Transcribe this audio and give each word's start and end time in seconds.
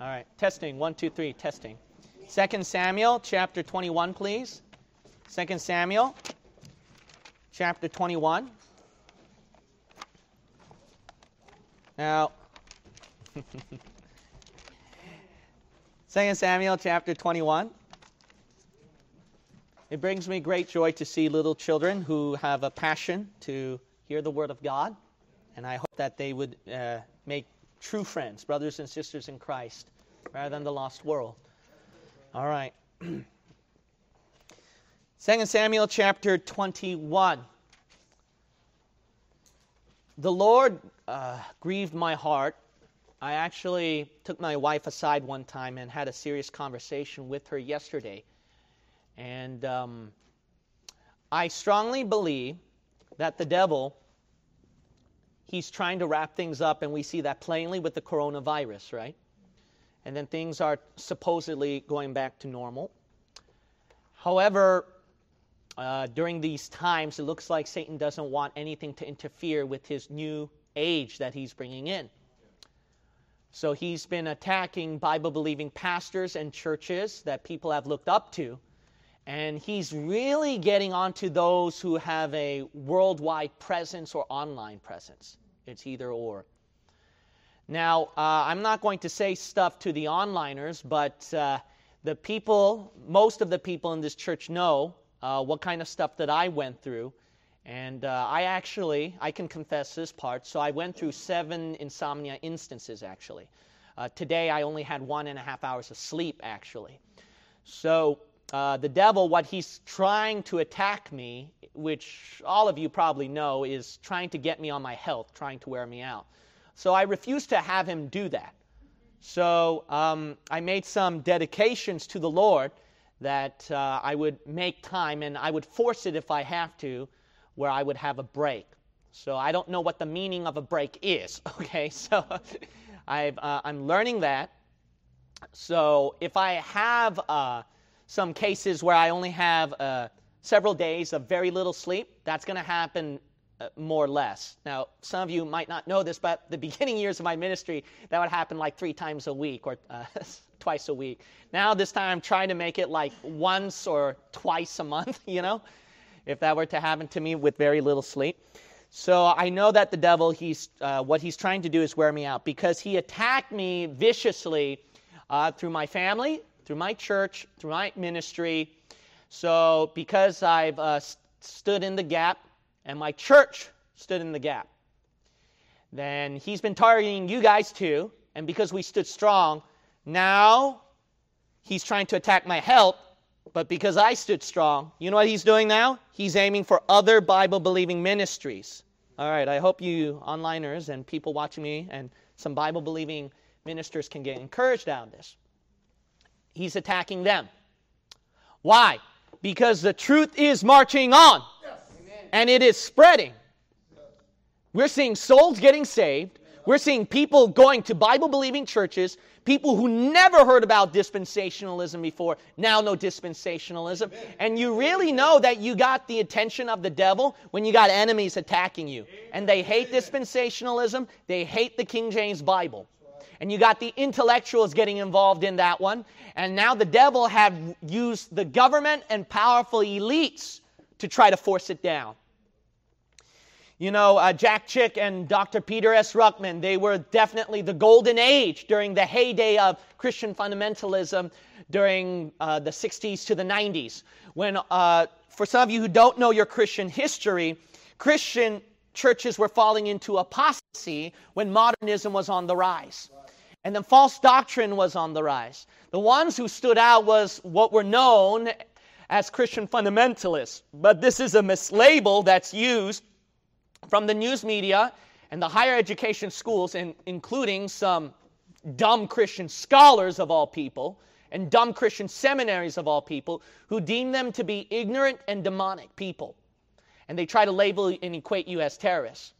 All 0.00 0.06
right, 0.06 0.24
testing. 0.38 0.78
One, 0.78 0.94
two, 0.94 1.10
three, 1.10 1.34
testing. 1.34 1.76
Second 2.26 2.66
Samuel 2.66 3.20
chapter 3.20 3.62
21, 3.62 4.14
please. 4.14 4.62
Second 5.28 5.60
Samuel 5.60 6.16
chapter 7.52 7.86
21. 7.86 8.50
Now, 11.98 12.32
Second 16.08 16.36
Samuel 16.36 16.78
chapter 16.78 17.12
21. 17.12 17.68
It 19.90 20.00
brings 20.00 20.26
me 20.26 20.40
great 20.40 20.70
joy 20.70 20.92
to 20.92 21.04
see 21.04 21.28
little 21.28 21.54
children 21.54 22.00
who 22.00 22.36
have 22.36 22.62
a 22.62 22.70
passion 22.70 23.28
to 23.40 23.78
hear 24.08 24.22
the 24.22 24.30
word 24.30 24.50
of 24.50 24.62
God, 24.62 24.96
and 25.58 25.66
I 25.66 25.76
hope 25.76 25.94
that 25.96 26.16
they 26.16 26.32
would 26.32 26.56
uh, 26.72 27.00
make 27.26 27.44
true 27.80 28.04
friends, 28.04 28.44
brothers 28.44 28.78
and 28.78 28.88
sisters 28.88 29.28
in 29.28 29.38
Christ, 29.38 29.86
rather 30.32 30.50
than 30.50 30.64
the 30.64 30.72
lost 30.72 31.04
world. 31.04 31.34
All 32.34 32.46
right. 32.46 32.72
2 33.00 33.24
Samuel 35.46 35.86
chapter 35.86 36.38
21. 36.38 37.40
The 40.18 40.32
Lord 40.32 40.78
uh, 41.08 41.38
grieved 41.60 41.94
my 41.94 42.14
heart. 42.14 42.56
I 43.22 43.32
actually 43.32 44.10
took 44.24 44.40
my 44.40 44.56
wife 44.56 44.86
aside 44.86 45.24
one 45.24 45.44
time 45.44 45.76
and 45.76 45.90
had 45.90 46.08
a 46.08 46.12
serious 46.12 46.48
conversation 46.48 47.28
with 47.28 47.46
her 47.48 47.58
yesterday. 47.58 48.22
And 49.18 49.64
um, 49.64 50.12
I 51.32 51.48
strongly 51.48 52.04
believe 52.04 52.56
that 53.18 53.36
the 53.36 53.44
devil 53.44 53.94
he's 55.50 55.70
trying 55.70 55.98
to 55.98 56.06
wrap 56.06 56.36
things 56.36 56.60
up, 56.60 56.82
and 56.82 56.92
we 56.92 57.02
see 57.02 57.22
that 57.22 57.40
plainly 57.40 57.80
with 57.80 57.94
the 57.94 58.00
coronavirus, 58.00 58.92
right? 58.92 59.16
And 60.04 60.16
then 60.16 60.26
things 60.26 60.60
are 60.60 60.78
supposedly 60.96 61.80
going 61.88 62.12
back 62.12 62.38
to 62.40 62.48
normal. 62.48 62.90
However, 64.14 64.86
uh, 65.76 66.06
during 66.06 66.40
these 66.40 66.68
times, 66.68 67.18
it 67.18 67.24
looks 67.24 67.50
like 67.50 67.66
Satan 67.66 67.98
doesn't 67.98 68.30
want 68.30 68.52
anything 68.54 68.94
to 68.94 69.08
interfere 69.08 69.66
with 69.66 69.86
his 69.86 70.08
new 70.08 70.48
age 70.76 71.18
that 71.18 71.34
he's 71.34 71.52
bringing 71.52 71.88
in. 71.88 72.08
So 73.50 73.72
he's 73.72 74.06
been 74.06 74.28
attacking 74.28 74.98
Bible 74.98 75.32
believing 75.32 75.70
pastors 75.70 76.36
and 76.36 76.52
churches 76.52 77.22
that 77.22 77.42
people 77.42 77.72
have 77.72 77.86
looked 77.86 78.08
up 78.08 78.30
to. 78.32 78.58
And 79.26 79.58
he's 79.58 79.92
really 79.92 80.58
getting 80.58 80.92
onto 80.92 81.28
those 81.28 81.80
who 81.80 81.96
have 81.96 82.34
a 82.34 82.64
worldwide 82.74 83.56
presence 83.58 84.14
or 84.14 84.26
online 84.28 84.78
presence. 84.80 85.36
It's 85.66 85.86
either 85.86 86.10
or. 86.10 86.46
Now, 87.68 88.04
uh, 88.16 88.44
I'm 88.46 88.62
not 88.62 88.80
going 88.80 88.98
to 89.00 89.08
say 89.08 89.36
stuff 89.36 89.78
to 89.80 89.92
the 89.92 90.06
onliners, 90.06 90.82
but 90.82 91.32
uh, 91.32 91.58
the 92.02 92.16
people, 92.16 92.92
most 93.06 93.40
of 93.42 93.50
the 93.50 93.58
people 93.58 93.92
in 93.92 94.00
this 94.00 94.16
church 94.16 94.50
know 94.50 94.94
uh, 95.22 95.44
what 95.44 95.60
kind 95.60 95.80
of 95.80 95.86
stuff 95.86 96.16
that 96.16 96.30
I 96.30 96.48
went 96.48 96.82
through. 96.82 97.12
And 97.64 98.04
uh, 98.04 98.26
I 98.28 98.42
actually, 98.42 99.14
I 99.20 99.30
can 99.30 99.46
confess 99.46 99.94
this 99.94 100.10
part. 100.10 100.46
So 100.46 100.58
I 100.58 100.70
went 100.72 100.96
through 100.96 101.12
seven 101.12 101.76
insomnia 101.76 102.38
instances, 102.42 103.02
actually. 103.02 103.46
Uh, 103.96 104.08
today, 104.14 104.50
I 104.50 104.62
only 104.62 104.82
had 104.82 105.02
one 105.02 105.26
and 105.26 105.38
a 105.38 105.42
half 105.42 105.62
hours 105.62 105.90
of 105.90 105.96
sleep, 105.96 106.40
actually. 106.42 106.98
So 107.64 108.18
uh, 108.52 108.76
the 108.76 108.88
devil, 108.88 109.28
what 109.28 109.46
he's 109.46 109.80
trying 109.86 110.42
to 110.44 110.58
attack 110.58 111.12
me, 111.12 111.52
which 111.74 112.42
all 112.44 112.68
of 112.68 112.78
you 112.78 112.88
probably 112.88 113.28
know, 113.28 113.64
is 113.64 113.98
trying 113.98 114.28
to 114.30 114.38
get 114.38 114.60
me 114.60 114.70
on 114.70 114.82
my 114.82 114.94
health, 114.94 115.32
trying 115.34 115.58
to 115.60 115.70
wear 115.70 115.86
me 115.86 116.02
out. 116.02 116.26
So 116.74 116.92
I 116.92 117.02
refuse 117.02 117.46
to 117.48 117.58
have 117.58 117.86
him 117.86 118.08
do 118.08 118.28
that. 118.30 118.54
So 119.20 119.84
um, 119.88 120.36
I 120.50 120.60
made 120.60 120.84
some 120.84 121.20
dedications 121.20 122.06
to 122.08 122.18
the 122.18 122.30
Lord 122.30 122.72
that 123.20 123.70
uh, 123.70 124.00
I 124.02 124.14
would 124.14 124.38
make 124.46 124.82
time 124.82 125.22
and 125.22 125.36
I 125.36 125.50
would 125.50 125.66
force 125.66 126.06
it 126.06 126.16
if 126.16 126.30
I 126.30 126.42
have 126.42 126.76
to, 126.78 127.06
where 127.54 127.70
I 127.70 127.82
would 127.82 127.98
have 127.98 128.18
a 128.18 128.22
break. 128.22 128.66
So 129.12 129.36
I 129.36 129.52
don't 129.52 129.68
know 129.68 129.80
what 129.80 129.98
the 129.98 130.06
meaning 130.06 130.46
of 130.46 130.56
a 130.56 130.62
break 130.62 130.98
is, 131.02 131.42
okay? 131.60 131.90
So 131.90 132.24
i 133.08 133.22
am 133.22 133.38
uh, 133.42 133.72
learning 133.72 134.20
that. 134.20 134.50
So 135.52 136.16
if 136.20 136.36
I 136.36 136.54
have 136.54 137.20
uh, 137.28 137.62
some 138.10 138.34
cases 138.34 138.82
where 138.82 138.96
I 138.96 139.10
only 139.10 139.30
have 139.30 139.72
uh, 139.78 140.08
several 140.42 140.74
days 140.74 141.12
of 141.12 141.28
very 141.28 141.48
little 141.48 141.72
sleep, 141.72 142.08
that's 142.24 142.44
going 142.44 142.56
to 142.56 142.62
happen 142.62 143.20
uh, 143.60 143.68
more 143.76 144.04
or 144.04 144.08
less. 144.08 144.56
Now, 144.66 144.88
some 145.00 145.22
of 145.22 145.30
you 145.30 145.44
might 145.44 145.68
not 145.68 145.86
know 145.86 146.02
this, 146.02 146.18
but 146.18 146.42
the 146.50 146.58
beginning 146.68 146.98
years 146.98 147.20
of 147.20 147.24
my 147.24 147.36
ministry, 147.36 147.84
that 148.08 148.18
would 148.18 148.28
happen 148.28 148.58
like 148.58 148.76
three 148.76 148.92
times 148.92 149.28
a 149.28 149.32
week 149.32 149.64
or 149.64 149.78
uh, 149.90 150.04
twice 150.58 150.88
a 150.88 150.94
week. 150.94 151.20
Now, 151.52 151.72
this 151.72 151.92
time, 151.92 152.10
I'm 152.10 152.20
trying 152.20 152.48
to 152.48 152.56
make 152.56 152.80
it 152.80 152.88
like 152.88 153.12
once 153.22 153.86
or 153.86 154.16
twice 154.32 154.80
a 154.80 154.84
month, 154.84 155.20
you 155.26 155.40
know, 155.40 155.62
if 156.26 156.40
that 156.40 156.56
were 156.56 156.66
to 156.66 156.80
happen 156.80 157.06
to 157.06 157.20
me 157.20 157.36
with 157.36 157.56
very 157.56 157.80
little 157.80 158.02
sleep. 158.02 158.44
So 158.90 159.32
I 159.36 159.50
know 159.50 159.70
that 159.70 159.92
the 159.92 159.96
devil, 159.96 160.32
he's, 160.32 160.70
uh, 160.80 161.00
what 161.04 161.20
he's 161.20 161.36
trying 161.36 161.62
to 161.62 161.68
do 161.68 161.80
is 161.80 161.96
wear 161.96 162.12
me 162.12 162.24
out 162.24 162.44
because 162.44 162.80
he 162.80 162.96
attacked 162.96 163.52
me 163.52 163.86
viciously 163.86 164.80
uh, 165.30 165.52
through 165.52 165.70
my 165.70 165.86
family, 165.86 166.42
through 166.70 166.76
my 166.76 166.94
church, 166.94 167.48
through 167.58 167.72
my 167.72 167.90
ministry. 167.96 168.70
So, 169.28 169.90
because 169.96 170.44
I've 170.44 170.78
uh, 170.78 171.00
stood 171.40 171.82
in 171.82 171.96
the 171.96 172.02
gap 172.04 172.38
and 172.84 172.96
my 172.96 173.10
church 173.10 173.68
stood 173.96 174.20
in 174.20 174.30
the 174.30 174.38
gap, 174.38 174.68
then 175.92 176.36
he's 176.36 176.60
been 176.60 176.76
targeting 176.76 177.28
you 177.28 177.42
guys 177.42 177.72
too. 177.72 178.12
And 178.36 178.46
because 178.46 178.72
we 178.72 178.82
stood 178.82 179.08
strong, 179.08 179.64
now 180.06 180.82
he's 181.62 181.82
trying 181.82 182.06
to 182.06 182.14
attack 182.14 182.46
my 182.46 182.60
help. 182.60 182.98
But 183.52 183.66
because 183.66 183.96
I 183.96 184.14
stood 184.14 184.40
strong, 184.40 184.92
you 185.00 185.10
know 185.10 185.16
what 185.16 185.26
he's 185.26 185.42
doing 185.42 185.66
now? 185.66 185.98
He's 186.12 186.36
aiming 186.36 186.62
for 186.62 186.84
other 186.88 187.20
Bible 187.20 187.58
believing 187.58 188.00
ministries. 188.00 188.84
All 189.18 189.28
right, 189.28 189.48
I 189.48 189.58
hope 189.58 189.82
you 189.82 190.22
onliners 190.24 190.88
and 190.88 191.04
people 191.04 191.32
watching 191.32 191.64
me 191.64 191.88
and 191.90 192.10
some 192.36 192.54
Bible 192.54 192.80
believing 192.80 193.32
ministers 193.64 194.08
can 194.08 194.22
get 194.22 194.38
encouraged 194.38 194.88
out 194.88 195.08
of 195.08 195.10
this 195.10 195.34
he's 196.52 196.76
attacking 196.76 197.22
them. 197.22 197.48
Why? 198.62 198.98
Because 199.42 199.80
the 199.80 199.92
truth 199.92 200.38
is 200.38 200.62
marching 200.62 201.12
on 201.12 201.42
yes. 201.62 201.78
and 202.32 202.50
it 202.50 202.62
is 202.62 202.76
spreading. 202.76 203.32
We're 204.72 204.88
seeing 204.88 205.16
souls 205.16 205.58
getting 205.58 205.84
saved. 205.84 206.38
We're 206.66 206.78
seeing 206.78 207.06
people 207.06 207.48
going 207.48 207.82
to 207.84 207.94
Bible 207.94 208.28
believing 208.28 208.66
churches, 208.66 209.16
people 209.44 209.74
who 209.74 209.88
never 209.88 210.44
heard 210.44 210.62
about 210.62 210.92
dispensationalism 210.92 212.02
before 212.02 212.36
now 212.58 212.80
know 212.80 212.94
dispensationalism. 212.94 214.12
And 214.38 214.58
you 214.58 214.78
really 214.78 215.10
know 215.10 215.38
that 215.40 215.58
you 215.58 215.74
got 215.74 216.06
the 216.06 216.20
attention 216.20 216.68
of 216.68 216.82
the 216.82 216.90
devil 216.90 217.34
when 217.50 217.64
you 217.64 217.72
got 217.72 217.88
enemies 217.88 218.36
attacking 218.36 218.86
you. 218.86 219.06
And 219.32 219.48
they 219.48 219.62
hate 219.62 219.90
dispensationalism, 219.90 221.08
they 221.26 221.44
hate 221.44 221.76
the 221.76 221.84
King 221.84 222.10
James 222.10 222.42
Bible 222.42 222.86
and 223.40 223.50
you 223.50 223.58
got 223.58 223.80
the 223.80 223.92
intellectuals 223.96 224.74
getting 224.74 224.98
involved 224.98 225.44
in 225.44 225.56
that 225.56 225.80
one. 225.80 226.04
And 226.36 226.54
now 226.54 226.74
the 226.74 226.84
devil 226.84 227.26
have 227.26 227.54
used 227.86 228.34
the 228.34 228.44
government 228.44 229.02
and 229.08 229.28
powerful 229.28 229.80
elites 229.80 230.60
to 230.98 231.08
try 231.08 231.30
to 231.30 231.36
force 231.36 231.70
it 231.70 231.82
down. 231.82 232.14
You 233.78 233.90
know, 233.90 234.18
uh, 234.18 234.34
Jack 234.34 234.66
Chick 234.66 234.98
and 234.98 235.26
Dr. 235.26 235.62
Peter 235.62 235.94
S. 235.94 236.12
Ruckman, 236.12 236.60
they 236.60 236.76
were 236.76 236.98
definitely 236.98 237.62
the 237.62 237.72
golden 237.72 238.18
age 238.18 238.66
during 238.66 238.92
the 238.92 239.06
heyday 239.06 239.56
of 239.56 239.78
Christian 239.96 240.34
fundamentalism 240.34 241.30
during 241.70 242.30
uh, 242.40 242.60
the 242.60 242.70
60s 242.70 243.24
to 243.26 243.34
the 243.34 243.42
90s. 243.42 244.02
When, 244.34 244.58
uh, 244.70 245.06
for 245.30 245.46
some 245.46 245.62
of 245.62 245.70
you 245.70 245.80
who 245.80 245.88
don't 245.88 246.18
know 246.18 246.30
your 246.30 246.44
Christian 246.44 246.90
history, 246.90 247.58
Christian 247.96 248.60
churches 248.94 249.38
were 249.38 249.48
falling 249.48 249.86
into 249.86 250.18
apostasy 250.18 251.12
when 251.34 251.52
modernism 251.52 252.12
was 252.12 252.28
on 252.28 252.46
the 252.46 252.56
rise. 252.56 253.10
And 253.64 253.74
then 253.74 253.82
false 253.82 254.18
doctrine 254.18 254.76
was 254.76 254.96
on 254.96 255.12
the 255.12 255.22
rise. 255.22 255.66
The 255.90 255.98
ones 255.98 256.36
who 256.36 256.48
stood 256.48 256.78
out 256.78 257.04
was 257.04 257.40
what 257.42 257.72
were 257.72 257.84
known 257.84 258.50
as 259.10 259.28
Christian 259.28 259.66
fundamentalists. 259.66 260.62
But 260.72 261.00
this 261.00 261.20
is 261.20 261.34
a 261.34 261.42
mislabel 261.42 262.24
that's 262.24 262.54
used 262.54 263.02
from 263.88 264.06
the 264.06 264.14
news 264.14 264.44
media 264.44 264.92
and 265.30 265.42
the 265.42 265.48
higher 265.48 265.76
education 265.76 266.30
schools, 266.30 266.74
and 266.74 266.94
including 267.06 267.68
some 267.68 268.12
dumb 268.76 269.06
Christian 269.06 269.48
scholars 269.48 270.18
of 270.18 270.30
all 270.30 270.46
people 270.46 270.98
and 271.32 271.50
dumb 271.50 271.72
Christian 271.72 272.08
seminaries 272.08 272.76
of 272.76 272.88
all 272.88 273.00
people 273.00 273.42
who 273.68 273.80
deem 273.80 274.10
them 274.10 274.32
to 274.32 274.42
be 274.42 274.66
ignorant 274.70 275.20
and 275.28 275.44
demonic 275.44 275.94
people. 275.96 276.34
And 277.10 277.18
they 277.18 277.26
try 277.26 277.44
to 277.44 277.50
label 277.50 277.88
and 277.88 278.14
equate 278.14 278.46
you 278.46 278.60
as 278.60 278.78
terrorists. 278.78 279.32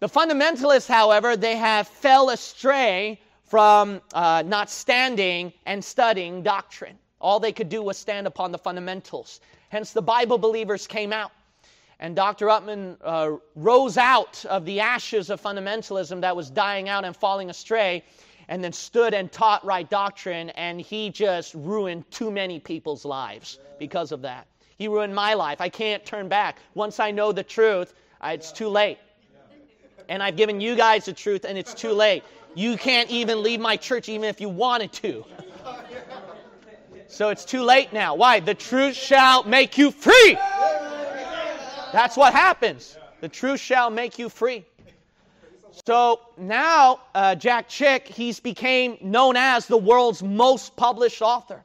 The 0.00 0.10
fundamentalists, 0.10 0.86
however, 0.86 1.38
they 1.38 1.56
have 1.56 1.88
fell 1.88 2.28
astray 2.28 3.18
from 3.44 4.02
uh, 4.12 4.42
not 4.44 4.68
standing 4.68 5.54
and 5.64 5.82
studying 5.82 6.42
doctrine. 6.42 6.98
All 7.18 7.40
they 7.40 7.50
could 7.50 7.70
do 7.70 7.82
was 7.82 7.96
stand 7.96 8.26
upon 8.26 8.52
the 8.52 8.58
fundamentals. 8.58 9.40
Hence, 9.70 9.94
the 9.94 10.02
Bible 10.02 10.36
believers 10.36 10.86
came 10.86 11.14
out. 11.14 11.32
And 11.98 12.14
Dr. 12.14 12.48
Ruckman 12.48 12.98
uh, 13.02 13.38
rose 13.54 13.96
out 13.96 14.44
of 14.44 14.66
the 14.66 14.80
ashes 14.80 15.30
of 15.30 15.40
fundamentalism 15.40 16.20
that 16.20 16.36
was 16.36 16.50
dying 16.50 16.90
out 16.90 17.06
and 17.06 17.16
falling 17.16 17.48
astray. 17.48 18.04
and 18.48 18.62
then 18.62 18.72
stood 18.72 19.14
and 19.14 19.32
taught 19.32 19.64
right 19.64 19.88
doctrine, 19.88 20.50
and 20.50 20.78
he 20.78 21.08
just 21.08 21.54
ruined 21.54 22.10
too 22.10 22.30
many 22.30 22.60
people's 22.60 23.06
lives 23.06 23.58
because 23.78 24.12
of 24.12 24.20
that. 24.20 24.46
He 24.78 24.88
ruined 24.88 25.14
my 25.14 25.34
life. 25.34 25.60
I 25.60 25.68
can't 25.68 26.04
turn 26.04 26.28
back. 26.28 26.58
Once 26.74 27.00
I 27.00 27.10
know 27.10 27.32
the 27.32 27.42
truth, 27.42 27.94
it's 28.24 28.52
too 28.52 28.68
late. 28.68 28.98
And 30.08 30.22
I've 30.22 30.36
given 30.36 30.60
you 30.60 30.74
guys 30.76 31.04
the 31.04 31.12
truth, 31.12 31.44
and 31.44 31.56
it's 31.56 31.74
too 31.74 31.92
late. 31.92 32.24
You 32.54 32.76
can't 32.76 33.10
even 33.10 33.42
leave 33.42 33.60
my 33.60 33.76
church, 33.76 34.08
even 34.08 34.28
if 34.28 34.40
you 34.40 34.48
wanted 34.48 34.92
to. 34.94 35.24
So 37.08 37.28
it's 37.28 37.44
too 37.44 37.62
late 37.62 37.92
now. 37.92 38.14
Why? 38.14 38.40
The 38.40 38.54
truth 38.54 38.96
shall 38.96 39.44
make 39.44 39.76
you 39.78 39.90
free. 39.90 40.38
That's 41.92 42.16
what 42.16 42.32
happens. 42.32 42.96
The 43.20 43.28
truth 43.28 43.60
shall 43.60 43.90
make 43.90 44.18
you 44.18 44.28
free. 44.28 44.64
So 45.86 46.20
now 46.36 47.00
uh, 47.14 47.34
Jack 47.34 47.68
Chick, 47.68 48.08
he's 48.08 48.40
became 48.40 48.98
known 49.00 49.36
as 49.36 49.66
the 49.66 49.76
world's 49.76 50.22
most 50.22 50.76
published 50.76 51.22
author. 51.22 51.62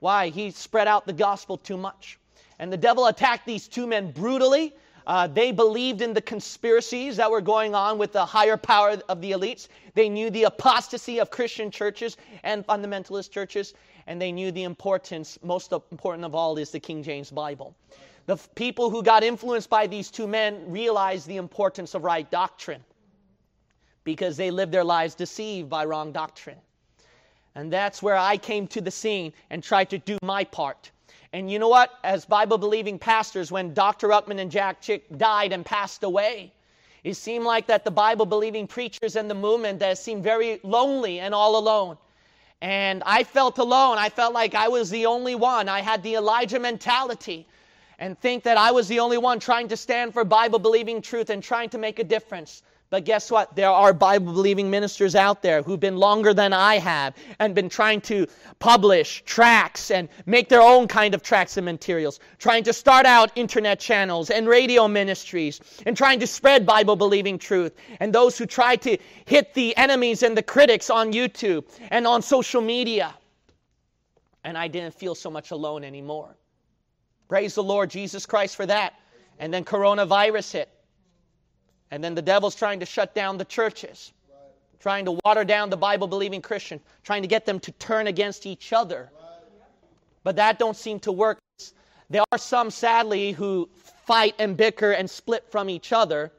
Why? 0.00 0.28
He 0.28 0.50
spread 0.50 0.88
out 0.88 1.06
the 1.06 1.12
gospel 1.12 1.56
too 1.56 1.76
much. 1.76 2.18
And 2.58 2.72
the 2.72 2.76
devil 2.76 3.06
attacked 3.06 3.46
these 3.46 3.68
two 3.68 3.86
men 3.86 4.10
brutally. 4.10 4.74
Uh, 5.06 5.26
they 5.28 5.52
believed 5.52 6.02
in 6.02 6.12
the 6.12 6.20
conspiracies 6.20 7.16
that 7.16 7.30
were 7.30 7.40
going 7.40 7.74
on 7.74 7.96
with 7.96 8.12
the 8.12 8.24
higher 8.24 8.56
power 8.56 8.98
of 9.08 9.20
the 9.20 9.32
elites. 9.32 9.68
They 9.94 10.08
knew 10.08 10.30
the 10.30 10.44
apostasy 10.44 11.20
of 11.20 11.30
Christian 11.30 11.70
churches 11.70 12.16
and 12.42 12.66
fundamentalist 12.66 13.30
churches. 13.30 13.74
And 14.08 14.20
they 14.20 14.32
knew 14.32 14.50
the 14.50 14.64
importance, 14.64 15.38
most 15.42 15.72
important 15.72 16.24
of 16.24 16.34
all, 16.34 16.58
is 16.58 16.70
the 16.70 16.80
King 16.80 17.02
James 17.02 17.30
Bible. 17.30 17.74
The 18.26 18.36
people 18.56 18.90
who 18.90 19.02
got 19.02 19.22
influenced 19.22 19.70
by 19.70 19.86
these 19.86 20.10
two 20.10 20.26
men 20.26 20.64
realized 20.68 21.28
the 21.28 21.36
importance 21.36 21.94
of 21.94 22.02
right 22.02 22.28
doctrine 22.30 22.84
because 24.02 24.36
they 24.36 24.50
lived 24.50 24.72
their 24.72 24.84
lives 24.84 25.14
deceived 25.14 25.68
by 25.68 25.84
wrong 25.84 26.12
doctrine. 26.12 26.58
And 27.54 27.72
that's 27.72 28.02
where 28.02 28.16
I 28.16 28.36
came 28.36 28.66
to 28.68 28.80
the 28.80 28.90
scene 28.90 29.32
and 29.50 29.62
tried 29.62 29.90
to 29.90 29.98
do 29.98 30.18
my 30.22 30.44
part. 30.44 30.90
And 31.36 31.50
you 31.50 31.58
know 31.58 31.68
what? 31.68 31.90
As 32.02 32.24
Bible 32.24 32.56
believing 32.56 32.98
pastors, 32.98 33.52
when 33.52 33.74
Dr. 33.74 34.08
Ruckman 34.08 34.40
and 34.40 34.50
Jack 34.50 34.80
Chick 34.80 35.04
died 35.18 35.52
and 35.52 35.66
passed 35.66 36.02
away, 36.02 36.50
it 37.04 37.12
seemed 37.12 37.44
like 37.44 37.66
that 37.66 37.84
the 37.84 37.90
Bible 37.90 38.24
believing 38.24 38.66
preachers 38.66 39.16
and 39.16 39.28
the 39.28 39.34
movement 39.34 39.78
that 39.80 39.98
seemed 39.98 40.24
very 40.24 40.60
lonely 40.62 41.20
and 41.20 41.34
all 41.34 41.58
alone. 41.58 41.98
And 42.62 43.02
I 43.04 43.22
felt 43.22 43.58
alone. 43.58 43.98
I 43.98 44.08
felt 44.08 44.32
like 44.32 44.54
I 44.54 44.68
was 44.68 44.88
the 44.88 45.04
only 45.04 45.34
one. 45.34 45.68
I 45.68 45.82
had 45.82 46.02
the 46.02 46.14
Elijah 46.14 46.58
mentality 46.58 47.46
and 47.98 48.18
think 48.18 48.42
that 48.44 48.56
I 48.56 48.70
was 48.70 48.88
the 48.88 49.00
only 49.00 49.18
one 49.18 49.38
trying 49.38 49.68
to 49.68 49.76
stand 49.76 50.14
for 50.14 50.24
Bible 50.24 50.58
believing 50.58 51.02
truth 51.02 51.28
and 51.28 51.42
trying 51.42 51.68
to 51.68 51.76
make 51.76 51.98
a 51.98 52.04
difference. 52.04 52.62
But 52.88 53.04
guess 53.04 53.32
what? 53.32 53.56
There 53.56 53.70
are 53.70 53.92
Bible 53.92 54.32
believing 54.32 54.70
ministers 54.70 55.16
out 55.16 55.42
there 55.42 55.60
who've 55.60 55.80
been 55.80 55.96
longer 55.96 56.32
than 56.32 56.52
I 56.52 56.78
have 56.78 57.16
and 57.40 57.52
been 57.52 57.68
trying 57.68 58.00
to 58.02 58.28
publish 58.60 59.24
tracts 59.26 59.90
and 59.90 60.08
make 60.24 60.48
their 60.48 60.62
own 60.62 60.86
kind 60.86 61.12
of 61.12 61.20
tracts 61.22 61.56
and 61.56 61.64
materials, 61.64 62.20
trying 62.38 62.62
to 62.62 62.72
start 62.72 63.04
out 63.04 63.32
internet 63.34 63.80
channels 63.80 64.30
and 64.30 64.46
radio 64.46 64.86
ministries 64.86 65.60
and 65.84 65.96
trying 65.96 66.20
to 66.20 66.28
spread 66.28 66.64
Bible 66.64 66.94
believing 66.94 67.38
truth. 67.38 67.74
And 67.98 68.12
those 68.12 68.38
who 68.38 68.46
try 68.46 68.76
to 68.76 68.96
hit 69.24 69.52
the 69.54 69.76
enemies 69.76 70.22
and 70.22 70.36
the 70.36 70.42
critics 70.42 70.88
on 70.88 71.12
YouTube 71.12 71.64
and 71.90 72.06
on 72.06 72.22
social 72.22 72.60
media. 72.60 73.12
And 74.44 74.56
I 74.56 74.68
didn't 74.68 74.94
feel 74.94 75.16
so 75.16 75.28
much 75.28 75.50
alone 75.50 75.82
anymore. 75.82 76.36
Praise 77.26 77.56
the 77.56 77.64
Lord 77.64 77.90
Jesus 77.90 78.26
Christ 78.26 78.54
for 78.54 78.66
that. 78.66 78.94
And 79.40 79.52
then 79.52 79.64
coronavirus 79.64 80.52
hit. 80.52 80.75
And 81.90 82.02
then 82.02 82.14
the 82.14 82.22
devil's 82.22 82.54
trying 82.54 82.80
to 82.80 82.86
shut 82.86 83.14
down 83.14 83.38
the 83.38 83.44
churches, 83.44 84.12
trying 84.80 85.04
to 85.04 85.18
water 85.24 85.44
down 85.44 85.70
the 85.70 85.76
Bible 85.76 86.08
believing 86.08 86.42
Christian, 86.42 86.80
trying 87.04 87.22
to 87.22 87.28
get 87.28 87.46
them 87.46 87.60
to 87.60 87.72
turn 87.72 88.06
against 88.06 88.46
each 88.46 88.72
other. 88.72 89.10
But 90.24 90.36
that 90.36 90.58
don't 90.58 90.76
seem 90.76 90.98
to 91.00 91.12
work. 91.12 91.38
There 92.10 92.24
are 92.32 92.38
some, 92.38 92.70
sadly, 92.70 93.32
who 93.32 93.68
fight 94.04 94.34
and 94.38 94.56
bicker 94.56 94.92
and 94.92 95.08
split 95.08 95.44
from 95.50 95.70
each 95.70 95.92
other. 95.92 96.32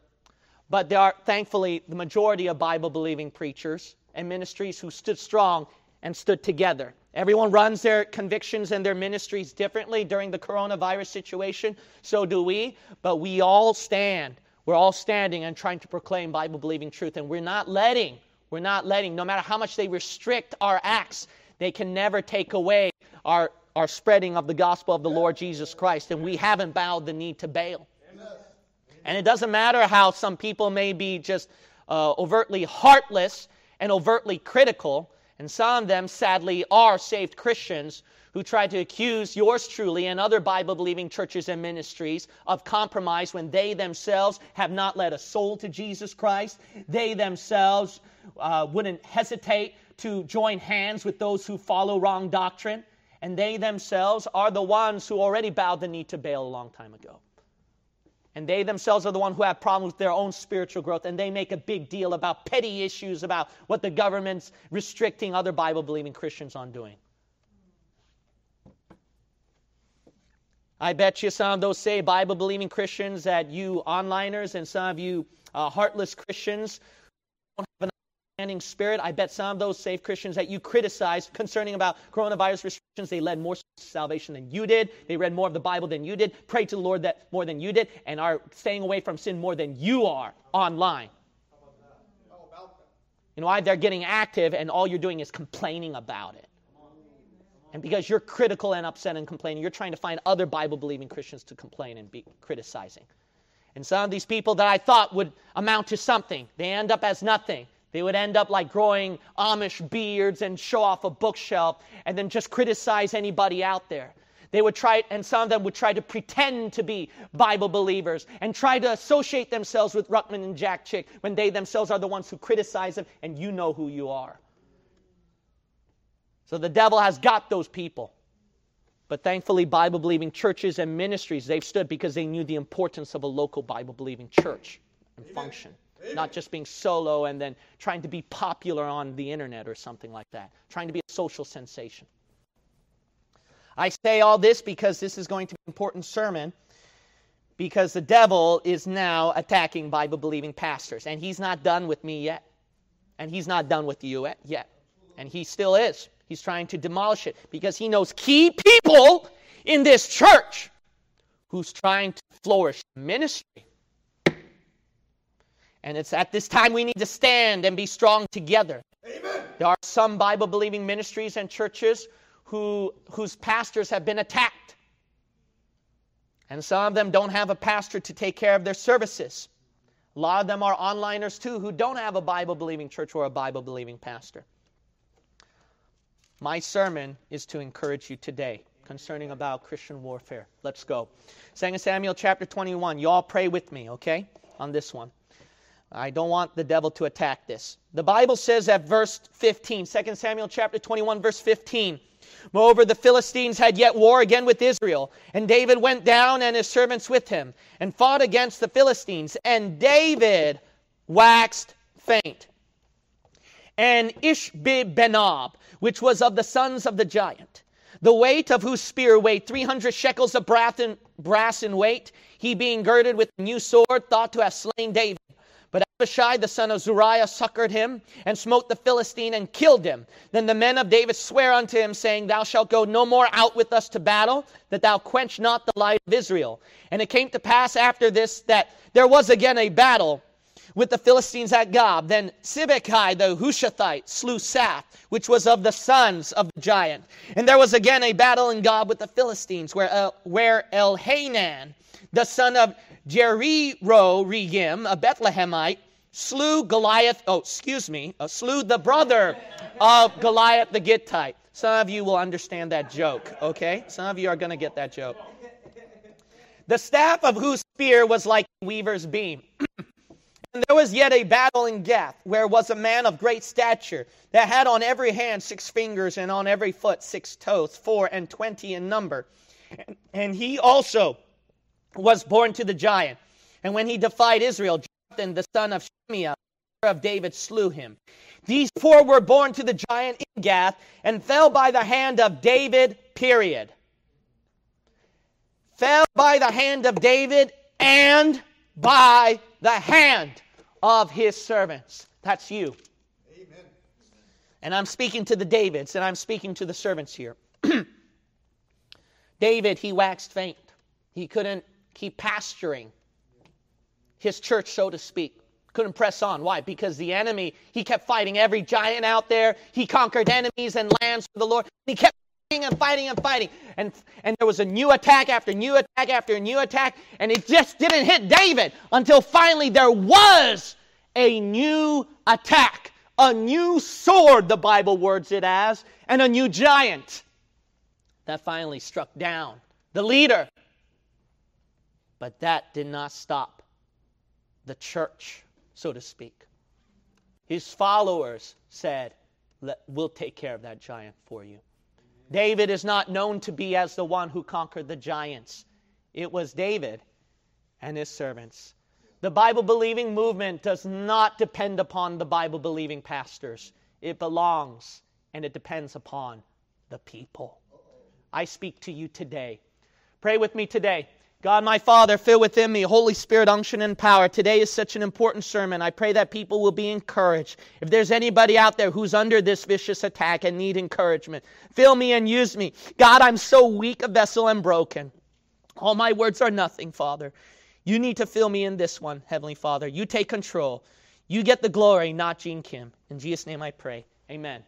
But 0.70 0.90
there 0.90 1.00
are, 1.00 1.16
thankfully, 1.26 1.84
the 1.88 1.96
majority 1.96 2.48
of 2.48 2.60
Bible 2.60 2.90
believing 2.90 3.32
preachers 3.32 3.96
and 4.14 4.28
ministries 4.28 4.80
who 4.80 4.92
stood 4.92 5.18
strong 5.18 5.68
and 6.04 6.16
stood 6.16 6.44
together. 6.44 6.94
Everyone 7.14 7.52
runs 7.52 7.82
their 7.82 8.06
convictions 8.06 8.72
and 8.72 8.86
their 8.86 8.96
ministries 8.96 9.54
differently 9.54 10.04
during 10.04 10.30
the 10.30 10.40
coronavirus 10.40 11.08
situation. 11.08 11.76
So 12.02 12.26
do 12.26 12.44
we. 12.44 12.78
But 13.02 13.18
we 13.18 13.42
all 13.42 13.74
stand 13.74 14.36
we're 14.68 14.76
all 14.76 14.92
standing 14.92 15.46
and 15.46 15.56
trying 15.56 15.80
to 15.80 15.88
proclaim 15.88 16.30
Bible 16.30 16.60
believing 16.60 16.92
truth. 16.92 17.16
And 17.16 17.28
we're 17.30 17.40
not 17.40 17.70
letting, 17.70 18.18
we're 18.52 18.60
not 18.60 18.86
letting, 18.86 19.16
no 19.16 19.24
matter 19.24 19.42
how 19.42 19.58
much 19.58 19.78
they 19.78 19.88
restrict 19.88 20.56
our 20.60 20.82
acts, 20.84 21.28
they 21.58 21.72
can 21.72 21.94
never 21.94 22.22
take 22.22 22.52
away 22.52 22.92
our, 23.24 23.52
our 23.78 23.88
spreading 23.88 24.36
of 24.36 24.46
the 24.46 24.54
gospel 24.54 24.94
of 24.94 25.04
the 25.04 25.10
Lord 25.10 25.38
Jesus 25.38 25.74
Christ. 25.74 26.12
And 26.12 26.22
we 26.22 26.36
haven't 26.36 26.74
bowed 26.74 27.06
the 27.06 27.14
knee 27.14 27.34
to 27.36 27.48
Baal. 27.48 27.88
And 29.06 29.18
it 29.18 29.24
doesn't 29.24 29.52
matter 29.52 29.88
how 29.88 30.12
some 30.12 30.36
people 30.36 30.70
may 30.70 30.92
be 30.92 31.18
just 31.18 31.50
uh, 31.88 32.12
overtly 32.18 32.64
heartless 32.66 33.48
and 33.80 33.90
overtly 33.90 34.38
critical, 34.38 35.10
and 35.40 35.50
some 35.50 35.84
of 35.84 35.88
them 35.88 36.10
sadly 36.10 36.66
are 36.72 36.98
saved 36.98 37.38
Christians 37.38 38.04
who 38.38 38.44
try 38.44 38.68
to 38.68 38.78
accuse 38.78 39.36
yours 39.36 39.68
truly 39.68 40.06
and 40.06 40.20
other 40.20 40.40
Bible 40.40 40.76
believing 40.76 41.10
churches 41.10 41.50
and 41.50 41.60
ministries 41.60 42.28
of 42.46 42.64
compromise 42.64 43.34
when 43.34 43.50
they 43.50 43.74
themselves 43.74 44.40
have 44.54 44.70
not 44.70 44.96
led 44.96 45.12
a 45.12 45.18
soul 45.18 45.58
to 45.58 45.68
Jesus 45.68 46.14
Christ. 46.14 46.62
They 46.88 47.16
themselves 47.16 48.00
uh, 48.40 48.68
wouldn't 48.72 49.04
hesitate 49.04 49.74
to 49.98 50.24
join 50.26 50.60
hands 50.60 51.04
with 51.04 51.18
those 51.18 51.48
who 51.48 51.58
follow 51.58 52.00
wrong 52.00 52.30
doctrine. 52.30 52.84
And 53.24 53.36
they 53.36 53.58
themselves 53.58 54.28
are 54.36 54.52
the 54.52 54.62
ones 54.62 55.08
who 55.08 55.20
already 55.20 55.50
bowed 55.50 55.80
the 55.80 55.88
knee 55.88 56.04
to 56.04 56.20
Baal 56.20 56.46
a 56.46 56.48
long 56.48 56.70
time 56.70 56.94
ago. 56.94 57.18
And 58.36 58.48
they 58.48 58.62
themselves 58.62 59.08
are 59.08 59.12
the 59.12 59.18
ones 59.18 59.36
who 59.36 59.42
have 59.42 59.60
problems 59.60 59.94
with 59.94 59.98
their 59.98 60.12
own 60.12 60.32
spiritual 60.32 60.84
growth, 60.84 61.06
and 61.06 61.18
they 61.18 61.32
make 61.32 61.52
a 61.52 61.58
big 61.58 61.90
deal 61.90 62.14
about 62.14 62.46
petty 62.46 62.84
issues 62.84 63.24
about 63.24 63.50
what 63.66 63.82
the 63.82 63.90
government's 63.90 64.52
restricting 64.70 65.34
other 65.34 65.52
Bible 65.52 65.82
believing 65.82 66.14
Christians 66.14 66.56
on 66.56 66.72
doing. 66.72 66.98
I 70.80 70.94
bet 70.94 71.24
you 71.24 71.32
some 71.32 71.54
of 71.54 71.62
those 71.62 71.78
say 71.78 72.02
Bible 72.02 72.36
believing 72.36 72.70
Christians 72.70 73.24
that 73.24 73.50
you 73.50 73.82
onliners 73.88 74.54
and 74.54 74.68
some 74.68 74.90
of 74.90 75.00
you 75.00 75.26
uh, 75.56 75.70
heartless 75.70 76.14
Christians 76.14 76.80
don't 77.58 77.66
have 77.80 77.88
an 77.88 77.90
understanding 78.38 78.62
spirit. 78.62 79.00
I 79.02 79.12
bet 79.12 79.32
some 79.32 79.56
of 79.56 79.60
those 79.60 79.80
saved 79.80 80.04
Christians 80.04 80.36
that 80.36 80.50
you 80.50 80.60
criticize 80.60 81.32
concerning 81.34 81.74
about 81.74 81.98
coronavirus 82.12 82.64
restrictions, 82.64 83.10
they 83.10 83.20
led 83.20 83.40
more 83.40 83.56
salvation 83.78 84.36
than 84.36 84.52
you 84.52 84.68
did. 84.68 84.92
They 85.08 85.18
read 85.18 85.34
more 85.34 85.48
of 85.48 85.54
the 85.54 85.60
Bible 85.60 85.88
than 85.88 86.04
you 86.04 86.16
did, 86.16 86.34
prayed 86.48 86.70
to 86.70 86.76
the 86.76 86.82
Lord 86.82 87.02
that 87.02 87.28
more 87.32 87.46
than 87.46 87.60
you 87.60 87.74
did, 87.74 87.88
and 88.06 88.20
are 88.20 88.40
staying 88.52 88.84
away 88.84 89.02
from 89.02 89.18
sin 89.18 89.40
more 89.40 89.56
than 89.56 89.76
you 89.80 90.06
are 90.06 90.34
online. 90.54 91.10
You 93.36 93.42
know 93.42 93.48
why? 93.48 93.62
They're 93.62 93.76
getting 93.76 94.04
active 94.04 94.54
and 94.54 94.70
all 94.70 94.88
you're 94.88 95.00
doing 95.00 95.20
is 95.20 95.32
complaining 95.32 95.96
about 95.96 96.36
it. 96.36 96.48
And 97.74 97.82
because 97.82 98.10
you're 98.10 98.20
critical 98.20 98.74
and 98.74 98.86
upset 98.86 99.18
and 99.18 99.28
complaining, 99.28 99.62
you're 99.62 99.70
trying 99.70 99.92
to 99.92 99.98
find 99.98 100.20
other 100.26 100.46
Bible 100.46 100.78
believing 100.78 101.10
Christians 101.10 101.44
to 101.46 101.56
complain 101.56 101.98
and 101.98 102.10
be 102.10 102.24
criticizing. 102.42 103.04
And 103.76 103.86
some 103.86 104.04
of 104.04 104.10
these 104.10 104.26
people 104.26 104.56
that 104.56 104.68
I 104.68 104.78
thought 104.78 105.14
would 105.14 105.32
amount 105.56 105.88
to 105.88 105.98
something, 105.98 106.48
they 106.58 106.72
end 106.72 106.92
up 106.92 107.04
as 107.04 107.22
nothing. 107.22 107.68
They 107.92 108.04
would 108.04 108.16
end 108.16 108.36
up 108.36 108.50
like 108.50 108.72
growing 108.72 109.20
Amish 109.38 109.88
beards 109.90 110.42
and 110.42 110.60
show 110.60 110.82
off 110.82 111.04
a 111.04 111.10
bookshelf 111.10 111.84
and 112.06 112.18
then 112.18 112.30
just 112.30 112.50
criticize 112.50 113.14
anybody 113.14 113.64
out 113.64 113.90
there. 113.90 114.14
They 114.52 114.62
would 114.62 114.76
try, 114.76 115.04
and 115.10 115.26
some 115.26 115.44
of 115.44 115.50
them 115.50 115.64
would 115.64 115.76
try 115.76 115.94
to 115.94 116.02
pretend 116.02 116.74
to 116.74 116.84
be 116.84 117.10
Bible 117.34 117.70
believers 117.70 118.28
and 118.42 118.56
try 118.56 118.80
to 118.80 118.92
associate 118.92 119.52
themselves 119.52 119.94
with 119.94 120.10
Ruckman 120.10 120.44
and 120.44 120.56
Jack 120.56 120.86
Chick 120.86 121.08
when 121.20 121.36
they 121.36 121.50
themselves 121.50 121.92
are 121.92 122.00
the 122.00 122.08
ones 122.08 122.30
who 122.30 122.38
criticize 122.38 122.96
them, 122.96 123.06
and 123.24 123.38
you 123.38 123.52
know 123.52 123.74
who 123.74 123.90
you 123.90 124.10
are. 124.10 124.40
So 126.48 126.58
the 126.58 126.70
devil 126.70 127.00
has 127.00 127.20
got 127.20 127.50
those 127.50 127.68
people. 127.68 128.14
But 129.10 129.24
thankfully, 129.24 129.66
Bible 129.66 130.00
believing 130.00 130.32
churches 130.32 130.80
and 130.80 130.98
ministries, 130.98 131.46
they've 131.46 131.64
stood 131.64 131.88
because 131.88 132.16
they 132.16 132.26
knew 132.26 132.44
the 132.44 132.56
importance 132.56 133.16
of 133.16 133.24
a 133.24 133.28
local 133.28 133.62
Bible 133.62 133.94
believing 133.94 134.30
church 134.30 134.80
and 135.18 135.26
Amen. 135.26 135.36
function. 135.36 135.76
Amen. 136.02 136.16
Not 136.16 136.32
just 136.32 136.52
being 136.52 136.66
solo 136.66 137.26
and 137.26 137.40
then 137.40 137.56
trying 137.80 138.02
to 138.02 138.08
be 138.08 138.22
popular 138.24 138.86
on 138.86 139.16
the 139.16 139.32
internet 139.32 139.68
or 139.68 139.76
something 139.76 140.12
like 140.12 140.30
that, 140.32 140.52
trying 140.70 140.88
to 140.88 140.94
be 140.94 141.00
a 141.00 141.12
social 141.12 141.46
sensation. 141.46 142.08
I 143.78 143.90
say 143.90 144.22
all 144.22 144.38
this 144.38 144.62
because 144.62 145.00
this 145.00 145.18
is 145.18 145.28
going 145.28 145.48
to 145.48 145.56
be 145.56 145.60
an 145.68 145.72
important 145.72 146.06
sermon 146.06 146.52
because 147.58 147.94
the 147.94 148.02
devil 148.02 148.62
is 148.64 148.88
now 148.88 149.34
attacking 149.36 149.90
Bible 149.90 150.18
believing 150.18 150.54
pastors. 150.54 151.08
And 151.08 151.20
he's 151.20 151.40
not 151.40 151.64
done 151.64 151.88
with 151.88 152.04
me 152.04 152.24
yet. 152.24 152.44
And 153.20 153.32
he's 153.32 153.48
not 153.48 153.68
done 153.68 153.86
with 153.86 154.04
you 154.04 154.28
yet. 154.46 154.70
And 155.18 155.28
he 155.28 155.44
still 155.44 155.76
is. 155.76 156.10
He's 156.28 156.42
trying 156.42 156.68
to 156.68 156.78
demolish 156.78 157.26
it 157.28 157.36
because 157.52 157.78
he 157.78 157.88
knows 157.88 158.14
key 158.14 158.52
people 158.52 159.30
in 159.66 159.84
this 159.84 160.08
church 160.08 160.70
who's 161.48 161.72
trying 161.72 162.14
to 162.14 162.22
flourish 162.44 162.82
ministry. 162.96 163.66
And 165.84 165.98
it's 165.98 166.12
at 166.12 166.32
this 166.34 166.48
time 166.50 166.74
we 166.74 166.84
need 166.84 166.98
to 166.98 167.06
stand 167.06 167.66
and 167.66 167.78
be 167.78 167.86
strong 167.86 168.26
together. 168.32 168.82
Amen. 169.06 169.42
There 169.58 169.68
are 169.68 169.78
some 169.82 170.18
Bible 170.18 170.48
believing 170.48 170.86
ministries 170.86 171.38
and 171.38 171.50
churches 171.50 172.08
who, 172.44 172.94
whose 173.12 173.38
pastors 173.38 173.90
have 173.90 174.04
been 174.04 174.20
attacked. 174.20 174.76
And 176.50 176.64
some 176.64 176.88
of 176.88 176.94
them 176.94 177.10
don't 177.12 177.30
have 177.30 177.50
a 177.50 177.56
pastor 177.56 178.00
to 178.02 178.14
take 178.14 178.36
care 178.36 178.56
of 178.56 178.66
their 178.66 178.74
services. 178.74 179.48
A 180.16 180.20
lot 180.20 180.42
of 180.42 180.48
them 180.48 180.64
are 180.64 180.76
onliners 180.76 181.40
too 181.40 181.60
who 181.60 181.72
don't 181.72 181.98
have 181.98 182.16
a 182.16 182.22
Bible 182.22 182.56
believing 182.56 182.90
church 182.90 183.16
or 183.16 183.26
a 183.26 183.30
Bible 183.30 183.62
believing 183.62 183.98
pastor. 183.98 184.46
My 186.40 186.60
sermon 186.60 187.18
is 187.32 187.48
to 187.48 187.60
encourage 187.60 188.12
you 188.12 188.16
today 188.16 188.62
concerning 188.86 189.32
about 189.32 189.64
Christian 189.64 190.04
warfare. 190.04 190.48
Let's 190.62 190.84
go. 190.84 191.08
2 191.56 191.80
Samuel 191.80 192.14
chapter 192.14 192.46
21. 192.46 193.00
You 193.00 193.10
all 193.10 193.24
pray 193.24 193.48
with 193.48 193.72
me, 193.72 193.90
okay? 193.90 194.30
On 194.60 194.72
this 194.72 194.94
one. 194.94 195.10
I 195.92 196.12
don't 196.12 196.30
want 196.30 196.56
the 196.56 196.64
devil 196.64 196.92
to 196.92 197.06
attack 197.06 197.48
this. 197.48 197.78
The 197.96 198.04
Bible 198.04 198.36
says 198.36 198.70
at 198.70 198.88
verse 198.88 199.20
15, 199.34 199.88
2 199.88 200.16
Samuel 200.16 200.48
chapter 200.48 200.78
21, 200.78 201.22
verse 201.24 201.40
15. 201.40 202.00
Moreover, 202.54 202.86
the 202.86 202.94
Philistines 202.94 203.58
had 203.58 203.76
yet 203.76 203.96
war 203.96 204.22
again 204.22 204.46
with 204.46 204.62
Israel, 204.62 205.12
and 205.34 205.48
David 205.48 205.82
went 205.82 206.06
down 206.06 206.44
and 206.44 206.56
his 206.56 206.68
servants 206.68 207.10
with 207.10 207.28
him, 207.28 207.54
and 207.80 207.96
fought 207.96 208.22
against 208.22 208.60
the 208.60 208.68
Philistines, 208.68 209.38
and 209.44 209.80
David 209.80 210.60
waxed 211.08 211.74
faint. 211.98 212.48
And 213.78 214.14
Ishbi-benob, 214.22 215.54
which 215.80 216.02
was 216.02 216.22
of 216.22 216.36
the 216.36 216.44
sons 216.44 216.86
of 216.86 216.98
the 216.98 217.06
giant, 217.06 217.64
the 218.02 218.14
weight 218.14 218.52
of 218.52 218.64
whose 218.64 218.82
spear 218.82 219.20
weighed 219.20 219.46
300 219.46 219.94
shekels 219.94 220.34
of 220.36 220.46
brass 220.46 221.64
in 221.64 221.78
weight, 221.78 222.12
he 222.38 222.56
being 222.56 222.84
girded 222.84 223.16
with 223.16 223.30
a 223.38 223.42
new 223.42 223.60
sword, 223.60 224.10
thought 224.10 224.34
to 224.34 224.44
have 224.44 224.54
slain 224.54 224.92
David. 224.94 225.20
But 225.70 225.84
Abishai 226.00 226.38
the 226.38 226.48
son 226.48 226.72
of 226.72 226.82
Zeruiah 226.82 227.28
succored 227.28 227.72
him 227.72 228.02
and 228.26 228.38
smote 228.38 228.70
the 228.70 228.76
Philistine 228.76 229.34
and 229.34 229.52
killed 229.52 229.84
him. 229.84 230.08
Then 230.32 230.46
the 230.46 230.56
men 230.56 230.78
of 230.78 230.90
David 230.90 231.16
swear 231.16 231.54
unto 231.54 231.78
him, 231.78 231.94
saying, 231.94 232.28
Thou 232.28 232.44
shalt 232.44 232.70
go 232.70 232.84
no 232.84 233.06
more 233.06 233.28
out 233.32 233.56
with 233.56 233.74
us 233.74 233.90
to 233.90 234.00
battle, 234.00 234.46
that 234.70 234.82
thou 234.82 234.98
quench 234.98 235.40
not 235.40 235.66
the 235.66 235.74
light 235.76 236.00
of 236.08 236.14
Israel. 236.14 236.62
And 236.92 237.02
it 237.02 237.10
came 237.10 237.30
to 237.30 237.40
pass 237.40 237.76
after 237.76 238.10
this 238.10 238.42
that 238.42 238.70
there 238.94 239.08
was 239.08 239.30
again 239.30 239.58
a 239.58 239.70
battle 239.70 240.24
with 240.78 240.92
the 240.92 240.98
Philistines 240.98 241.52
at 241.52 241.72
Gob. 241.72 242.08
Then 242.08 242.32
Sibbechai 242.44 243.18
the 243.18 243.36
Hushathite 243.36 244.08
slew 244.08 244.38
Saph, 244.38 244.84
which 245.10 245.28
was 245.28 245.48
of 245.48 245.64
the 245.64 245.72
sons 245.72 246.34
of 246.34 246.52
the 246.54 246.62
giant. 246.62 247.04
And 247.36 247.48
there 247.50 247.58
was 247.58 247.74
again 247.74 248.04
a 248.04 248.14
battle 248.14 248.52
in 248.52 248.62
Gob 248.62 248.88
with 248.88 249.00
the 249.00 249.08
Philistines, 249.08 249.74
where, 249.74 249.92
uh, 249.92 250.12
where 250.24 250.66
Elhanan, 250.72 251.74
the 252.14 252.24
son 252.24 252.56
of 252.56 252.76
Regim, 253.10 254.86
a 254.92 254.96
Bethlehemite, 254.96 255.80
slew 256.12 256.64
Goliath, 256.64 257.24
oh, 257.28 257.40
excuse 257.40 257.90
me, 257.90 258.14
uh, 258.20 258.28
slew 258.28 258.62
the 258.62 258.78
brother 258.78 259.36
of 259.82 260.20
Goliath 260.20 260.70
the 260.70 260.80
Gittite. 260.80 261.36
Some 261.54 261.74
of 261.82 261.90
you 261.90 262.04
will 262.04 262.18
understand 262.18 262.72
that 262.72 262.92
joke, 262.92 263.34
okay? 263.42 263.84
Some 263.88 264.06
of 264.06 264.20
you 264.20 264.30
are 264.30 264.36
going 264.36 264.52
to 264.52 264.58
get 264.58 264.76
that 264.76 264.94
joke. 264.94 265.18
The 266.68 266.78
staff 266.78 267.24
of 267.24 267.36
whose 267.36 267.62
spear 267.74 268.06
was 268.06 268.28
like 268.28 268.46
a 268.62 268.66
weaver's 268.66 269.08
beam. 269.08 269.42
and 270.54 270.64
there 270.68 270.76
was 270.76 270.94
yet 270.94 271.14
a 271.14 271.24
battle 271.24 271.66
in 271.66 271.84
Gath, 271.84 272.16
where 272.24 272.48
was 272.48 272.70
a 272.70 272.76
man 272.76 273.06
of 273.06 273.20
great 273.20 273.44
stature, 273.44 274.08
that 274.32 274.48
had 274.48 274.68
on 274.68 274.82
every 274.82 275.12
hand 275.12 275.44
six 275.44 275.70
fingers, 275.70 276.18
and 276.18 276.32
on 276.32 276.48
every 276.48 276.72
foot 276.72 277.04
six 277.04 277.36
toes, 277.36 277.76
four 277.76 278.10
and 278.12 278.30
twenty 278.30 278.74
in 278.74 278.90
number. 278.90 279.28
And, 280.14 280.36
he 280.36 280.58
also 280.60 281.18
was 281.96 282.24
born 282.24 282.54
to 282.54 282.64
the 282.64 282.74
giant. 282.74 283.20
And 283.64 283.74
when 283.74 283.88
he 283.88 283.98
defied 283.98 284.42
Israel, 284.42 284.82
Jonathan, 285.12 285.34
the 285.34 285.46
son 285.54 285.74
of 285.74 285.88
Shimeah, 286.10 286.36
of 286.84 287.02
David, 287.02 287.34
slew 287.34 287.70
him. 287.70 287.98
These 288.46 288.70
four 288.80 289.04
were 289.04 289.20
born 289.20 289.52
to 289.54 289.64
the 289.64 289.74
giant 289.74 290.24
in 290.36 290.42
Gath 290.42 290.80
and 291.04 291.22
fell 291.22 291.50
by 291.50 291.72
the 291.72 291.84
hand 291.84 292.20
of 292.20 292.40
David, 292.40 292.98
period. 293.14 293.70
Fell 295.76 296.06
by 296.16 296.40
the 296.40 296.52
hand 296.52 296.86
of 296.86 297.00
David 297.02 297.52
and 297.80 298.42
by 298.78 299.40
the 299.62 299.72
hand 299.72 300.42
of 300.84 301.12
his 301.12 301.36
servants. 301.36 302.08
That's 302.22 302.52
you. 302.52 302.76
Amen. 303.36 303.66
And 304.62 304.76
I'm 304.76 304.86
speaking 304.86 305.26
to 305.26 305.36
the 305.36 305.46
Davids 305.46 305.96
and 305.96 306.04
I'm 306.04 306.16
speaking 306.16 306.54
to 306.56 306.66
the 306.66 306.74
servants 306.74 307.14
here. 307.14 307.36
David, 309.40 309.78
he 309.78 309.92
waxed 309.92 310.34
faint. 310.34 310.58
He 311.14 311.28
couldn't 311.28 311.64
keep 311.94 312.18
pasturing 312.18 312.92
his 314.20 314.40
church, 314.40 314.72
so 314.72 314.90
to 314.90 314.98
speak. 314.98 315.40
Couldn't 315.74 315.94
press 315.94 316.24
on. 316.24 316.42
Why? 316.42 316.62
Because 316.62 316.98
the 316.98 317.14
enemy, 317.14 317.54
he 317.72 317.84
kept 317.84 318.08
fighting 318.08 318.38
every 318.38 318.64
giant 318.64 319.06
out 319.06 319.30
there. 319.30 319.56
He 319.72 319.86
conquered 319.86 320.30
enemies 320.30 320.76
and 320.76 320.92
lands 321.02 321.28
for 321.32 321.40
the 321.40 321.46
Lord. 321.46 321.66
He 321.86 321.96
kept 321.96 322.16
and 322.52 322.78
fighting 322.78 323.10
and 323.10 323.22
fighting. 323.22 323.50
And, 323.76 323.92
and 324.24 324.36
there 324.40 324.48
was 324.48 324.60
a 324.60 324.66
new 324.66 324.92
attack 324.92 325.30
after 325.30 325.54
new 325.54 325.76
attack 325.76 326.10
after 326.10 326.40
new 326.40 326.60
attack. 326.60 326.98
And 327.20 327.32
it 327.32 327.46
just 327.46 327.78
didn't 327.78 328.06
hit 328.06 328.30
David 328.30 328.72
until 328.92 329.22
finally 329.22 329.70
there 329.70 329.92
was 329.92 330.76
a 331.16 331.40
new 331.40 332.08
attack. 332.26 332.92
A 333.20 333.34
new 333.34 333.80
sword, 333.80 334.48
the 334.48 334.58
Bible 334.58 334.98
words 334.98 335.32
it 335.32 335.44
as, 335.44 335.84
and 336.08 336.22
a 336.22 336.28
new 336.28 336.48
giant 336.48 337.24
that 338.26 338.42
finally 338.42 338.80
struck 338.80 339.10
down 339.18 339.60
the 339.94 340.04
leader 340.04 340.48
but 342.20 342.40
that 342.40 342.74
did 342.74 342.88
not 342.88 343.12
stop 343.12 343.62
the 344.66 344.76
church, 344.76 345.44
so 345.76 345.94
to 345.94 346.02
speak. 346.02 346.46
His 347.46 347.74
followers 347.74 348.56
said, 348.70 349.14
We'll 349.88 350.10
take 350.10 350.36
care 350.36 350.54
of 350.54 350.62
that 350.64 350.80
giant 350.80 351.16
for 351.26 351.44
you. 351.44 351.60
David 352.32 352.70
is 352.70 352.84
not 352.84 353.10
known 353.10 353.40
to 353.42 353.52
be 353.52 353.76
as 353.76 353.96
the 353.96 354.06
one 354.06 354.30
who 354.30 354.44
conquered 354.44 354.88
the 354.88 354.96
giants, 354.96 355.66
it 356.14 356.32
was 356.32 356.54
David 356.54 357.02
and 357.82 357.96
his 357.96 358.10
servants. 358.10 358.74
The 359.22 359.32
Bible 359.32 359.64
believing 359.64 360.14
movement 360.14 360.62
does 360.62 360.86
not 360.86 361.38
depend 361.38 361.80
upon 361.80 362.18
the 362.18 362.26
Bible 362.26 362.60
believing 362.60 363.02
pastors, 363.02 363.72
it 364.02 364.20
belongs 364.20 365.02
and 365.34 365.46
it 365.46 365.54
depends 365.54 365.96
upon 365.96 366.44
the 366.90 367.00
people. 367.00 367.60
I 368.34 368.46
speak 368.46 368.80
to 368.82 368.92
you 368.92 369.08
today. 369.08 369.62
Pray 370.22 370.38
with 370.38 370.54
me 370.56 370.68
today. 370.68 371.08
God, 371.44 371.64
my 371.64 371.78
Father, 371.78 372.18
fill 372.18 372.40
within 372.40 372.72
me 372.72 372.82
Holy 372.82 373.14
Spirit 373.14 373.48
unction 373.48 373.84
and 373.84 373.96
power. 373.96 374.28
Today 374.28 374.60
is 374.60 374.72
such 374.72 374.96
an 374.96 375.04
important 375.04 375.44
sermon. 375.44 375.84
I 375.84 375.92
pray 375.92 376.12
that 376.14 376.32
people 376.32 376.64
will 376.64 376.72
be 376.72 376.90
encouraged. 376.90 377.60
If 377.80 377.92
there's 377.92 378.10
anybody 378.10 378.58
out 378.58 378.76
there 378.76 378.90
who's 378.90 379.14
under 379.14 379.40
this 379.40 379.64
vicious 379.64 380.04
attack 380.04 380.46
and 380.46 380.58
need 380.58 380.78
encouragement, 380.78 381.46
fill 381.72 381.96
me 381.96 382.14
and 382.14 382.28
use 382.28 382.58
me. 382.58 382.74
God, 382.98 383.22
I'm 383.22 383.38
so 383.38 383.68
weak 383.68 384.02
a 384.02 384.08
vessel 384.08 384.48
and 384.48 384.64
broken. 384.64 385.12
All 385.78 385.94
my 385.94 386.12
words 386.12 386.42
are 386.42 386.50
nothing, 386.50 386.92
Father. 386.92 387.32
You 387.84 388.00
need 388.00 388.18
to 388.18 388.26
fill 388.26 388.50
me 388.50 388.64
in 388.64 388.76
this 388.76 389.00
one, 389.00 389.22
Heavenly 389.28 389.56
Father. 389.56 389.88
You 389.88 390.08
take 390.08 390.28
control. 390.28 390.84
You 391.28 391.44
get 391.44 391.62
the 391.62 391.70
glory, 391.70 392.14
not 392.14 392.40
Gene 392.40 392.64
Kim. 392.64 392.92
In 393.12 393.20
Jesus' 393.20 393.46
name 393.46 393.62
I 393.62 393.70
pray. 393.70 394.06
Amen. 394.32 394.64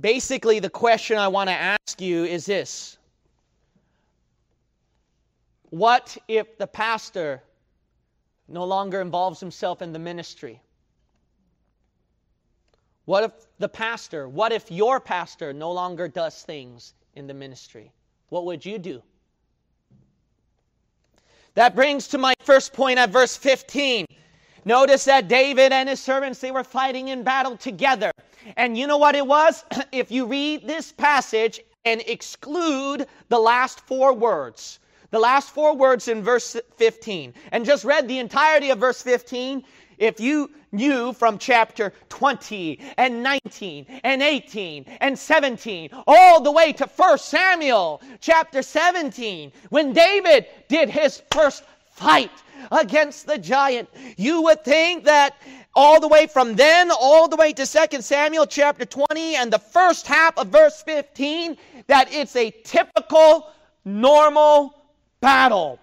Basically, 0.00 0.58
the 0.58 0.70
question 0.70 1.18
I 1.18 1.28
want 1.28 1.48
to 1.48 1.54
ask 1.54 2.00
you 2.00 2.24
is 2.24 2.46
this 2.46 2.98
What 5.70 6.16
if 6.28 6.58
the 6.58 6.66
pastor 6.66 7.42
no 8.48 8.64
longer 8.64 9.00
involves 9.00 9.40
himself 9.40 9.82
in 9.82 9.92
the 9.92 9.98
ministry? 9.98 10.60
What 13.06 13.22
if 13.22 13.32
the 13.58 13.68
pastor, 13.68 14.28
what 14.28 14.52
if 14.52 14.70
your 14.70 14.98
pastor 14.98 15.52
no 15.52 15.70
longer 15.70 16.08
does 16.08 16.42
things 16.42 16.94
in 17.14 17.26
the 17.26 17.34
ministry? 17.34 17.92
What 18.30 18.44
would 18.46 18.66
you 18.66 18.78
do? 18.78 19.02
That 21.54 21.74
brings 21.74 22.08
to 22.08 22.18
my 22.18 22.34
first 22.40 22.72
point 22.72 22.98
at 22.98 23.10
verse 23.10 23.36
15. 23.36 24.06
Notice 24.66 25.04
that 25.04 25.28
David 25.28 25.72
and 25.72 25.88
his 25.88 26.00
servants, 26.00 26.40
they 26.40 26.50
were 26.50 26.64
fighting 26.64 27.06
in 27.06 27.22
battle 27.22 27.56
together. 27.56 28.10
And 28.56 28.76
you 28.76 28.88
know 28.88 28.98
what 28.98 29.14
it 29.14 29.24
was? 29.24 29.64
if 29.92 30.10
you 30.10 30.26
read 30.26 30.66
this 30.66 30.90
passage 30.90 31.60
and 31.84 32.02
exclude 32.08 33.06
the 33.28 33.38
last 33.38 33.80
four 33.86 34.12
words, 34.12 34.80
the 35.12 35.20
last 35.20 35.50
four 35.50 35.76
words 35.76 36.08
in 36.08 36.20
verse 36.20 36.56
15, 36.74 37.32
and 37.52 37.64
just 37.64 37.84
read 37.84 38.08
the 38.08 38.18
entirety 38.18 38.70
of 38.70 38.78
verse 38.78 39.00
15, 39.00 39.62
if 39.98 40.18
you 40.18 40.50
knew 40.72 41.12
from 41.12 41.38
chapter 41.38 41.92
20 42.08 42.80
and 42.98 43.22
19 43.22 43.86
and 44.02 44.20
18 44.20 44.84
and 45.00 45.16
17 45.16 45.90
all 46.08 46.42
the 46.42 46.50
way 46.50 46.72
to 46.72 46.86
1 46.86 47.18
Samuel 47.18 48.02
chapter 48.20 48.62
17 48.62 49.52
when 49.70 49.92
David 49.94 50.44
did 50.68 50.90
his 50.90 51.22
first 51.30 51.62
fight 51.92 52.30
against 52.70 53.26
the 53.26 53.38
giant. 53.38 53.88
You 54.16 54.42
would 54.42 54.64
think 54.64 55.04
that 55.04 55.36
all 55.74 56.00
the 56.00 56.08
way 56.08 56.26
from 56.26 56.56
then 56.56 56.90
all 56.90 57.28
the 57.28 57.36
way 57.36 57.52
to 57.52 57.66
2 57.66 58.00
Samuel 58.00 58.46
chapter 58.46 58.84
20 58.84 59.36
and 59.36 59.52
the 59.52 59.58
first 59.58 60.06
half 60.06 60.38
of 60.38 60.48
verse 60.48 60.82
15 60.82 61.56
that 61.86 62.12
it's 62.12 62.34
a 62.36 62.50
typical 62.64 63.50
normal 63.84 64.74
battle. 65.20 65.78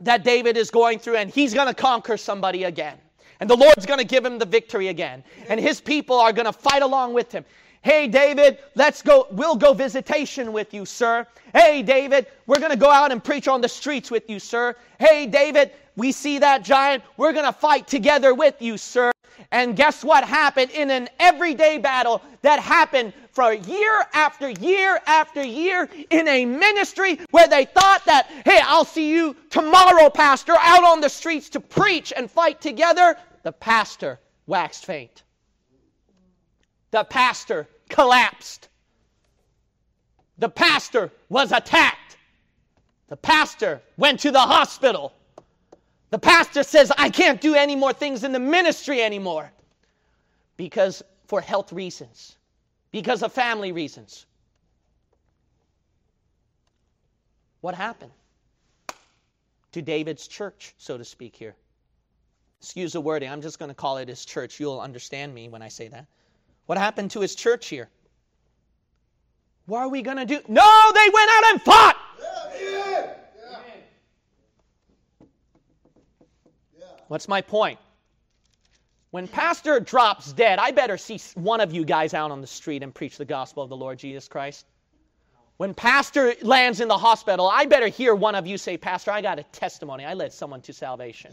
that 0.00 0.22
David 0.22 0.56
is 0.56 0.70
going 0.70 0.98
through, 0.98 1.16
and 1.16 1.30
he's 1.30 1.52
going 1.54 1.66
to 1.66 1.74
conquer 1.74 2.16
somebody 2.16 2.64
again. 2.64 2.96
And 3.40 3.48
the 3.48 3.56
Lord's 3.56 3.86
going 3.86 3.98
to 3.98 4.06
give 4.06 4.24
him 4.24 4.38
the 4.38 4.46
victory 4.46 4.88
again. 4.88 5.24
And 5.48 5.60
his 5.60 5.80
people 5.80 6.18
are 6.18 6.32
going 6.32 6.46
to 6.46 6.52
fight 6.52 6.82
along 6.82 7.14
with 7.14 7.32
him. 7.32 7.44
Hey, 7.82 8.08
David, 8.08 8.58
let's 8.74 9.02
go. 9.02 9.26
We'll 9.30 9.56
go 9.56 9.72
visitation 9.72 10.52
with 10.52 10.74
you, 10.74 10.84
sir. 10.84 11.26
Hey, 11.54 11.82
David, 11.82 12.26
we're 12.46 12.58
going 12.58 12.72
to 12.72 12.76
go 12.76 12.90
out 12.90 13.12
and 13.12 13.22
preach 13.22 13.48
on 13.48 13.60
the 13.60 13.68
streets 13.68 14.10
with 14.10 14.28
you, 14.28 14.38
sir. 14.38 14.74
Hey, 14.98 15.26
David, 15.26 15.72
we 15.96 16.12
see 16.12 16.38
that 16.38 16.64
giant. 16.64 17.02
We're 17.16 17.32
going 17.32 17.44
to 17.46 17.52
fight 17.52 17.86
together 17.86 18.34
with 18.34 18.60
you, 18.60 18.76
sir. 18.78 19.12
And 19.52 19.76
guess 19.76 20.04
what 20.04 20.24
happened 20.24 20.72
in 20.72 20.90
an 20.90 21.08
everyday 21.20 21.78
battle 21.78 22.22
that 22.42 22.58
happened 22.58 23.12
for 23.30 23.52
year 23.52 24.04
after 24.12 24.50
year 24.50 25.00
after 25.06 25.42
year 25.44 25.88
in 26.10 26.26
a 26.26 26.44
ministry 26.44 27.20
where 27.30 27.46
they 27.46 27.64
thought 27.64 28.04
that, 28.06 28.26
hey, 28.44 28.60
I'll 28.64 28.84
see 28.84 29.10
you 29.10 29.36
tomorrow, 29.50 30.10
Pastor, 30.10 30.54
out 30.58 30.84
on 30.84 31.00
the 31.00 31.08
streets 31.08 31.48
to 31.50 31.60
preach 31.60 32.12
and 32.16 32.30
fight 32.30 32.60
together? 32.60 33.16
The 33.44 33.52
pastor 33.52 34.18
waxed 34.46 34.84
faint. 34.84 35.22
The 36.90 37.04
pastor 37.04 37.68
collapsed. 37.88 38.68
The 40.38 40.48
pastor 40.48 41.10
was 41.28 41.52
attacked. 41.52 42.16
The 43.08 43.16
pastor 43.16 43.80
went 43.96 44.20
to 44.20 44.30
the 44.30 44.40
hospital. 44.40 45.12
The 46.10 46.18
pastor 46.18 46.62
says, 46.62 46.92
I 46.96 47.10
can't 47.10 47.40
do 47.40 47.54
any 47.54 47.76
more 47.76 47.92
things 47.92 48.24
in 48.24 48.32
the 48.32 48.38
ministry 48.38 49.02
anymore 49.02 49.50
because 50.56 51.02
for 51.26 51.40
health 51.40 51.72
reasons, 51.72 52.36
because 52.90 53.22
of 53.22 53.32
family 53.32 53.72
reasons. 53.72 54.26
What 57.60 57.74
happened 57.74 58.12
to 59.72 59.82
David's 59.82 60.28
church, 60.28 60.74
so 60.78 60.96
to 60.96 61.04
speak, 61.04 61.36
here? 61.36 61.54
Excuse 62.60 62.92
the 62.92 63.00
wording, 63.00 63.30
I'm 63.30 63.42
just 63.42 63.58
going 63.58 63.68
to 63.68 63.74
call 63.74 63.98
it 63.98 64.08
his 64.08 64.24
church. 64.24 64.58
You'll 64.58 64.80
understand 64.80 65.34
me 65.34 65.48
when 65.48 65.62
I 65.62 65.68
say 65.68 65.88
that. 65.88 66.06
What 66.68 66.76
happened 66.76 67.12
to 67.12 67.20
his 67.20 67.34
church 67.34 67.68
here? 67.68 67.88
What 69.64 69.78
are 69.78 69.88
we 69.88 70.02
going 70.02 70.18
to 70.18 70.26
do? 70.26 70.38
No, 70.48 70.92
they 70.94 71.08
went 71.14 71.30
out 71.30 71.44
and 71.46 71.62
fought. 71.62 71.96
What's 77.06 77.26
my 77.26 77.40
point? 77.40 77.78
When 79.12 79.26
pastor 79.26 79.80
drops 79.80 80.34
dead, 80.34 80.58
I 80.58 80.72
better 80.72 80.98
see 80.98 81.18
one 81.36 81.62
of 81.62 81.72
you 81.72 81.86
guys 81.86 82.12
out 82.12 82.30
on 82.30 82.42
the 82.42 82.46
street 82.46 82.82
and 82.82 82.94
preach 82.94 83.16
the 83.16 83.24
gospel 83.24 83.62
of 83.62 83.70
the 83.70 83.76
Lord 83.76 83.98
Jesus 83.98 84.28
Christ. 84.28 84.66
When 85.58 85.74
pastor 85.74 86.34
lands 86.42 86.80
in 86.80 86.86
the 86.86 86.96
hospital, 86.96 87.48
I 87.48 87.66
better 87.66 87.88
hear 87.88 88.14
one 88.14 88.36
of 88.36 88.46
you 88.46 88.56
say, 88.56 88.76
Pastor, 88.76 89.10
I 89.10 89.20
got 89.20 89.40
a 89.40 89.42
testimony. 89.42 90.04
I 90.04 90.14
led 90.14 90.32
someone 90.32 90.60
to 90.62 90.72
salvation. 90.72 91.32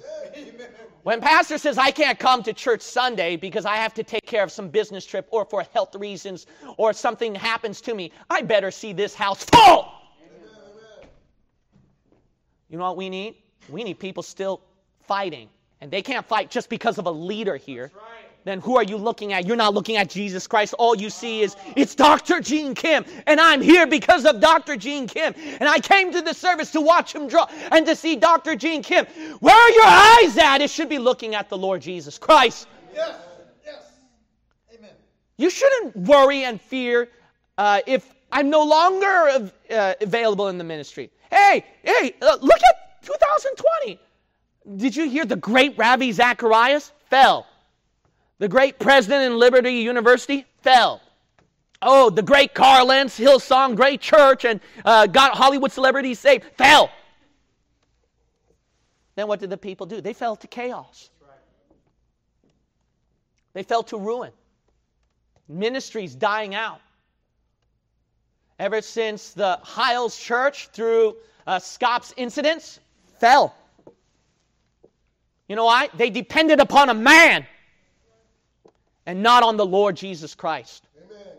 When 1.04 1.22
pastor 1.22 1.60
says, 1.60 1.78
I 1.78 1.92
can't 1.92 2.18
come 2.18 2.42
to 2.42 2.52
church 2.52 2.82
Sunday 2.82 3.36
because 3.36 3.66
I 3.66 3.76
have 3.76 3.94
to 3.94 4.04
take 4.04 4.26
care 4.26 4.42
of 4.42 4.52
some 4.52 4.70
business 4.70 5.06
trip 5.06 5.28
or 5.30 5.46
for 5.46 5.62
health 5.74 5.94
reasons 5.94 6.48
or 6.78 6.92
something 6.92 7.36
happens 7.36 7.82
to 7.82 7.94
me, 7.94 8.12
I 8.28 8.42
better 8.42 8.72
see 8.72 8.94
this 8.94 9.14
house 9.14 9.46
full. 9.46 9.92
You 12.68 12.80
know 12.80 12.86
what 12.86 12.98
we 12.98 13.10
need? 13.10 13.36
We 13.70 13.84
need 13.84 14.00
people 14.00 14.24
still 14.24 14.62
fighting 15.02 15.50
and 15.82 15.92
they 15.92 16.02
can't 16.02 16.26
fight 16.26 16.50
just 16.50 16.68
because 16.68 16.98
of 16.98 17.06
a 17.06 17.12
leader 17.12 17.58
here, 17.58 17.92
right. 17.96 18.25
Then 18.46 18.62
who 18.62 18.78
are 18.78 18.84
you 18.84 18.98
looking 18.98 19.34
at? 19.34 19.48
You're 19.48 19.56
not 19.56 19.74
looking 19.74 19.98
at 19.98 20.08
Jesus 20.08 20.46
Christ. 20.46 20.76
All 20.78 20.96
you 20.96 21.10
see 21.10 21.42
is 21.42 21.56
it's 21.76 21.96
Dr. 21.96 22.40
Gene 22.40 22.76
Kim, 22.76 23.04
and 23.26 23.40
I'm 23.40 23.60
here 23.60 23.88
because 23.88 24.24
of 24.24 24.40
Dr. 24.40 24.78
Gene 24.78 25.08
Kim. 25.08 25.34
And 25.60 25.68
I 25.68 25.80
came 25.80 26.14
to 26.14 26.22
the 26.22 26.34
service 26.34 26.72
to 26.74 26.82
watch 26.82 27.14
him 27.14 27.28
draw 27.28 27.48
and 27.72 27.88
to 27.88 27.96
see 27.96 28.16
Dr. 28.16 28.56
Gene 28.56 28.84
Kim. 28.84 29.08
Where 29.40 29.56
are 29.56 29.72
your 29.72 29.86
eyes 29.86 30.38
at? 30.38 30.62
It 30.62 30.70
should 30.70 30.90
be 30.90 31.00
looking 31.00 31.34
at 31.34 31.50
the 31.50 31.58
Lord 31.58 31.82
Jesus 31.82 32.20
Christ. 32.20 32.68
Yes, 32.94 33.16
yes. 33.66 33.84
Amen. 34.78 34.92
You 35.38 35.50
shouldn't 35.50 35.96
worry 35.96 36.44
and 36.44 36.62
fear 36.62 37.10
uh, 37.58 37.82
if 37.88 38.14
I'm 38.32 38.52
no 38.52 38.64
longer 38.64 39.52
uh, 39.72 39.94
available 40.02 40.50
in 40.50 40.60
the 40.60 40.64
ministry. 40.64 41.10
Hey, 41.32 41.66
hey, 41.82 42.14
uh, 42.22 42.38
look 42.42 42.62
at 42.70 43.02
2020. 43.02 44.00
Did 44.78 44.96
you 44.96 45.10
hear 45.10 45.26
the 45.26 45.36
great 45.36 45.80
Ravi 45.80 46.12
Zacharias? 46.12 46.92
Fell. 47.10 47.48
The 48.38 48.48
great 48.48 48.80
president 48.80 49.32
in 49.32 49.40
Liberty 49.40 49.74
University? 49.74 50.46
Fell. 50.62 51.02
Oh, 51.82 52.10
the 52.10 52.24
great 52.24 52.54
Carl 52.54 52.88
Lentz, 52.88 53.18
Hillsong, 53.18 53.76
great 53.76 54.02
church, 54.02 54.46
and 54.46 54.60
uh, 54.84 55.08
got 55.08 55.36
Hollywood 55.36 55.72
celebrities 55.72 56.20
saved? 56.20 56.44
Fell. 56.58 56.90
Then 59.16 59.28
what 59.28 59.40
did 59.40 59.50
the 59.50 59.58
people 59.58 59.86
do? 59.86 60.02
They 60.02 60.14
fell 60.14 60.36
to 60.38 60.48
chaos. 60.48 61.10
They 63.54 63.64
fell 63.64 63.84
to 63.84 63.98
ruin. 63.98 64.32
Ministries 65.48 66.14
dying 66.14 66.56
out. 66.56 66.82
Ever 68.60 68.82
since 68.82 69.32
the 69.32 69.60
Hyles 69.64 70.18
Church, 70.18 70.70
through 70.70 71.16
uh, 71.48 71.60
Scott's 71.60 72.14
incidents, 72.18 72.80
fell. 73.20 73.56
You 75.48 75.56
know 75.56 75.66
why? 75.66 75.90
They 75.94 76.10
depended 76.10 76.60
upon 76.60 76.90
a 76.90 76.94
man 76.94 77.46
and 79.06 79.22
not 79.22 79.44
on 79.44 79.58
the 79.58 79.66
Lord 79.66 79.96
Jesus 79.96 80.36
Christ. 80.36 80.88
Amen. 81.06 81.36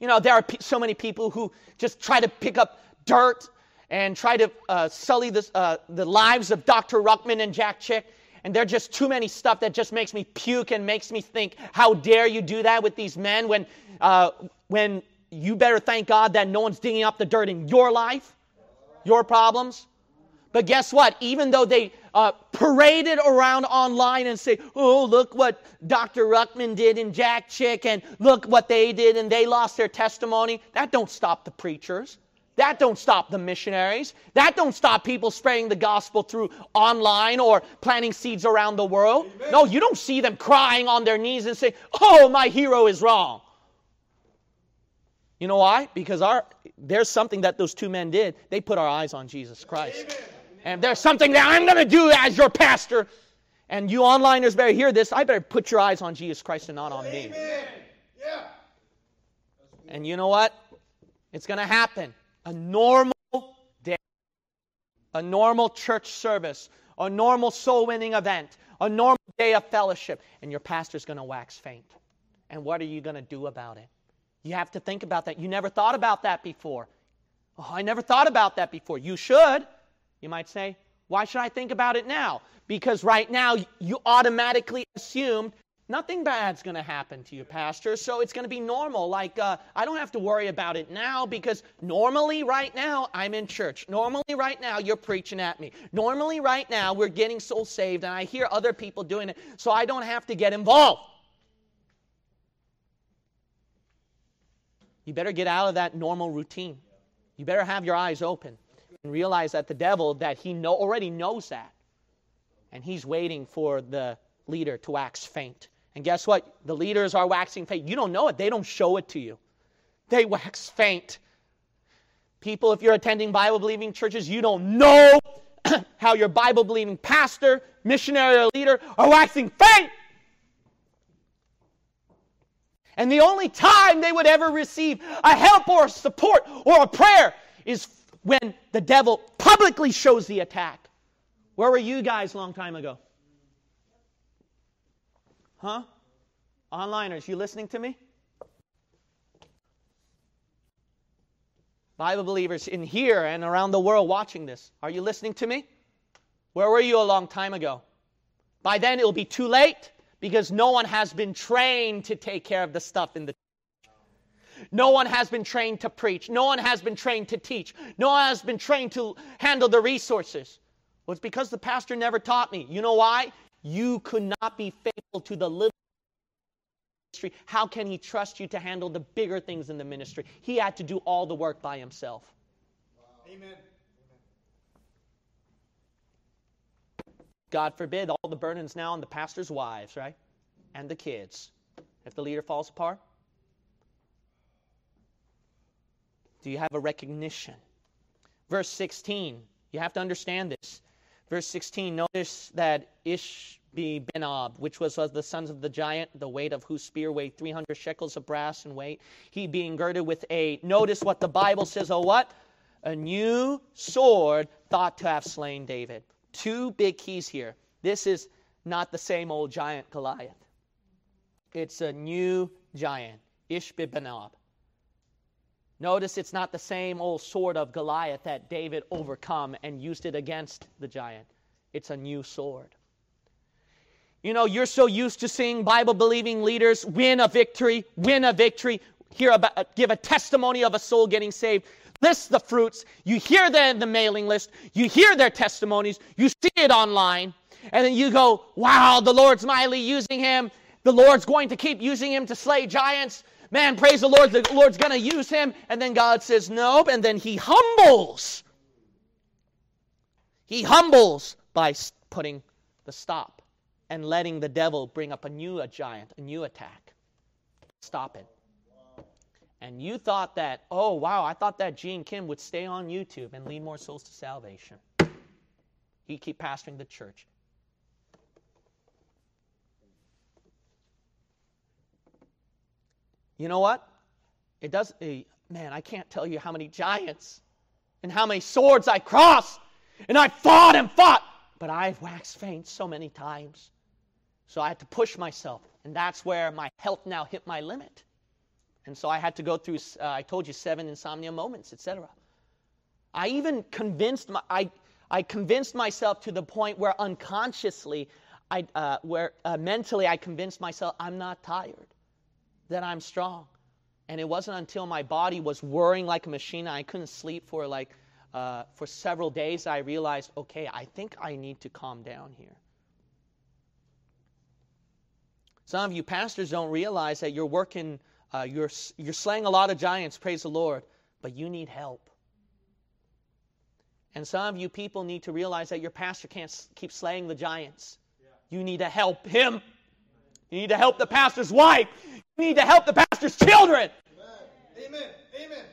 You 0.00 0.08
know, 0.08 0.18
there 0.18 0.34
are 0.34 0.44
so 0.60 0.78
many 0.78 0.94
people 0.94 1.30
who 1.30 1.52
just 1.78 2.00
try 2.00 2.20
to 2.20 2.28
pick 2.28 2.56
up 2.56 2.80
dirt 3.04 3.48
and 3.90 4.16
try 4.16 4.36
to 4.36 4.50
uh, 4.68 4.88
sully 4.88 5.30
this, 5.30 5.50
uh, 5.54 5.76
the 5.90 6.04
lives 6.04 6.50
of 6.50 6.64
Dr. 6.64 7.02
Ruckman 7.02 7.40
and 7.40 7.52
Jack 7.52 7.80
Chick. 7.80 8.06
And 8.42 8.54
there's 8.54 8.70
just 8.70 8.92
too 8.92 9.08
many 9.08 9.28
stuff 9.28 9.60
that 9.60 9.74
just 9.74 9.92
makes 9.92 10.14
me 10.14 10.24
puke 10.24 10.70
and 10.70 10.86
makes 10.86 11.12
me 11.12 11.20
think, 11.20 11.56
how 11.72 11.92
dare 11.92 12.26
you 12.26 12.40
do 12.40 12.62
that 12.62 12.82
with 12.82 12.96
these 12.96 13.18
men 13.18 13.46
when, 13.46 13.66
uh, 14.00 14.30
when 14.68 15.02
you 15.30 15.54
better 15.54 15.78
thank 15.78 16.08
God 16.08 16.32
that 16.32 16.48
no 16.48 16.60
one's 16.60 16.78
digging 16.78 17.02
up 17.02 17.18
the 17.18 17.26
dirt 17.26 17.50
in 17.50 17.68
your 17.68 17.92
life, 17.92 18.34
your 19.04 19.22
problems. 19.22 19.86
But 20.52 20.64
guess 20.64 20.92
what? 20.92 21.16
Even 21.20 21.50
though 21.50 21.66
they 21.66 21.92
uh, 22.14 22.32
paraded 22.52 23.18
around 23.26 23.64
online 23.66 24.26
and 24.26 24.38
say, 24.38 24.58
oh, 24.74 25.04
look 25.04 25.34
what 25.34 25.64
Dr. 25.86 26.24
Ruckman 26.24 26.74
did 26.74 26.98
in 26.98 27.12
Jack 27.12 27.48
Chick, 27.48 27.86
and 27.86 28.02
look 28.18 28.46
what 28.46 28.68
they 28.68 28.92
did, 28.92 29.16
and 29.16 29.30
they 29.30 29.46
lost 29.46 29.76
their 29.76 29.88
testimony, 29.88 30.60
that 30.72 30.92
don't 30.92 31.10
stop 31.10 31.44
the 31.44 31.50
preachers. 31.50 32.18
That 32.56 32.78
don't 32.78 32.98
stop 32.98 33.30
the 33.30 33.38
missionaries. 33.38 34.12
That 34.34 34.54
don't 34.54 34.74
stop 34.74 35.02
people 35.02 35.30
spreading 35.30 35.68
the 35.68 35.76
gospel 35.76 36.22
through 36.22 36.50
online 36.74 37.40
or 37.40 37.62
planting 37.80 38.12
seeds 38.12 38.44
around 38.44 38.76
the 38.76 38.84
world. 38.84 39.30
Amen. 39.36 39.50
No, 39.50 39.64
you 39.64 39.80
don't 39.80 39.96
see 39.96 40.20
them 40.20 40.36
crying 40.36 40.86
on 40.86 41.04
their 41.04 41.16
knees 41.16 41.46
and 41.46 41.56
say, 41.56 41.72
"Oh, 42.02 42.28
my 42.28 42.48
hero 42.48 42.86
is 42.86 43.00
wrong." 43.00 43.40
You 45.38 45.48
know 45.48 45.56
why? 45.56 45.88
Because 45.94 46.20
our 46.20 46.44
there's 46.76 47.08
something 47.08 47.40
that 47.40 47.56
those 47.56 47.72
two 47.72 47.88
men 47.88 48.10
did. 48.10 48.34
They 48.50 48.60
put 48.60 48.76
our 48.76 48.88
eyes 48.88 49.14
on 49.14 49.26
Jesus 49.26 49.64
Christ. 49.64 50.04
Amen. 50.04 50.39
And 50.64 50.82
there's 50.82 50.98
something 50.98 51.32
that 51.32 51.46
I'm 51.46 51.64
going 51.64 51.78
to 51.78 51.84
do 51.84 52.10
as 52.10 52.36
your 52.36 52.50
pastor. 52.50 53.06
And 53.68 53.90
you 53.90 54.00
onliners 54.00 54.56
better 54.56 54.72
hear 54.72 54.92
this. 54.92 55.12
I 55.12 55.24
better 55.24 55.40
put 55.40 55.70
your 55.70 55.80
eyes 55.80 56.02
on 56.02 56.14
Jesus 56.14 56.42
Christ 56.42 56.68
and 56.68 56.76
not 56.76 56.92
on 56.92 57.06
Amen. 57.06 57.30
me. 57.30 57.36
Yeah. 58.18 58.42
And 59.88 60.06
you 60.06 60.16
know 60.16 60.28
what? 60.28 60.54
It's 61.32 61.46
going 61.46 61.58
to 61.58 61.66
happen. 61.66 62.12
A 62.46 62.52
normal 62.52 63.12
day, 63.84 63.96
a 65.14 65.22
normal 65.22 65.68
church 65.68 66.10
service, 66.10 66.68
a 66.98 67.08
normal 67.08 67.50
soul 67.50 67.86
winning 67.86 68.14
event, 68.14 68.56
a 68.80 68.88
normal 68.88 69.18
day 69.38 69.54
of 69.54 69.64
fellowship, 69.66 70.20
and 70.42 70.50
your 70.50 70.60
pastor's 70.60 71.04
going 71.04 71.16
to 71.16 71.24
wax 71.24 71.56
faint. 71.56 71.84
And 72.50 72.64
what 72.64 72.80
are 72.80 72.84
you 72.84 73.00
going 73.00 73.16
to 73.16 73.22
do 73.22 73.46
about 73.46 73.76
it? 73.76 73.86
You 74.42 74.54
have 74.54 74.70
to 74.72 74.80
think 74.80 75.02
about 75.02 75.26
that. 75.26 75.38
You 75.38 75.48
never 75.48 75.68
thought 75.68 75.94
about 75.94 76.22
that 76.24 76.42
before. 76.42 76.88
Oh, 77.58 77.68
I 77.70 77.82
never 77.82 78.02
thought 78.02 78.26
about 78.26 78.56
that 78.56 78.72
before. 78.72 78.98
You 78.98 79.16
should. 79.16 79.66
You 80.20 80.28
might 80.28 80.48
say, 80.48 80.76
why 81.08 81.24
should 81.24 81.40
I 81.40 81.48
think 81.48 81.70
about 81.70 81.96
it 81.96 82.06
now? 82.06 82.42
Because 82.66 83.02
right 83.02 83.30
now 83.30 83.56
you 83.78 83.98
automatically 84.06 84.84
assumed 84.94 85.52
nothing 85.88 86.22
bad's 86.22 86.62
going 86.62 86.76
to 86.76 86.82
happen 86.82 87.24
to 87.24 87.34
you, 87.34 87.44
Pastor. 87.44 87.96
So 87.96 88.20
it's 88.20 88.32
going 88.32 88.44
to 88.44 88.48
be 88.48 88.60
normal. 88.60 89.08
Like, 89.08 89.38
uh, 89.38 89.56
I 89.74 89.84
don't 89.84 89.96
have 89.96 90.12
to 90.12 90.18
worry 90.18 90.46
about 90.46 90.76
it 90.76 90.90
now 90.90 91.26
because 91.26 91.64
normally, 91.82 92.44
right 92.44 92.72
now, 92.74 93.08
I'm 93.12 93.34
in 93.34 93.46
church. 93.46 93.86
Normally, 93.88 94.34
right 94.36 94.60
now, 94.60 94.78
you're 94.78 94.94
preaching 94.94 95.40
at 95.40 95.58
me. 95.58 95.72
Normally, 95.92 96.38
right 96.38 96.68
now, 96.70 96.92
we're 96.92 97.08
getting 97.08 97.40
soul 97.40 97.64
saved 97.64 98.04
and 98.04 98.12
I 98.12 98.24
hear 98.24 98.46
other 98.50 98.72
people 98.72 99.02
doing 99.02 99.30
it. 99.30 99.38
So 99.56 99.72
I 99.72 99.84
don't 99.84 100.04
have 100.04 100.26
to 100.26 100.34
get 100.36 100.52
involved. 100.52 101.02
You 105.06 105.14
better 105.14 105.32
get 105.32 105.48
out 105.48 105.68
of 105.68 105.74
that 105.74 105.96
normal 105.96 106.30
routine. 106.30 106.78
You 107.36 107.44
better 107.44 107.64
have 107.64 107.84
your 107.84 107.96
eyes 107.96 108.22
open 108.22 108.56
and 109.02 109.12
realize 109.12 109.52
that 109.52 109.66
the 109.66 109.74
devil 109.74 110.14
that 110.14 110.38
he 110.38 110.52
know, 110.52 110.74
already 110.74 111.10
knows 111.10 111.48
that. 111.48 111.72
And 112.72 112.84
he's 112.84 113.06
waiting 113.06 113.46
for 113.46 113.80
the 113.80 114.18
leader 114.46 114.76
to 114.78 114.90
wax 114.90 115.24
faint. 115.24 115.68
And 115.94 116.04
guess 116.04 116.26
what? 116.26 116.54
The 116.66 116.76
leaders 116.76 117.14
are 117.14 117.26
waxing 117.26 117.66
faint. 117.66 117.88
You 117.88 117.96
don't 117.96 118.12
know 118.12 118.28
it. 118.28 118.36
They 118.36 118.50
don't 118.50 118.62
show 118.62 118.96
it 118.96 119.08
to 119.08 119.18
you. 119.18 119.38
They 120.08 120.24
wax 120.24 120.68
faint. 120.68 121.18
People 122.40 122.72
if 122.72 122.82
you're 122.82 122.94
attending 122.94 123.32
bible 123.32 123.58
believing 123.58 123.92
churches 123.92 124.28
you 124.28 124.40
don't 124.40 124.78
know 124.78 125.18
how 125.98 126.14
your 126.14 126.28
Bible 126.28 126.64
believing 126.64 126.96
pastor, 126.96 127.62
missionary, 127.84 128.38
or 128.38 128.48
leader 128.54 128.80
are 128.96 129.08
waxing 129.08 129.50
faint. 129.50 129.90
And 132.96 133.10
the 133.10 133.20
only 133.20 133.48
time 133.48 134.00
they 134.00 134.12
would 134.12 134.26
ever 134.26 134.48
receive 134.48 135.02
a 135.24 135.34
help 135.34 135.68
or 135.68 135.86
a 135.86 135.88
support 135.88 136.46
or 136.64 136.82
a 136.82 136.86
prayer 136.86 137.34
is 137.64 137.86
when 138.22 138.54
the 138.72 138.80
devil 138.80 139.18
publicly 139.38 139.92
shows 139.92 140.26
the 140.26 140.40
attack. 140.40 140.88
Where 141.54 141.70
were 141.70 141.78
you 141.78 142.02
guys 142.02 142.34
long 142.34 142.54
time 142.54 142.76
ago? 142.76 142.98
Huh? 145.58 145.82
Onliners, 146.72 147.26
you 147.28 147.36
listening 147.36 147.68
to 147.68 147.78
me? 147.78 147.98
Bible 151.96 152.24
believers 152.24 152.66
in 152.66 152.82
here 152.82 153.24
and 153.24 153.44
around 153.44 153.72
the 153.72 153.80
world 153.80 154.08
watching 154.08 154.46
this, 154.46 154.70
are 154.82 154.88
you 154.88 155.02
listening 155.02 155.34
to 155.34 155.46
me? 155.46 155.66
Where 156.54 156.70
were 156.70 156.80
you 156.80 156.98
a 156.98 157.04
long 157.04 157.28
time 157.28 157.52
ago? 157.52 157.82
By 158.62 158.78
then 158.78 158.98
it 158.98 159.04
will 159.04 159.12
be 159.12 159.26
too 159.26 159.46
late 159.46 159.92
because 160.18 160.50
no 160.50 160.70
one 160.70 160.86
has 160.86 161.12
been 161.12 161.34
trained 161.34 162.06
to 162.06 162.16
take 162.16 162.44
care 162.44 162.62
of 162.62 162.72
the 162.72 162.80
stuff 162.80 163.16
in 163.16 163.26
the 163.26 163.34
no 164.72 164.90
one 164.90 165.06
has 165.06 165.28
been 165.30 165.44
trained 165.44 165.80
to 165.80 165.90
preach. 165.90 166.28
No 166.28 166.44
one 166.44 166.58
has 166.58 166.80
been 166.80 166.96
trained 166.96 167.28
to 167.28 167.38
teach. 167.38 167.74
No 167.98 168.08
one 168.08 168.28
has 168.28 168.42
been 168.42 168.58
trained 168.58 168.92
to 168.92 169.16
handle 169.38 169.68
the 169.68 169.80
resources. 169.80 170.58
Well, 171.06 171.12
it's 171.12 171.20
because 171.20 171.50
the 171.50 171.58
pastor 171.58 171.96
never 171.96 172.18
taught 172.18 172.52
me. 172.52 172.66
You 172.68 172.82
know 172.82 172.94
why? 172.94 173.32
You 173.62 174.00
could 174.00 174.32
not 174.40 174.56
be 174.56 174.72
faithful 174.84 175.20
to 175.20 175.36
the 175.36 175.48
little 175.48 175.72
ministry. 177.12 177.32
How 177.46 177.66
can 177.66 177.86
he 177.86 177.98
trust 177.98 178.40
you 178.40 178.46
to 178.48 178.58
handle 178.58 178.88
the 178.88 179.00
bigger 179.00 179.40
things 179.40 179.70
in 179.70 179.78
the 179.78 179.84
ministry? 179.84 180.24
He 180.40 180.56
had 180.56 180.76
to 180.76 180.82
do 180.82 180.98
all 180.98 181.26
the 181.26 181.34
work 181.34 181.60
by 181.60 181.78
himself. 181.78 182.22
Wow. 182.96 183.32
Amen. 183.32 183.56
God 187.50 187.74
forbid 187.74 188.10
all 188.10 188.30
the 188.30 188.36
burdens 188.36 188.76
now 188.76 188.92
on 188.92 189.00
the 189.00 189.06
pastor's 189.06 189.50
wives, 189.50 189.96
right? 189.96 190.14
And 190.74 190.88
the 190.88 190.94
kids. 190.94 191.50
If 192.06 192.14
the 192.14 192.22
leader 192.22 192.42
falls 192.42 192.70
apart, 192.70 192.98
do 196.42 196.50
you 196.50 196.58
have 196.58 196.72
a 196.72 196.80
recognition? 196.80 197.54
Verse 198.48 198.68
16, 198.68 199.40
you 199.72 199.80
have 199.80 199.92
to 199.92 200.00
understand 200.00 200.50
this. 200.50 200.82
Verse 201.28 201.46
16, 201.46 201.94
notice 201.94 202.50
that 202.54 202.88
Ishbi 203.06 204.04
Benob, 204.04 204.58
which 204.58 204.80
was 204.80 204.98
of 204.98 205.12
the 205.12 205.22
sons 205.22 205.48
of 205.48 205.60
the 205.60 205.68
giant, 205.68 206.10
the 206.18 206.28
weight 206.28 206.52
of 206.52 206.64
whose 206.64 206.82
spear 206.82 207.12
weighed 207.12 207.36
300 207.36 207.76
shekels 207.76 208.16
of 208.16 208.26
brass 208.26 208.64
in 208.64 208.74
weight, 208.74 209.00
he 209.30 209.46
being 209.46 209.76
girded 209.76 210.04
with 210.04 210.24
a, 210.30 210.58
notice 210.62 211.02
what 211.02 211.20
the 211.20 211.28
Bible 211.28 211.64
says, 211.64 211.90
oh 211.90 212.00
what? 212.00 212.32
A 212.82 212.96
new 212.96 213.60
sword 213.74 214.48
thought 214.70 214.98
to 214.98 215.06
have 215.06 215.24
slain 215.24 215.66
David. 215.66 216.02
Two 216.32 216.72
big 216.72 216.98
keys 216.98 217.28
here. 217.28 217.54
This 217.82 218.06
is 218.06 218.28
not 218.64 218.90
the 218.90 218.98
same 218.98 219.30
old 219.30 219.52
giant 219.52 219.88
Goliath. 219.90 220.34
It's 221.52 221.80
a 221.80 221.92
new 221.92 222.50
giant, 222.74 223.20
Ishbi-benob. 223.50 224.30
Notice 225.80 226.18
it's 226.18 226.32
not 226.32 226.52
the 226.52 226.58
same 226.58 227.00
old 227.00 227.22
sword 227.22 227.56
of 227.56 227.72
Goliath 227.72 228.22
that 228.24 228.50
David 228.50 228.82
overcome 228.90 229.56
and 229.62 229.82
used 229.82 230.04
it 230.04 230.14
against 230.14 230.68
the 230.78 230.86
giant. 230.86 231.26
It's 231.72 231.90
a 231.90 231.96
new 231.96 232.22
sword. 232.22 232.68
You 234.22 234.34
know, 234.34 234.44
you're 234.44 234.66
so 234.66 234.86
used 234.86 235.20
to 235.20 235.28
seeing 235.28 235.64
Bible 235.64 235.94
believing 235.94 236.42
leaders 236.42 236.84
win 236.84 237.20
a 237.20 237.28
victory, 237.28 237.84
win 237.96 238.24
a 238.24 238.34
victory, 238.34 238.80
hear 239.08 239.30
about, 239.30 239.52
uh, 239.56 239.64
give 239.74 239.90
a 239.90 239.96
testimony 239.96 240.62
of 240.62 240.74
a 240.74 240.78
soul 240.78 241.06
getting 241.06 241.32
saved 241.32 241.64
list 242.02 242.30
the 242.30 242.40
fruits, 242.40 242.84
you 243.04 243.18
hear 243.18 243.50
them 243.50 243.78
the 243.78 243.86
mailing 243.86 244.26
list, 244.26 244.50
you 244.72 244.88
hear 244.88 245.16
their 245.16 245.30
testimonies, 245.30 245.98
you 246.16 246.28
see 246.28 246.50
it 246.56 246.70
online, 246.70 247.34
and 247.72 247.84
then 247.84 247.94
you 247.94 248.10
go, 248.10 248.44
wow, 248.56 249.00
the 249.00 249.12
Lord's 249.12 249.44
mightily 249.44 249.80
using 249.80 250.18
him. 250.18 250.50
The 250.82 250.92
Lord's 250.92 251.26
going 251.26 251.50
to 251.50 251.56
keep 251.56 251.82
using 251.82 252.10
him 252.10 252.24
to 252.26 252.34
slay 252.34 252.66
giants. 252.66 253.22
Man, 253.50 253.76
praise 253.76 254.00
the 254.00 254.08
Lord, 254.08 254.30
the 254.30 254.46
Lord's 254.52 254.76
going 254.76 254.92
to 254.92 254.98
use 254.98 255.28
him. 255.28 255.52
And 255.68 255.80
then 255.80 255.92
God 255.92 256.22
says, 256.22 256.50
nope. 256.50 256.88
And 256.88 257.02
then 257.02 257.16
he 257.16 257.36
humbles. 257.36 258.44
He 260.46 260.62
humbles 260.62 261.36
by 261.52 261.74
putting 262.10 262.42
the 262.84 262.92
stop 262.92 263.42
and 263.88 264.04
letting 264.04 264.40
the 264.40 264.48
devil 264.48 264.86
bring 264.86 265.12
up 265.12 265.24
a 265.24 265.28
new 265.28 265.60
a 265.60 265.66
giant, 265.66 266.12
a 266.16 266.20
new 266.20 266.44
attack. 266.44 266.92
Stop 267.80 268.16
it 268.16 268.26
and 269.60 269.82
you 269.82 269.98
thought 269.98 270.34
that, 270.36 270.64
oh, 270.70 270.94
wow, 270.94 271.24
I 271.24 271.34
thought 271.34 271.58
that 271.58 271.76
Gene 271.76 272.02
Kim 272.02 272.26
would 272.28 272.40
stay 272.40 272.64
on 272.64 272.88
YouTube 272.88 273.34
and 273.34 273.44
lead 273.46 273.62
more 273.62 273.76
souls 273.76 274.02
to 274.04 274.12
salvation. 274.12 274.76
He'd 276.04 276.20
keep 276.20 276.38
pastoring 276.38 276.78
the 276.78 276.86
church. 276.86 277.26
You 283.40 283.48
know 283.48 283.60
what? 283.60 283.88
It 284.60 284.70
does, 284.70 284.92
eh, 285.00 285.22
man, 285.48 285.72
I 285.72 285.80
can't 285.80 286.08
tell 286.10 286.26
you 286.26 286.38
how 286.38 286.52
many 286.52 286.68
giants 286.68 287.40
and 288.02 288.12
how 288.12 288.26
many 288.26 288.40
swords 288.40 288.86
I 288.86 288.98
crossed. 288.98 289.58
And 290.10 290.18
I 290.18 290.28
fought 290.28 290.76
and 290.76 290.90
fought, 290.90 291.22
but 291.58 291.70
I've 291.70 292.00
waxed 292.02 292.38
faint 292.38 292.68
so 292.68 292.86
many 292.86 293.08
times. 293.08 293.70
So 294.46 294.60
I 294.60 294.68
had 294.68 294.78
to 294.80 294.86
push 294.86 295.16
myself. 295.16 295.62
And 295.84 295.96
that's 295.96 296.22
where 296.22 296.50
my 296.50 296.70
health 296.76 297.06
now 297.06 297.24
hit 297.24 297.46
my 297.46 297.62
limit. 297.62 298.04
And 298.84 298.96
so 298.96 299.08
I 299.08 299.16
had 299.16 299.34
to 299.36 299.42
go 299.42 299.56
through, 299.56 299.78
uh, 299.98 300.08
I 300.08 300.20
told 300.20 300.46
you, 300.46 300.52
seven 300.52 300.86
insomnia 300.86 301.32
moments, 301.32 301.72
etc. 301.72 302.10
I 303.14 303.28
even 303.28 303.64
convinced, 303.70 304.28
my, 304.28 304.42
I, 304.50 304.70
I 305.10 305.22
convinced 305.22 305.74
myself 305.74 306.20
to 306.22 306.32
the 306.32 306.42
point 306.42 306.78
where 306.78 307.00
unconsciously, 307.00 308.10
I, 308.50 308.66
uh, 308.74 308.98
where 309.00 309.32
uh, 309.46 309.56
mentally 309.56 310.06
I 310.06 310.18
convinced 310.18 310.60
myself 310.60 310.94
I'm 311.00 311.16
not 311.16 311.42
tired, 311.42 311.86
that 312.70 312.82
I'm 312.82 313.00
strong. 313.00 313.46
And 314.08 314.20
it 314.20 314.28
wasn't 314.28 314.58
until 314.58 314.86
my 314.86 315.02
body 315.02 315.40
was 315.40 315.62
whirring 315.62 316.06
like 316.06 316.26
a 316.26 316.30
machine, 316.30 316.66
I 316.66 316.82
couldn't 316.82 317.08
sleep 317.08 317.46
for 317.46 317.66
like 317.66 317.90
uh, 318.32 318.62
for 318.74 318.86
several 318.86 319.28
days, 319.30 319.66
I 319.66 319.78
realized, 319.78 320.30
okay, 320.36 320.68
I 320.72 320.84
think 320.84 321.16
I 321.20 321.36
need 321.36 321.60
to 321.62 321.68
calm 321.68 322.02
down 322.02 322.32
here. 322.38 322.56
Some 325.64 325.84
of 325.84 325.92
you 325.92 326.02
pastors 326.02 326.50
don't 326.50 326.70
realize 326.70 327.20
that 327.20 327.32
you're 327.32 327.46
working 327.46 327.98
uh, 328.32 328.46
you're, 328.48 328.70
you're 328.96 329.12
slaying 329.12 329.44
a 329.44 329.50
lot 329.50 329.70
of 329.70 329.78
giants, 329.78 330.16
praise 330.16 330.42
the 330.42 330.50
Lord, 330.50 330.82
but 331.20 331.34
you 331.34 331.48
need 331.48 331.68
help. 331.68 332.08
And 334.14 334.26
some 334.26 334.54
of 334.54 334.60
you 334.60 334.68
people 334.68 335.04
need 335.04 335.24
to 335.24 335.32
realize 335.32 335.68
that 335.70 335.80
your 335.80 335.90
pastor 335.90 336.28
can't 336.28 336.66
keep 336.74 336.92
slaying 336.92 337.28
the 337.28 337.34
giants. 337.34 337.98
Yeah. 338.20 338.58
You 338.58 338.64
need 338.64 338.78
to 338.78 338.88
help 338.88 339.26
him. 339.26 339.60
You 340.50 340.60
need 340.60 340.70
to 340.70 340.76
help 340.76 340.98
the 340.98 341.06
pastor's 341.06 341.52
wife. 341.52 341.88
Need 342.40 342.56
to 342.56 342.62
help 342.62 342.86
the 342.86 342.94
pastor's 342.94 343.36
children. 343.36 343.90
Amen. 344.78 344.86
Amen. 344.86 345.08
Amen. 345.38 345.64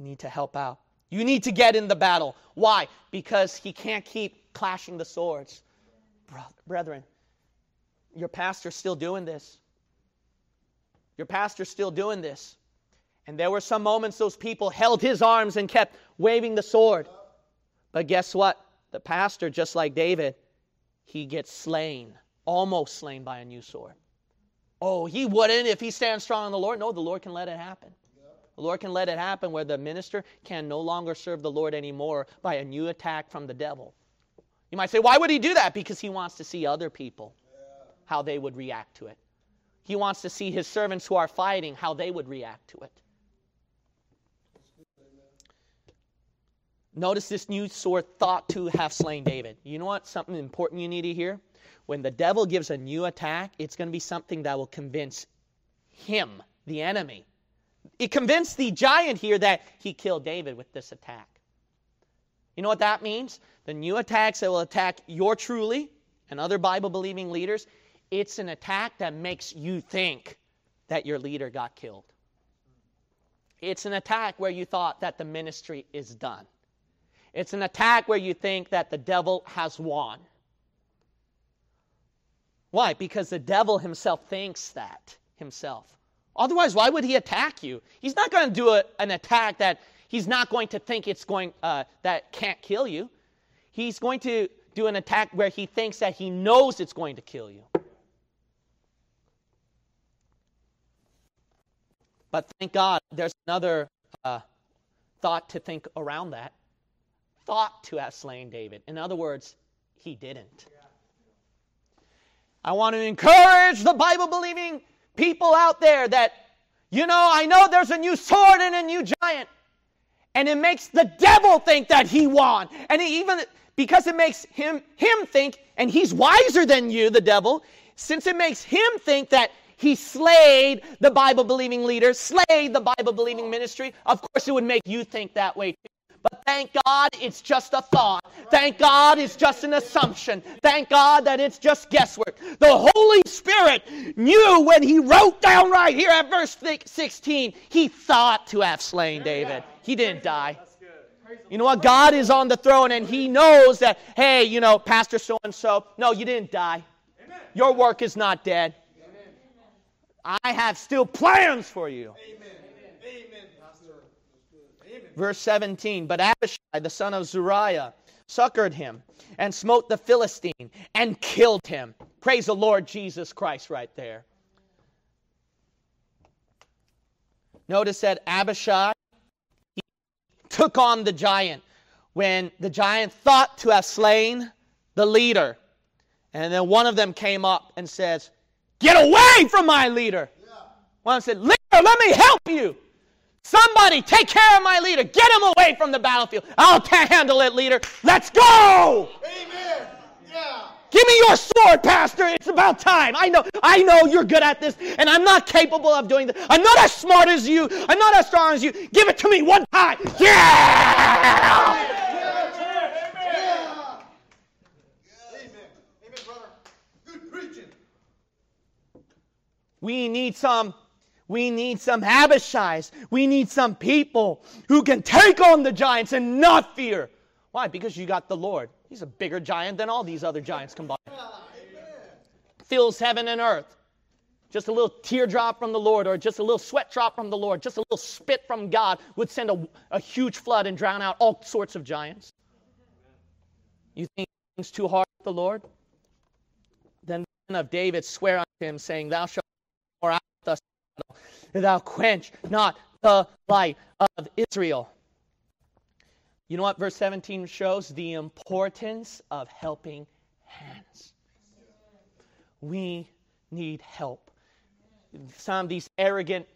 You 0.00 0.04
need 0.04 0.18
to 0.18 0.28
help 0.28 0.56
out. 0.56 0.80
You 1.08 1.24
need 1.24 1.44
to 1.44 1.52
get 1.52 1.76
in 1.76 1.86
the 1.86 1.94
battle. 1.94 2.34
Why? 2.54 2.88
Because 3.12 3.56
he 3.56 3.72
can't 3.72 4.04
keep 4.04 4.52
clashing 4.54 4.98
the 4.98 5.04
swords. 5.04 5.62
Brethren, 6.66 7.04
your 8.16 8.26
pastor's 8.26 8.74
still 8.74 8.96
doing 8.96 9.24
this. 9.24 9.58
Your 11.16 11.26
pastor's 11.26 11.70
still 11.70 11.92
doing 11.92 12.20
this. 12.20 12.56
And 13.28 13.38
there 13.38 13.52
were 13.52 13.60
some 13.60 13.84
moments 13.84 14.18
those 14.18 14.36
people 14.36 14.68
held 14.68 15.00
his 15.00 15.22
arms 15.22 15.56
and 15.56 15.68
kept 15.68 15.94
waving 16.18 16.56
the 16.56 16.62
sword. 16.62 17.08
But 17.92 18.08
guess 18.08 18.34
what? 18.34 18.60
The 18.90 18.98
pastor, 18.98 19.48
just 19.48 19.76
like 19.76 19.94
David, 19.94 20.34
he 21.04 21.24
gets 21.24 21.52
slain, 21.52 22.14
almost 22.46 22.98
slain 22.98 23.22
by 23.22 23.38
a 23.38 23.44
new 23.44 23.62
sword. 23.62 23.94
Oh, 24.80 25.06
he 25.06 25.26
wouldn't 25.26 25.66
if 25.66 25.80
he 25.80 25.90
stands 25.90 26.24
strong 26.24 26.46
in 26.46 26.52
the 26.52 26.58
Lord. 26.58 26.78
No, 26.78 26.92
the 26.92 27.00
Lord 27.00 27.22
can 27.22 27.32
let 27.32 27.48
it 27.48 27.56
happen. 27.56 27.90
The 28.56 28.62
Lord 28.62 28.80
can 28.80 28.92
let 28.92 29.08
it 29.08 29.18
happen 29.18 29.52
where 29.52 29.64
the 29.64 29.76
minister 29.76 30.24
can 30.44 30.66
no 30.66 30.80
longer 30.80 31.14
serve 31.14 31.42
the 31.42 31.50
Lord 31.50 31.74
anymore 31.74 32.26
by 32.42 32.54
a 32.54 32.64
new 32.64 32.88
attack 32.88 33.30
from 33.30 33.46
the 33.46 33.54
devil. 33.54 33.94
You 34.70 34.78
might 34.78 34.90
say, 34.90 34.98
why 34.98 35.18
would 35.18 35.30
he 35.30 35.38
do 35.38 35.54
that? 35.54 35.74
Because 35.74 36.00
he 36.00 36.08
wants 36.08 36.36
to 36.36 36.44
see 36.44 36.66
other 36.66 36.90
people, 36.90 37.34
how 38.06 38.22
they 38.22 38.38
would 38.38 38.56
react 38.56 38.96
to 38.96 39.06
it. 39.06 39.18
He 39.84 39.94
wants 39.94 40.22
to 40.22 40.30
see 40.30 40.50
his 40.50 40.66
servants 40.66 41.06
who 41.06 41.16
are 41.16 41.28
fighting, 41.28 41.74
how 41.74 41.94
they 41.94 42.10
would 42.10 42.28
react 42.28 42.68
to 42.68 42.78
it. 42.78 42.90
Notice 46.94 47.28
this 47.28 47.50
new 47.50 47.68
sword 47.68 48.06
thought 48.18 48.48
to 48.48 48.68
have 48.68 48.90
slain 48.90 49.22
David. 49.22 49.58
You 49.64 49.78
know 49.78 49.84
what? 49.84 50.06
Something 50.06 50.34
important 50.34 50.80
you 50.80 50.88
need 50.88 51.02
to 51.02 51.12
hear? 51.12 51.38
When 51.86 52.02
the 52.02 52.10
devil 52.10 52.46
gives 52.46 52.70
a 52.70 52.76
new 52.76 53.04
attack, 53.04 53.52
it's 53.58 53.76
going 53.76 53.88
to 53.88 53.92
be 53.92 53.98
something 54.00 54.44
that 54.44 54.58
will 54.58 54.66
convince 54.66 55.26
him, 55.90 56.42
the 56.66 56.82
enemy. 56.82 57.24
It 57.98 58.10
convinced 58.10 58.56
the 58.56 58.70
giant 58.70 59.18
here 59.18 59.38
that 59.38 59.62
he 59.78 59.92
killed 59.92 60.24
David 60.24 60.56
with 60.56 60.72
this 60.72 60.92
attack. 60.92 61.28
You 62.56 62.62
know 62.62 62.68
what 62.68 62.80
that 62.80 63.02
means? 63.02 63.38
The 63.64 63.74
new 63.74 63.96
attacks 63.96 64.40
that 64.40 64.50
will 64.50 64.60
attack 64.60 64.98
your 65.06 65.36
truly 65.36 65.90
and 66.30 66.40
other 66.40 66.58
Bible 66.58 66.90
believing 66.90 67.30
leaders, 67.30 67.66
it's 68.10 68.38
an 68.38 68.48
attack 68.48 68.98
that 68.98 69.14
makes 69.14 69.54
you 69.54 69.80
think 69.80 70.36
that 70.88 71.06
your 71.06 71.18
leader 71.18 71.50
got 71.50 71.74
killed. 71.74 72.04
It's 73.60 73.86
an 73.86 73.92
attack 73.92 74.38
where 74.38 74.50
you 74.50 74.64
thought 74.64 75.00
that 75.00 75.18
the 75.18 75.24
ministry 75.24 75.86
is 75.92 76.14
done. 76.14 76.46
It's 77.32 77.52
an 77.52 77.62
attack 77.62 78.08
where 78.08 78.18
you 78.18 78.34
think 78.34 78.70
that 78.70 78.90
the 78.90 78.98
devil 78.98 79.42
has 79.46 79.78
won. 79.78 80.18
Why? 82.76 82.92
Because 82.92 83.30
the 83.30 83.38
devil 83.38 83.78
himself 83.78 84.28
thinks 84.28 84.68
that 84.72 85.16
himself. 85.36 85.86
Otherwise, 86.36 86.74
why 86.74 86.90
would 86.90 87.04
he 87.04 87.16
attack 87.16 87.62
you? 87.62 87.80
He's 88.02 88.14
not 88.14 88.30
going 88.30 88.48
to 88.48 88.52
do 88.52 88.68
a, 88.68 88.84
an 88.98 89.12
attack 89.12 89.56
that 89.60 89.80
he's 90.08 90.28
not 90.28 90.50
going 90.50 90.68
to 90.68 90.78
think 90.78 91.08
it's 91.08 91.24
going 91.24 91.54
uh, 91.62 91.84
that 92.02 92.32
can't 92.32 92.60
kill 92.60 92.86
you. 92.86 93.08
He's 93.72 93.98
going 93.98 94.20
to 94.20 94.50
do 94.74 94.88
an 94.88 94.96
attack 94.96 95.30
where 95.32 95.48
he 95.48 95.64
thinks 95.64 96.00
that 96.00 96.16
he 96.16 96.28
knows 96.28 96.78
it's 96.78 96.92
going 96.92 97.16
to 97.16 97.22
kill 97.22 97.50
you. 97.50 97.62
But 102.30 102.46
thank 102.60 102.74
God, 102.74 103.00
there's 103.10 103.32
another 103.46 103.88
uh, 104.22 104.40
thought 105.22 105.48
to 105.48 105.60
think 105.60 105.88
around 105.96 106.32
that. 106.32 106.52
Thought 107.46 107.84
to 107.84 107.96
have 107.96 108.12
slain 108.12 108.50
David. 108.50 108.82
In 108.86 108.98
other 108.98 109.16
words, 109.16 109.56
he 109.98 110.14
didn't. 110.14 110.66
I 112.66 112.72
want 112.72 112.94
to 112.94 113.00
encourage 113.00 113.84
the 113.84 113.94
Bible 113.94 114.26
believing 114.26 114.80
people 115.16 115.54
out 115.54 115.80
there 115.80 116.08
that, 116.08 116.32
you 116.90 117.06
know, 117.06 117.30
I 117.32 117.46
know 117.46 117.68
there's 117.70 117.90
a 117.90 117.96
new 117.96 118.16
sword 118.16 118.60
and 118.60 118.74
a 118.74 118.82
new 118.82 119.04
giant. 119.22 119.48
And 120.34 120.48
it 120.48 120.58
makes 120.58 120.88
the 120.88 121.10
devil 121.18 121.60
think 121.60 121.86
that 121.88 122.08
he 122.08 122.26
won. 122.26 122.68
And 122.90 123.00
even 123.00 123.40
because 123.76 124.08
it 124.08 124.16
makes 124.16 124.44
him 124.46 124.82
him 124.96 125.26
think, 125.26 125.58
and 125.76 125.90
he's 125.90 126.12
wiser 126.12 126.66
than 126.66 126.90
you, 126.90 127.08
the 127.08 127.20
devil, 127.20 127.62
since 127.94 128.26
it 128.26 128.36
makes 128.36 128.62
him 128.62 128.98
think 128.98 129.30
that 129.30 129.52
he 129.76 129.94
slayed 129.94 130.82
the 131.00 131.10
Bible 131.10 131.44
believing 131.44 131.84
leader, 131.84 132.12
slayed 132.12 132.74
the 132.74 132.80
Bible 132.80 133.12
believing 133.12 133.48
ministry, 133.48 133.94
of 134.06 134.20
course 134.20 134.48
it 134.48 134.52
would 134.52 134.64
make 134.64 134.82
you 134.86 135.04
think 135.04 135.34
that 135.34 135.56
way 135.56 135.72
too. 135.72 135.95
But 136.30 136.42
thank 136.44 136.70
God 136.84 137.10
it's 137.20 137.40
just 137.40 137.72
a 137.72 137.82
thought. 137.82 138.24
Thank 138.50 138.78
God 138.78 139.18
it's 139.18 139.36
just 139.36 139.64
an 139.64 139.74
assumption. 139.74 140.42
Thank 140.62 140.88
God 140.88 141.24
that 141.24 141.40
it's 141.40 141.58
just 141.58 141.90
guesswork. 141.90 142.36
The 142.58 142.90
Holy 142.94 143.22
Spirit 143.26 144.16
knew 144.16 144.62
when 144.62 144.82
He 144.82 144.98
wrote 144.98 145.40
down 145.40 145.70
right 145.70 145.94
here 145.94 146.10
at 146.10 146.30
verse 146.30 146.56
16, 146.84 147.52
He 147.68 147.88
thought 147.88 148.46
to 148.48 148.60
have 148.60 148.80
slain 148.80 149.22
David. 149.22 149.62
He 149.82 149.94
didn't 149.94 150.22
die. 150.22 150.58
You 151.50 151.58
know 151.58 151.64
what? 151.64 151.82
God 151.82 152.14
is 152.14 152.30
on 152.30 152.48
the 152.48 152.56
throne 152.56 152.92
and 152.92 153.06
He 153.06 153.28
knows 153.28 153.78
that, 153.80 153.98
hey, 154.16 154.44
you 154.44 154.60
know, 154.60 154.78
Pastor 154.78 155.18
so 155.18 155.38
and 155.44 155.54
so, 155.54 155.86
no, 155.98 156.12
you 156.12 156.24
didn't 156.24 156.50
die. 156.50 156.82
Your 157.54 157.72
work 157.72 158.02
is 158.02 158.16
not 158.16 158.44
dead. 158.44 158.74
I 160.24 160.52
have 160.52 160.76
still 160.76 161.06
plans 161.06 161.68
for 161.68 161.88
you. 161.88 162.12
Amen. 162.28 162.55
Verse 165.16 165.38
17 165.38 166.06
But 166.06 166.20
Abishai, 166.20 166.80
the 166.80 166.90
son 166.90 167.14
of 167.14 167.26
Zeruiah, 167.26 167.94
succored 168.26 168.74
him 168.74 169.02
and 169.38 169.54
smote 169.54 169.88
the 169.88 169.96
Philistine 169.96 170.70
and 170.94 171.20
killed 171.20 171.66
him. 171.66 171.94
Praise 172.20 172.46
the 172.46 172.54
Lord 172.54 172.86
Jesus 172.86 173.32
Christ 173.32 173.70
right 173.70 173.90
there. 173.96 174.24
Notice 177.68 178.00
that 178.02 178.22
Abishai 178.26 178.92
took 180.48 180.78
on 180.78 181.02
the 181.02 181.12
giant 181.12 181.62
when 182.12 182.50
the 182.60 182.70
giant 182.70 183.12
thought 183.12 183.58
to 183.58 183.70
have 183.70 183.84
slain 183.84 184.50
the 184.94 185.04
leader. 185.04 185.56
And 186.32 186.52
then 186.52 186.68
one 186.68 186.86
of 186.86 186.96
them 186.96 187.12
came 187.12 187.44
up 187.44 187.72
and 187.76 187.88
says, 187.88 188.30
Get 188.78 188.96
away 188.96 189.48
from 189.48 189.66
my 189.66 189.88
leader. 189.88 190.30
One 191.02 191.20
said, 191.20 191.40
Leader, 191.40 191.56
let 191.72 191.98
me 192.00 192.12
help 192.12 192.40
you. 192.48 192.76
Somebody 193.46 194.02
take 194.02 194.26
care 194.26 194.56
of 194.56 194.64
my 194.64 194.80
leader. 194.80 195.04
Get 195.04 195.30
him 195.30 195.42
away 195.56 195.76
from 195.78 195.92
the 195.92 196.00
battlefield. 196.00 196.42
I'll 196.58 196.80
handle 196.84 197.40
it, 197.42 197.54
leader. 197.54 197.80
Let's 198.02 198.28
go. 198.28 199.08
Amen. 199.22 199.86
Yeah. 200.28 200.62
Give 200.90 201.06
me 201.06 201.16
your 201.18 201.36
sword, 201.36 201.84
Pastor. 201.84 202.26
It's 202.26 202.48
about 202.48 202.80
time. 202.80 203.14
I 203.16 203.28
know, 203.28 203.44
I 203.62 203.84
know 203.84 204.06
you're 204.06 204.24
good 204.24 204.42
at 204.42 204.60
this, 204.60 204.76
and 204.98 205.08
I'm 205.08 205.22
not 205.22 205.46
capable 205.46 205.90
of 205.90 206.08
doing 206.08 206.26
this. 206.26 206.36
I'm 206.50 206.60
not 206.60 206.76
as 206.78 206.92
smart 206.92 207.28
as 207.28 207.48
you. 207.48 207.68
I'm 207.88 207.98
not 208.00 208.16
as 208.16 208.26
strong 208.26 208.52
as 208.52 208.64
you. 208.64 208.72
Give 208.72 209.06
it 209.06 209.16
to 209.18 209.28
me 209.28 209.42
one 209.42 209.64
time. 209.72 209.98
Yeah! 210.18 211.92
We 219.80 220.08
need 220.08 220.36
some 220.36 220.74
we 221.28 221.50
need 221.50 221.80
some 221.80 222.02
Abishais. 222.02 222.90
We 223.10 223.26
need 223.26 223.48
some 223.48 223.74
people 223.74 224.44
who 224.68 224.82
can 224.82 225.02
take 225.02 225.40
on 225.40 225.62
the 225.62 225.72
giants 225.72 226.12
and 226.12 226.40
not 226.40 226.76
fear. 226.76 227.10
Why? 227.52 227.68
Because 227.68 227.96
you 227.96 228.06
got 228.06 228.28
the 228.28 228.36
Lord. 228.36 228.70
He's 228.88 229.02
a 229.02 229.06
bigger 229.06 229.40
giant 229.40 229.78
than 229.78 229.88
all 229.88 230.04
these 230.04 230.22
other 230.22 230.40
giants 230.40 230.74
combined. 230.74 230.98
Fills 232.64 232.98
heaven 232.98 233.28
and 233.28 233.40
earth. 233.40 233.76
Just 234.50 234.68
a 234.68 234.72
little 234.72 234.88
teardrop 235.02 235.58
from 235.58 235.72
the 235.72 235.80
Lord, 235.80 236.06
or 236.06 236.16
just 236.16 236.38
a 236.38 236.42
little 236.42 236.58
sweat 236.58 236.90
drop 236.92 237.16
from 237.16 237.30
the 237.30 237.36
Lord, 237.36 237.60
just 237.60 237.78
a 237.78 237.80
little 237.80 237.96
spit 237.96 238.44
from 238.46 238.70
God 238.70 239.00
would 239.16 239.28
send 239.28 239.50
a, 239.50 239.68
a 239.90 239.98
huge 239.98 240.38
flood 240.38 240.66
and 240.66 240.78
drown 240.78 241.02
out 241.02 241.16
all 241.18 241.42
sorts 241.42 241.74
of 241.74 241.82
giants. 241.82 242.32
You 243.94 244.06
think 244.14 244.28
things 244.56 244.70
too 244.70 244.86
hard 244.86 245.06
with 245.18 245.24
the 245.24 245.32
Lord? 245.32 245.62
Then 247.04 247.24
the 247.48 247.58
of 247.58 247.70
David 247.70 248.04
swear 248.04 248.38
unto 248.38 248.48
him, 248.60 248.78
saying, 248.78 249.08
Thou 249.08 249.26
shalt 249.26 249.42
us 251.56 251.62
thou 251.62 251.78
quench 251.78 252.32
not 252.50 252.76
the 253.02 253.26
light 253.48 253.76
of 254.00 254.28
Israel. 254.36 254.90
You 256.48 256.56
know 256.56 256.62
what 256.62 256.78
verse 256.78 256.94
17 256.94 257.46
shows? 257.46 257.88
The 257.88 258.12
importance 258.12 259.20
of 259.30 259.48
helping 259.48 260.06
hands. 260.44 261.12
We 262.60 263.08
need 263.50 263.82
help. 263.82 264.30
Some 265.36 265.66
of 265.66 265.68
these 265.68 265.88
arrogant 265.98 266.46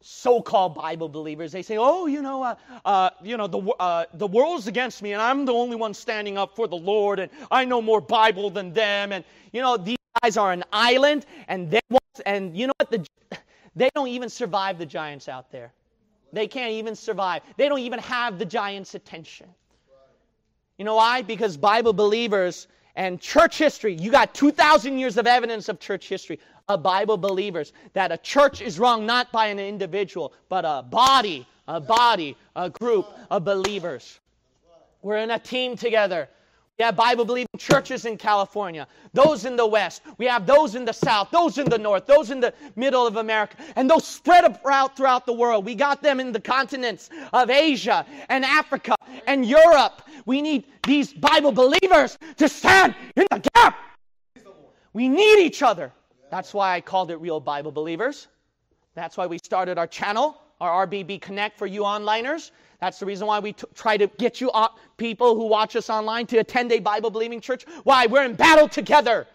so-called 0.00 0.74
Bible 0.74 1.08
believers, 1.08 1.52
they 1.52 1.62
say, 1.62 1.76
"Oh, 1.78 2.06
you 2.06 2.22
know, 2.22 2.42
uh, 2.42 2.54
uh, 2.84 3.10
you 3.22 3.36
know, 3.36 3.46
the 3.46 3.58
uh, 3.58 4.04
the 4.14 4.26
world's 4.26 4.68
against 4.68 5.02
me, 5.02 5.12
and 5.12 5.20
I'm 5.20 5.44
the 5.44 5.52
only 5.52 5.76
one 5.76 5.94
standing 5.94 6.38
up 6.38 6.54
for 6.54 6.68
the 6.68 6.76
Lord, 6.76 7.18
and 7.18 7.30
I 7.50 7.64
know 7.64 7.82
more 7.82 8.00
Bible 8.00 8.50
than 8.50 8.72
them." 8.72 9.12
And 9.12 9.24
you 9.52 9.60
know, 9.60 9.76
these 9.76 9.98
guys 10.22 10.36
are 10.36 10.52
an 10.52 10.64
island, 10.72 11.26
and 11.48 11.70
they 11.70 11.80
want, 11.90 12.20
and 12.24 12.56
you 12.56 12.68
know 12.68 12.72
what? 12.78 12.90
The 12.90 13.06
they 13.76 13.90
don't 13.94 14.08
even 14.08 14.28
survive 14.28 14.78
the 14.78 14.86
giants 14.86 15.28
out 15.28 15.52
there. 15.52 15.72
They 16.32 16.48
can't 16.48 16.72
even 16.72 16.96
survive. 16.96 17.42
They 17.56 17.68
don't 17.68 17.78
even 17.78 18.00
have 18.00 18.38
the 18.38 18.44
giants' 18.44 18.94
attention. 18.94 19.46
You 20.78 20.84
know 20.84 20.96
why? 20.96 21.22
Because 21.22 21.56
Bible 21.56 21.92
believers 21.92 22.66
and 22.96 23.20
church 23.20 23.58
history, 23.58 23.94
you 23.94 24.10
got 24.10 24.34
2,000 24.34 24.98
years 24.98 25.18
of 25.18 25.26
evidence 25.26 25.68
of 25.68 25.78
church 25.78 26.08
history 26.08 26.40
of 26.68 26.82
Bible 26.82 27.16
believers 27.16 27.72
that 27.92 28.10
a 28.10 28.18
church 28.18 28.60
is 28.60 28.78
wrong 28.78 29.06
not 29.06 29.30
by 29.30 29.46
an 29.46 29.58
individual, 29.58 30.32
but 30.48 30.64
a 30.64 30.82
body, 30.82 31.46
a 31.68 31.80
body, 31.80 32.36
a 32.56 32.68
group 32.70 33.06
of 33.30 33.44
believers. 33.44 34.18
We're 35.02 35.18
in 35.18 35.30
a 35.30 35.38
team 35.38 35.76
together. 35.76 36.28
We 36.78 36.84
have 36.84 36.94
Bible 36.94 37.24
believing 37.24 37.48
churches 37.56 38.04
in 38.04 38.18
California, 38.18 38.86
those 39.14 39.46
in 39.46 39.56
the 39.56 39.66
West. 39.66 40.02
We 40.18 40.26
have 40.26 40.44
those 40.44 40.74
in 40.74 40.84
the 40.84 40.92
South, 40.92 41.30
those 41.30 41.56
in 41.56 41.70
the 41.70 41.78
North, 41.78 42.06
those 42.06 42.30
in 42.30 42.38
the 42.38 42.52
middle 42.76 43.06
of 43.06 43.16
America, 43.16 43.56
and 43.76 43.88
those 43.88 44.06
spread 44.06 44.44
out 44.66 44.94
throughout 44.94 45.24
the 45.24 45.32
world. 45.32 45.64
We 45.64 45.74
got 45.74 46.02
them 46.02 46.20
in 46.20 46.32
the 46.32 46.40
continents 46.40 47.08
of 47.32 47.48
Asia 47.48 48.04
and 48.28 48.44
Africa 48.44 48.94
and 49.26 49.46
Europe. 49.46 50.02
We 50.26 50.42
need 50.42 50.64
these 50.86 51.14
Bible 51.14 51.50
believers 51.50 52.18
to 52.36 52.46
stand 52.46 52.94
in 53.16 53.26
the 53.30 53.48
gap. 53.54 53.78
We 54.92 55.08
need 55.08 55.38
each 55.38 55.62
other. 55.62 55.92
That's 56.30 56.52
why 56.52 56.74
I 56.74 56.82
called 56.82 57.10
it 57.10 57.16
Real 57.16 57.40
Bible 57.40 57.72
Believers. 57.72 58.28
That's 58.94 59.16
why 59.16 59.26
we 59.26 59.38
started 59.38 59.78
our 59.78 59.86
channel, 59.86 60.42
our 60.60 60.86
RBB 60.86 61.22
Connect 61.22 61.56
for 61.56 61.66
you 61.66 61.82
onliners. 61.82 62.50
That's 62.80 62.98
the 62.98 63.06
reason 63.06 63.26
why 63.26 63.38
we 63.38 63.52
t- 63.52 63.66
try 63.74 63.96
to 63.96 64.06
get 64.18 64.40
you 64.40 64.50
uh, 64.50 64.68
people 64.96 65.34
who 65.34 65.46
watch 65.46 65.76
us 65.76 65.88
online 65.88 66.26
to 66.28 66.38
attend 66.38 66.72
a 66.72 66.78
Bible 66.78 67.10
believing 67.10 67.40
church. 67.40 67.64
Why? 67.84 68.06
We're 68.06 68.24
in 68.24 68.34
battle 68.34 68.68
together. 68.68 69.26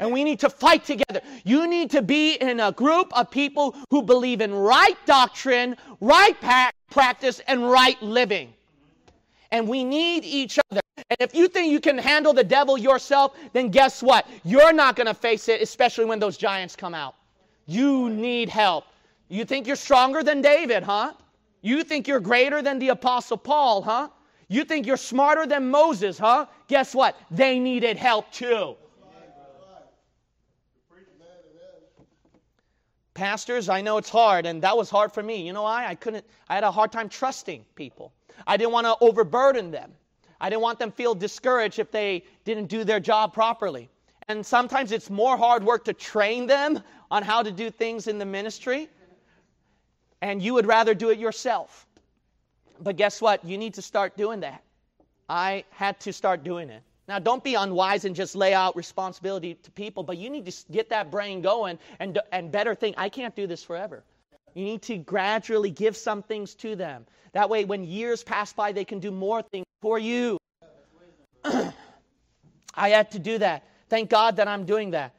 And 0.00 0.12
we 0.12 0.24
need 0.24 0.40
to 0.40 0.50
fight 0.50 0.84
together. 0.84 1.20
You 1.44 1.68
need 1.68 1.90
to 1.90 2.02
be 2.02 2.34
in 2.34 2.58
a 2.58 2.72
group 2.72 3.16
of 3.16 3.30
people 3.30 3.76
who 3.90 4.02
believe 4.02 4.40
in 4.40 4.52
right 4.52 4.96
doctrine, 5.06 5.76
right 6.00 6.40
pa- 6.40 6.72
practice, 6.90 7.40
and 7.46 7.70
right 7.70 8.00
living. 8.02 8.52
And 9.52 9.68
we 9.68 9.84
need 9.84 10.24
each 10.24 10.58
other. 10.70 10.80
And 10.96 11.16
if 11.20 11.34
you 11.34 11.46
think 11.46 11.70
you 11.70 11.80
can 11.80 11.96
handle 11.96 12.32
the 12.32 12.42
devil 12.42 12.76
yourself, 12.76 13.36
then 13.52 13.68
guess 13.68 14.02
what? 14.02 14.26
You're 14.42 14.72
not 14.72 14.96
going 14.96 15.06
to 15.06 15.14
face 15.14 15.48
it, 15.48 15.62
especially 15.62 16.06
when 16.06 16.18
those 16.18 16.36
giants 16.36 16.74
come 16.74 16.94
out. 16.94 17.14
You 17.66 18.10
need 18.10 18.48
help. 18.48 18.86
You 19.28 19.44
think 19.44 19.66
you're 19.66 19.76
stronger 19.76 20.22
than 20.22 20.42
David, 20.42 20.82
huh? 20.82 21.12
You 21.64 21.82
think 21.82 22.06
you're 22.06 22.20
greater 22.20 22.60
than 22.60 22.78
the 22.78 22.90
Apostle 22.90 23.38
Paul, 23.38 23.80
huh? 23.80 24.10
You 24.48 24.66
think 24.66 24.86
you're 24.86 24.98
smarter 24.98 25.46
than 25.46 25.70
Moses, 25.70 26.18
huh? 26.18 26.44
Guess 26.68 26.94
what? 26.94 27.18
They 27.30 27.58
needed 27.58 27.96
help 27.96 28.30
too. 28.30 28.76
Pastors, 33.14 33.70
I 33.70 33.80
know 33.80 33.96
it's 33.96 34.10
hard, 34.10 34.44
and 34.44 34.60
that 34.60 34.76
was 34.76 34.90
hard 34.90 35.10
for 35.10 35.22
me. 35.22 35.46
You 35.46 35.54
know 35.54 35.62
why? 35.62 35.86
I 35.86 35.94
couldn't, 35.94 36.26
I 36.50 36.54
had 36.54 36.64
a 36.64 36.70
hard 36.70 36.92
time 36.92 37.08
trusting 37.08 37.64
people. 37.76 38.12
I 38.46 38.58
didn't 38.58 38.72
want 38.72 38.86
to 38.86 38.96
overburden 39.00 39.70
them. 39.70 39.90
I 40.42 40.50
didn't 40.50 40.60
want 40.60 40.78
them 40.78 40.92
feel 40.92 41.14
discouraged 41.14 41.78
if 41.78 41.90
they 41.90 42.24
didn't 42.44 42.66
do 42.66 42.84
their 42.84 43.00
job 43.00 43.32
properly. 43.32 43.88
And 44.28 44.44
sometimes 44.44 44.92
it's 44.92 45.08
more 45.08 45.38
hard 45.38 45.64
work 45.64 45.86
to 45.86 45.94
train 45.94 46.46
them 46.46 46.82
on 47.10 47.22
how 47.22 47.42
to 47.42 47.50
do 47.50 47.70
things 47.70 48.06
in 48.06 48.18
the 48.18 48.26
ministry, 48.26 48.90
and 50.24 50.40
you 50.40 50.54
would 50.54 50.64
rather 50.64 50.94
do 50.94 51.10
it 51.10 51.18
yourself. 51.18 51.86
But 52.80 52.96
guess 52.96 53.20
what? 53.20 53.44
You 53.44 53.58
need 53.58 53.74
to 53.74 53.82
start 53.82 54.16
doing 54.16 54.40
that. 54.40 54.62
I 55.28 55.64
had 55.70 56.00
to 56.00 56.14
start 56.14 56.42
doing 56.42 56.70
it. 56.70 56.82
Now, 57.06 57.18
don't 57.18 57.44
be 57.44 57.56
unwise 57.56 58.06
and 58.06 58.16
just 58.16 58.34
lay 58.34 58.54
out 58.54 58.74
responsibility 58.74 59.54
to 59.62 59.70
people, 59.72 60.02
but 60.02 60.16
you 60.16 60.30
need 60.30 60.46
to 60.46 60.72
get 60.72 60.88
that 60.88 61.10
brain 61.10 61.42
going 61.42 61.78
and, 62.00 62.18
and 62.32 62.50
better 62.50 62.74
think, 62.74 62.94
I 62.96 63.10
can't 63.10 63.36
do 63.36 63.46
this 63.46 63.62
forever. 63.62 64.02
You 64.54 64.64
need 64.64 64.80
to 64.82 64.96
gradually 64.96 65.70
give 65.70 65.94
some 65.94 66.22
things 66.22 66.54
to 66.56 66.74
them. 66.74 67.04
That 67.32 67.50
way, 67.50 67.66
when 67.66 67.84
years 67.84 68.22
pass 68.22 68.50
by, 68.50 68.72
they 68.72 68.86
can 68.86 69.00
do 69.00 69.10
more 69.10 69.42
things 69.42 69.66
for 69.82 69.98
you. 69.98 70.38
I 71.44 72.88
had 72.88 73.10
to 73.10 73.18
do 73.18 73.36
that. 73.38 73.64
Thank 73.90 74.08
God 74.08 74.36
that 74.36 74.48
I'm 74.48 74.64
doing 74.64 74.92
that 74.92 75.12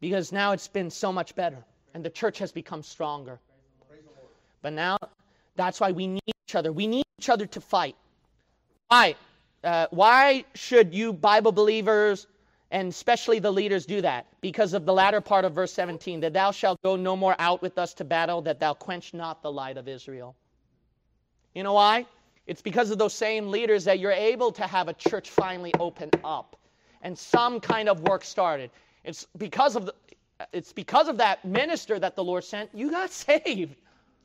because 0.00 0.32
now 0.32 0.52
it's 0.52 0.68
been 0.68 0.90
so 0.90 1.12
much 1.12 1.34
better 1.34 1.62
and 1.92 2.02
the 2.02 2.10
church 2.10 2.38
has 2.38 2.52
become 2.52 2.82
stronger. 2.82 3.38
But 4.66 4.72
now, 4.72 4.98
that's 5.54 5.78
why 5.78 5.92
we 5.92 6.08
need 6.08 6.34
each 6.44 6.56
other. 6.56 6.72
We 6.72 6.88
need 6.88 7.04
each 7.20 7.28
other 7.28 7.46
to 7.46 7.60
fight. 7.60 7.94
Why? 8.88 9.14
Uh, 9.62 9.86
why 9.92 10.44
should 10.56 10.92
you 10.92 11.12
Bible 11.12 11.52
believers 11.52 12.26
and 12.72 12.88
especially 12.88 13.38
the 13.38 13.52
leaders 13.52 13.86
do 13.86 14.00
that? 14.00 14.26
Because 14.40 14.74
of 14.74 14.84
the 14.84 14.92
latter 14.92 15.20
part 15.20 15.44
of 15.44 15.52
verse 15.52 15.72
17 15.72 16.18
that 16.18 16.32
thou 16.32 16.50
shalt 16.50 16.82
go 16.82 16.96
no 16.96 17.14
more 17.14 17.36
out 17.38 17.62
with 17.62 17.78
us 17.78 17.94
to 17.94 18.04
battle, 18.04 18.42
that 18.42 18.58
thou 18.58 18.74
quench 18.74 19.14
not 19.14 19.40
the 19.40 19.52
light 19.52 19.76
of 19.76 19.86
Israel. 19.86 20.34
You 21.54 21.62
know 21.62 21.74
why? 21.74 22.04
It's 22.48 22.60
because 22.60 22.90
of 22.90 22.98
those 22.98 23.14
same 23.14 23.52
leaders 23.52 23.84
that 23.84 24.00
you're 24.00 24.10
able 24.10 24.50
to 24.50 24.64
have 24.66 24.88
a 24.88 24.94
church 24.94 25.30
finally 25.30 25.74
open 25.78 26.10
up 26.24 26.56
and 27.02 27.16
some 27.16 27.60
kind 27.60 27.88
of 27.88 28.00
work 28.00 28.24
started. 28.24 28.72
It's 29.04 29.28
because 29.38 29.76
of 29.76 29.86
the, 29.86 29.94
it's 30.52 30.72
because 30.72 31.06
of 31.06 31.18
that 31.18 31.44
minister 31.44 32.00
that 32.00 32.16
the 32.16 32.24
Lord 32.24 32.42
sent 32.42 32.70
you 32.74 32.90
got 32.90 33.10
saved. 33.12 33.76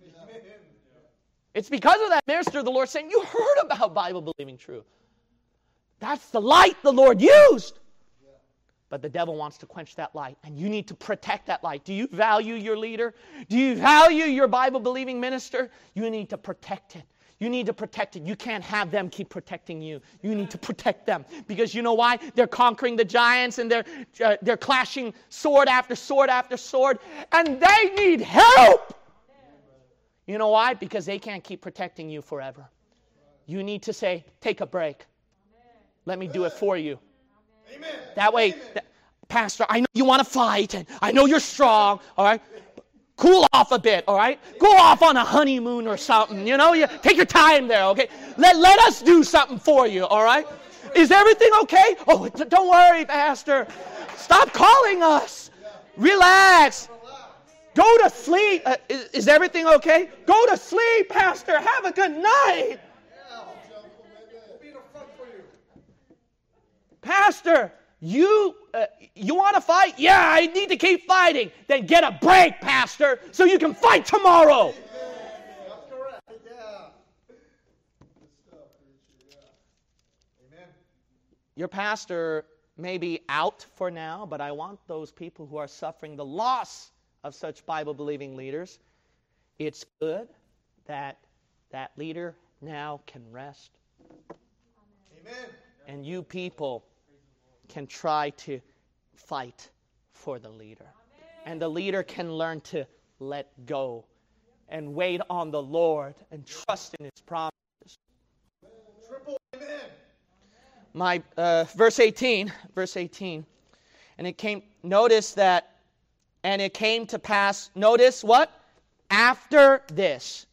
It's 1.54 1.68
because 1.68 2.02
of 2.02 2.10
that 2.12 2.26
minister 2.28 2.60
of 2.60 2.66
the 2.66 2.72
Lord 2.72 2.88
saying, 2.88 3.12
you 3.12 3.22
heard 3.24 3.58
about 3.64 3.94
Bible 3.94 4.22
believing 4.22 4.58
truth. 4.58 4.86
That's 6.00 6.30
the 6.30 6.40
light 6.40 6.78
the 6.82 6.94
Lord 6.94 7.22
used. 7.22 7.78
But 8.90 9.02
the 9.02 9.10
devil 9.10 9.38
wants 9.38 9.58
to 9.60 9.66
quench 9.66 9.96
that 9.96 10.14
light, 10.14 10.38
and 10.44 10.58
you 10.58 10.68
need 10.68 10.88
to 10.88 10.94
protect 10.94 11.48
that 11.48 11.64
light. 11.64 11.86
Do 11.86 11.94
you 11.94 12.08
value 12.12 12.56
your 12.56 12.78
leader? 12.78 13.14
Do 13.48 13.58
you 13.58 13.76
value 13.76 14.26
your 14.26 14.50
Bible 14.50 14.82
believing 14.82 15.20
minister? 15.20 15.70
You 15.94 16.10
need 16.10 16.30
to 16.30 16.38
protect 16.38 16.98
it. 16.98 17.04
You 17.40 17.50
need 17.50 17.66
to 17.68 17.74
protect 17.74 18.18
it. 18.18 18.24
You 18.24 18.36
can't 18.36 18.64
have 18.64 18.92
them 18.92 19.10
keep 19.10 19.30
protecting 19.30 19.82
you. 19.82 20.02
You 20.22 20.36
need 20.36 20.52
to 20.52 20.58
protect 20.58 21.06
them 21.06 21.26
because 21.48 21.74
you 21.74 21.82
know 21.82 21.94
why? 21.94 22.20
They're 22.36 22.48
conquering 22.48 22.98
the 22.98 23.06
giants 23.06 23.58
and 23.58 23.72
they're 23.72 23.86
uh, 24.24 24.36
they're 24.42 24.58
clashing 24.58 25.14
sword 25.30 25.68
after 25.68 25.96
sword 25.96 26.30
after 26.30 26.56
sword, 26.58 27.00
and 27.32 27.60
they 27.60 27.96
need 27.96 28.22
help. 28.22 28.94
You 30.26 30.38
know 30.38 30.50
why? 30.50 30.74
Because 30.74 31.06
they 31.06 31.20
can't 31.20 31.44
keep 31.44 31.62
protecting 31.62 32.10
you 32.10 32.22
forever. 32.22 32.70
You 33.46 33.64
need 33.64 33.84
to 33.84 33.94
say, 33.94 34.24
"Take 34.40 34.62
a 34.62 34.66
break. 34.66 35.06
Let 36.06 36.20
me 36.20 36.28
do 36.28 36.46
it 36.46 36.54
for 36.54 36.78
you." 36.78 37.00
Amen. 37.74 37.90
That 38.16 38.34
way, 38.34 38.52
that, 38.74 38.86
Pastor, 39.28 39.66
I 39.70 39.80
know 39.80 39.88
you 39.94 40.06
want 40.06 40.24
to 40.24 40.30
fight, 40.30 40.74
and 40.74 40.86
I 41.02 41.12
know 41.12 41.26
you're 41.26 41.40
strong. 41.40 42.00
All 42.18 42.26
right, 42.26 42.42
cool 43.22 43.46
off 43.54 43.72
a 43.72 43.78
bit, 43.78 44.04
all 44.08 44.18
right? 44.18 44.40
Go 44.60 44.76
off 44.76 45.04
on 45.04 45.16
a 45.16 45.24
honeymoon 45.24 45.88
or 45.88 45.96
something, 45.96 46.48
you 46.48 46.58
know? 46.58 46.74
You 46.74 46.88
take 47.04 47.18
your 47.18 47.28
time 47.28 47.68
there, 47.68 47.84
okay? 47.86 48.08
Let, 48.38 48.58
let 48.58 48.80
us 48.80 49.02
do 49.02 49.24
something 49.24 49.60
for 49.60 49.86
you, 49.86 50.06
all 50.06 50.24
right? 50.24 50.48
Is 50.96 51.12
everything 51.12 51.52
okay? 51.62 51.96
Oh, 52.08 52.28
don't 52.30 52.68
worry, 52.68 53.06
Pastor. 53.06 53.68
Stop 54.18 54.52
calling 54.54 55.04
us. 55.04 55.52
Relax. 55.98 56.90
Go 57.74 57.98
to 58.00 58.10
sleep. 58.10 58.64
Uh, 58.66 58.76
is, 58.90 59.08
is 59.10 59.28
everything 59.28 59.66
okay? 59.66 60.10
Go 60.26 60.46
to 60.48 60.58
sleep, 60.58 61.10
Pastor. 61.10 61.60
Have 61.60 61.86
a 61.86 61.92
good 61.92 62.12
night. 62.12 62.80
Pastor, 67.02 67.74
you, 68.00 68.56
uh, 68.74 68.86
you 69.16 69.36
want 69.36 69.56
to 69.56 69.62
fight? 69.62 69.96
Yeah, 69.98 70.20
I 70.20 70.46
need 70.48 70.70
to 70.70 70.78
keep 70.78 71.08
fighting. 71.08 71.52
Then 71.68 71.86
get 71.86 72.04
a 72.04 72.18
break, 72.22 72.62
Pastor, 72.62 73.20
so 73.32 73.44
you 73.44 73.58
can 73.58 73.74
fight 73.74 74.06
tomorrow. 74.06 74.74
Your 81.56 81.68
pastor 81.68 82.46
may 82.78 82.98
be 82.98 83.20
out 83.30 83.66
for 83.76 83.92
now, 83.92 84.26
but 84.26 84.42
I 84.42 84.52
want 84.52 84.80
those 84.88 85.12
people 85.12 85.46
who 85.46 85.58
are 85.58 85.68
suffering 85.68 86.16
the 86.16 86.26
loss 86.26 86.92
of 87.24 87.36
such 87.36 87.66
Bible 87.66 87.94
believing 87.94 88.36
leaders. 88.36 88.80
It's 89.60 89.86
good 90.00 90.28
that 90.86 91.18
that 91.72 91.92
leader 91.98 92.36
now 92.62 93.02
can 93.06 93.24
rest. 93.32 93.72
Amen. 95.20 95.50
And 95.88 96.06
you 96.06 96.24
people 96.24 96.86
can 97.68 97.88
try 97.88 98.32
to 98.32 98.60
fight 99.16 99.70
for 100.14 100.40
the 100.40 100.50
leader. 100.50 100.86
And 101.46 101.62
the 101.62 101.70
leader 101.70 102.04
can 102.04 102.32
learn 102.34 102.62
to 102.62 102.86
let 103.20 103.50
go 103.66 104.06
and 104.70 104.94
wait 104.94 105.22
on 105.30 105.52
the 105.52 105.62
Lord 105.62 106.16
and 106.32 106.46
trust 106.46 106.96
in 107.00 107.06
his 107.06 107.22
promises. 107.26 107.52
Triple 109.08 109.38
amen. 109.56 109.68
My 110.94 111.22
uh, 111.38 111.66
verse 111.76 112.00
18, 112.00 112.52
verse 112.76 112.98
18. 112.98 113.46
And 114.18 114.28
it 114.28 114.38
came 114.38 114.64
notice 114.84 115.34
that 115.34 115.71
and 116.44 116.62
it 116.62 116.74
came 116.74 117.06
to 117.08 117.20
pass 117.20 117.70
notice 117.76 118.24
what? 118.24 118.52
After 119.10 119.82
this 119.88 120.46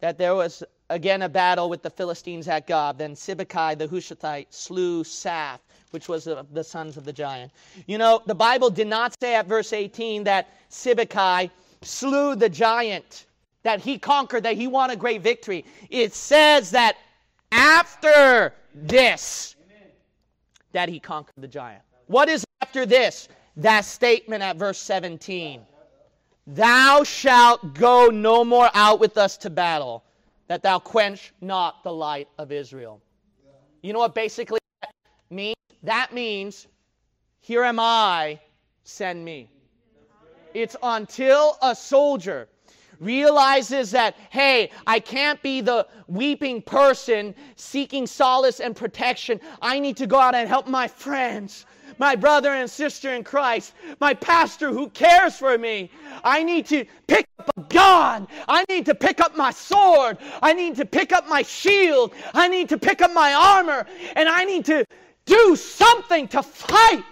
that 0.00 0.18
there 0.18 0.34
was 0.34 0.62
again 0.90 1.22
a 1.22 1.28
battle 1.28 1.68
with 1.68 1.82
the 1.82 1.90
Philistines 1.90 2.48
at 2.48 2.66
Gob. 2.66 2.98
Then 2.98 3.14
Sibbechai 3.14 3.78
the 3.78 3.88
Hushathite 3.88 4.46
slew 4.50 5.04
Saph 5.04 5.60
which 5.92 6.08
was 6.08 6.24
the, 6.24 6.64
sons 6.64 6.96
of 6.96 7.04
the 7.04 7.12
giant. 7.12 7.52
You 7.86 7.98
know, 7.98 8.22
the 8.26 8.34
Bible 8.34 8.70
did 8.70 8.88
not 8.88 9.14
say 9.20 9.34
at 9.34 9.46
verse 9.46 9.72
18 9.72 10.24
that 10.24 10.48
Sibbechai 10.70 11.50
slew 11.82 12.34
the 12.34 12.48
giant, 12.48 13.26
that 13.62 13.80
he 13.80 13.98
conquered, 13.98 14.42
that 14.42 14.56
he 14.56 14.66
won 14.66 14.90
a 14.90 14.96
great 14.96 15.20
victory. 15.20 15.64
It 15.90 16.14
says 16.14 16.70
that 16.70 16.96
after 17.52 18.54
this, 18.74 19.54
that 20.72 20.88
he 20.88 20.98
conquered 20.98 21.34
the 21.36 21.48
giant. 21.48 21.82
What 22.06 22.28
is 22.28 22.44
after 22.62 22.86
this? 22.86 23.28
That 23.56 23.84
statement 23.84 24.42
at 24.42 24.56
verse 24.56 24.78
17. 24.78 25.62
Thou 26.46 27.04
shalt 27.04 27.74
go 27.74 28.08
no 28.08 28.44
more 28.44 28.70
out 28.74 28.98
with 28.98 29.16
us 29.16 29.36
to 29.38 29.50
battle, 29.50 30.04
that 30.48 30.62
thou 30.62 30.78
quench 30.78 31.32
not 31.40 31.84
the 31.84 31.92
light 31.92 32.28
of 32.38 32.50
Israel. 32.50 33.00
You 33.82 33.92
know 33.92 34.00
what 34.00 34.14
basically 34.14 34.58
that 34.80 34.92
means? 35.30 35.56
That 35.82 36.12
means, 36.12 36.66
here 37.40 37.64
am 37.64 37.78
I, 37.78 38.40
send 38.84 39.24
me. 39.24 39.48
It's 40.54 40.76
until 40.82 41.56
a 41.62 41.74
soldier 41.74 42.48
realizes 43.00 43.90
that, 43.90 44.16
hey, 44.30 44.70
I 44.86 45.00
can't 45.00 45.42
be 45.42 45.60
the 45.60 45.86
weeping 46.06 46.62
person 46.62 47.34
seeking 47.56 48.06
solace 48.06 48.60
and 48.60 48.76
protection. 48.76 49.40
I 49.60 49.80
need 49.80 49.96
to 49.96 50.06
go 50.06 50.18
out 50.18 50.34
and 50.34 50.48
help 50.48 50.68
my 50.68 50.86
friends, 50.86 51.66
my 52.02 52.16
brother 52.16 52.50
and 52.50 52.68
sister 52.68 53.14
in 53.14 53.22
Christ, 53.22 53.74
my 54.00 54.12
pastor 54.12 54.72
who 54.72 54.88
cares 54.88 55.36
for 55.36 55.56
me. 55.56 55.88
I 56.24 56.42
need 56.42 56.66
to 56.66 56.84
pick 57.06 57.24
up 57.38 57.48
a 57.56 57.60
gun. 57.72 58.26
I 58.48 58.64
need 58.68 58.86
to 58.86 58.94
pick 58.96 59.20
up 59.20 59.36
my 59.36 59.52
sword. 59.52 60.18
I 60.42 60.52
need 60.52 60.74
to 60.78 60.84
pick 60.84 61.12
up 61.12 61.28
my 61.28 61.42
shield. 61.42 62.12
I 62.34 62.48
need 62.48 62.68
to 62.70 62.76
pick 62.76 63.02
up 63.02 63.12
my 63.12 63.32
armor. 63.32 63.86
And 64.16 64.28
I 64.28 64.44
need 64.44 64.64
to 64.64 64.84
do 65.26 65.54
something 65.54 66.26
to 66.26 66.42
fight. 66.42 67.04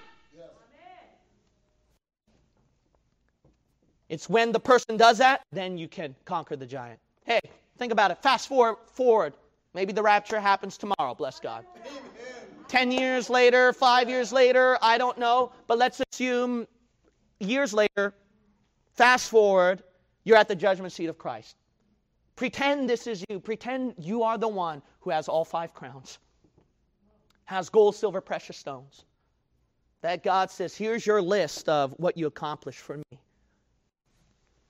It's 4.08 4.28
when 4.28 4.50
the 4.50 4.58
person 4.58 4.96
does 4.96 5.18
that, 5.18 5.42
then 5.52 5.78
you 5.78 5.86
can 5.86 6.16
conquer 6.24 6.56
the 6.56 6.66
giant. 6.66 6.98
Hey, 7.24 7.38
think 7.78 7.92
about 7.92 8.10
it. 8.10 8.20
Fast 8.20 8.48
forward, 8.48 8.78
forward. 8.92 9.34
Maybe 9.72 9.92
the 9.92 10.02
rapture 10.02 10.40
happens 10.40 10.76
tomorrow, 10.76 11.14
bless 11.14 11.38
God. 11.38 11.64
Amen. 11.86 12.39
10 12.70 12.92
years 12.92 13.28
later, 13.28 13.72
5 13.72 14.08
years 14.08 14.32
later, 14.32 14.78
I 14.80 14.96
don't 14.96 15.18
know, 15.18 15.50
but 15.66 15.76
let's 15.76 16.00
assume 16.12 16.68
years 17.40 17.74
later, 17.74 18.14
fast 18.92 19.28
forward, 19.28 19.82
you're 20.22 20.36
at 20.36 20.46
the 20.46 20.54
judgment 20.54 20.92
seat 20.92 21.06
of 21.06 21.18
Christ. 21.18 21.56
Pretend 22.36 22.88
this 22.88 23.08
is 23.08 23.24
you. 23.28 23.40
Pretend 23.40 23.94
you 23.98 24.22
are 24.22 24.38
the 24.38 24.46
one 24.46 24.82
who 25.00 25.10
has 25.10 25.26
all 25.26 25.44
five 25.44 25.74
crowns 25.74 26.18
has 27.44 27.68
gold, 27.68 27.96
silver, 27.96 28.20
precious 28.20 28.56
stones. 28.56 29.04
That 30.02 30.22
God 30.22 30.48
says, 30.52 30.76
here's 30.76 31.04
your 31.04 31.20
list 31.20 31.68
of 31.68 31.92
what 31.96 32.16
you 32.16 32.28
accomplished 32.28 32.78
for 32.78 32.98
me. 32.98 33.18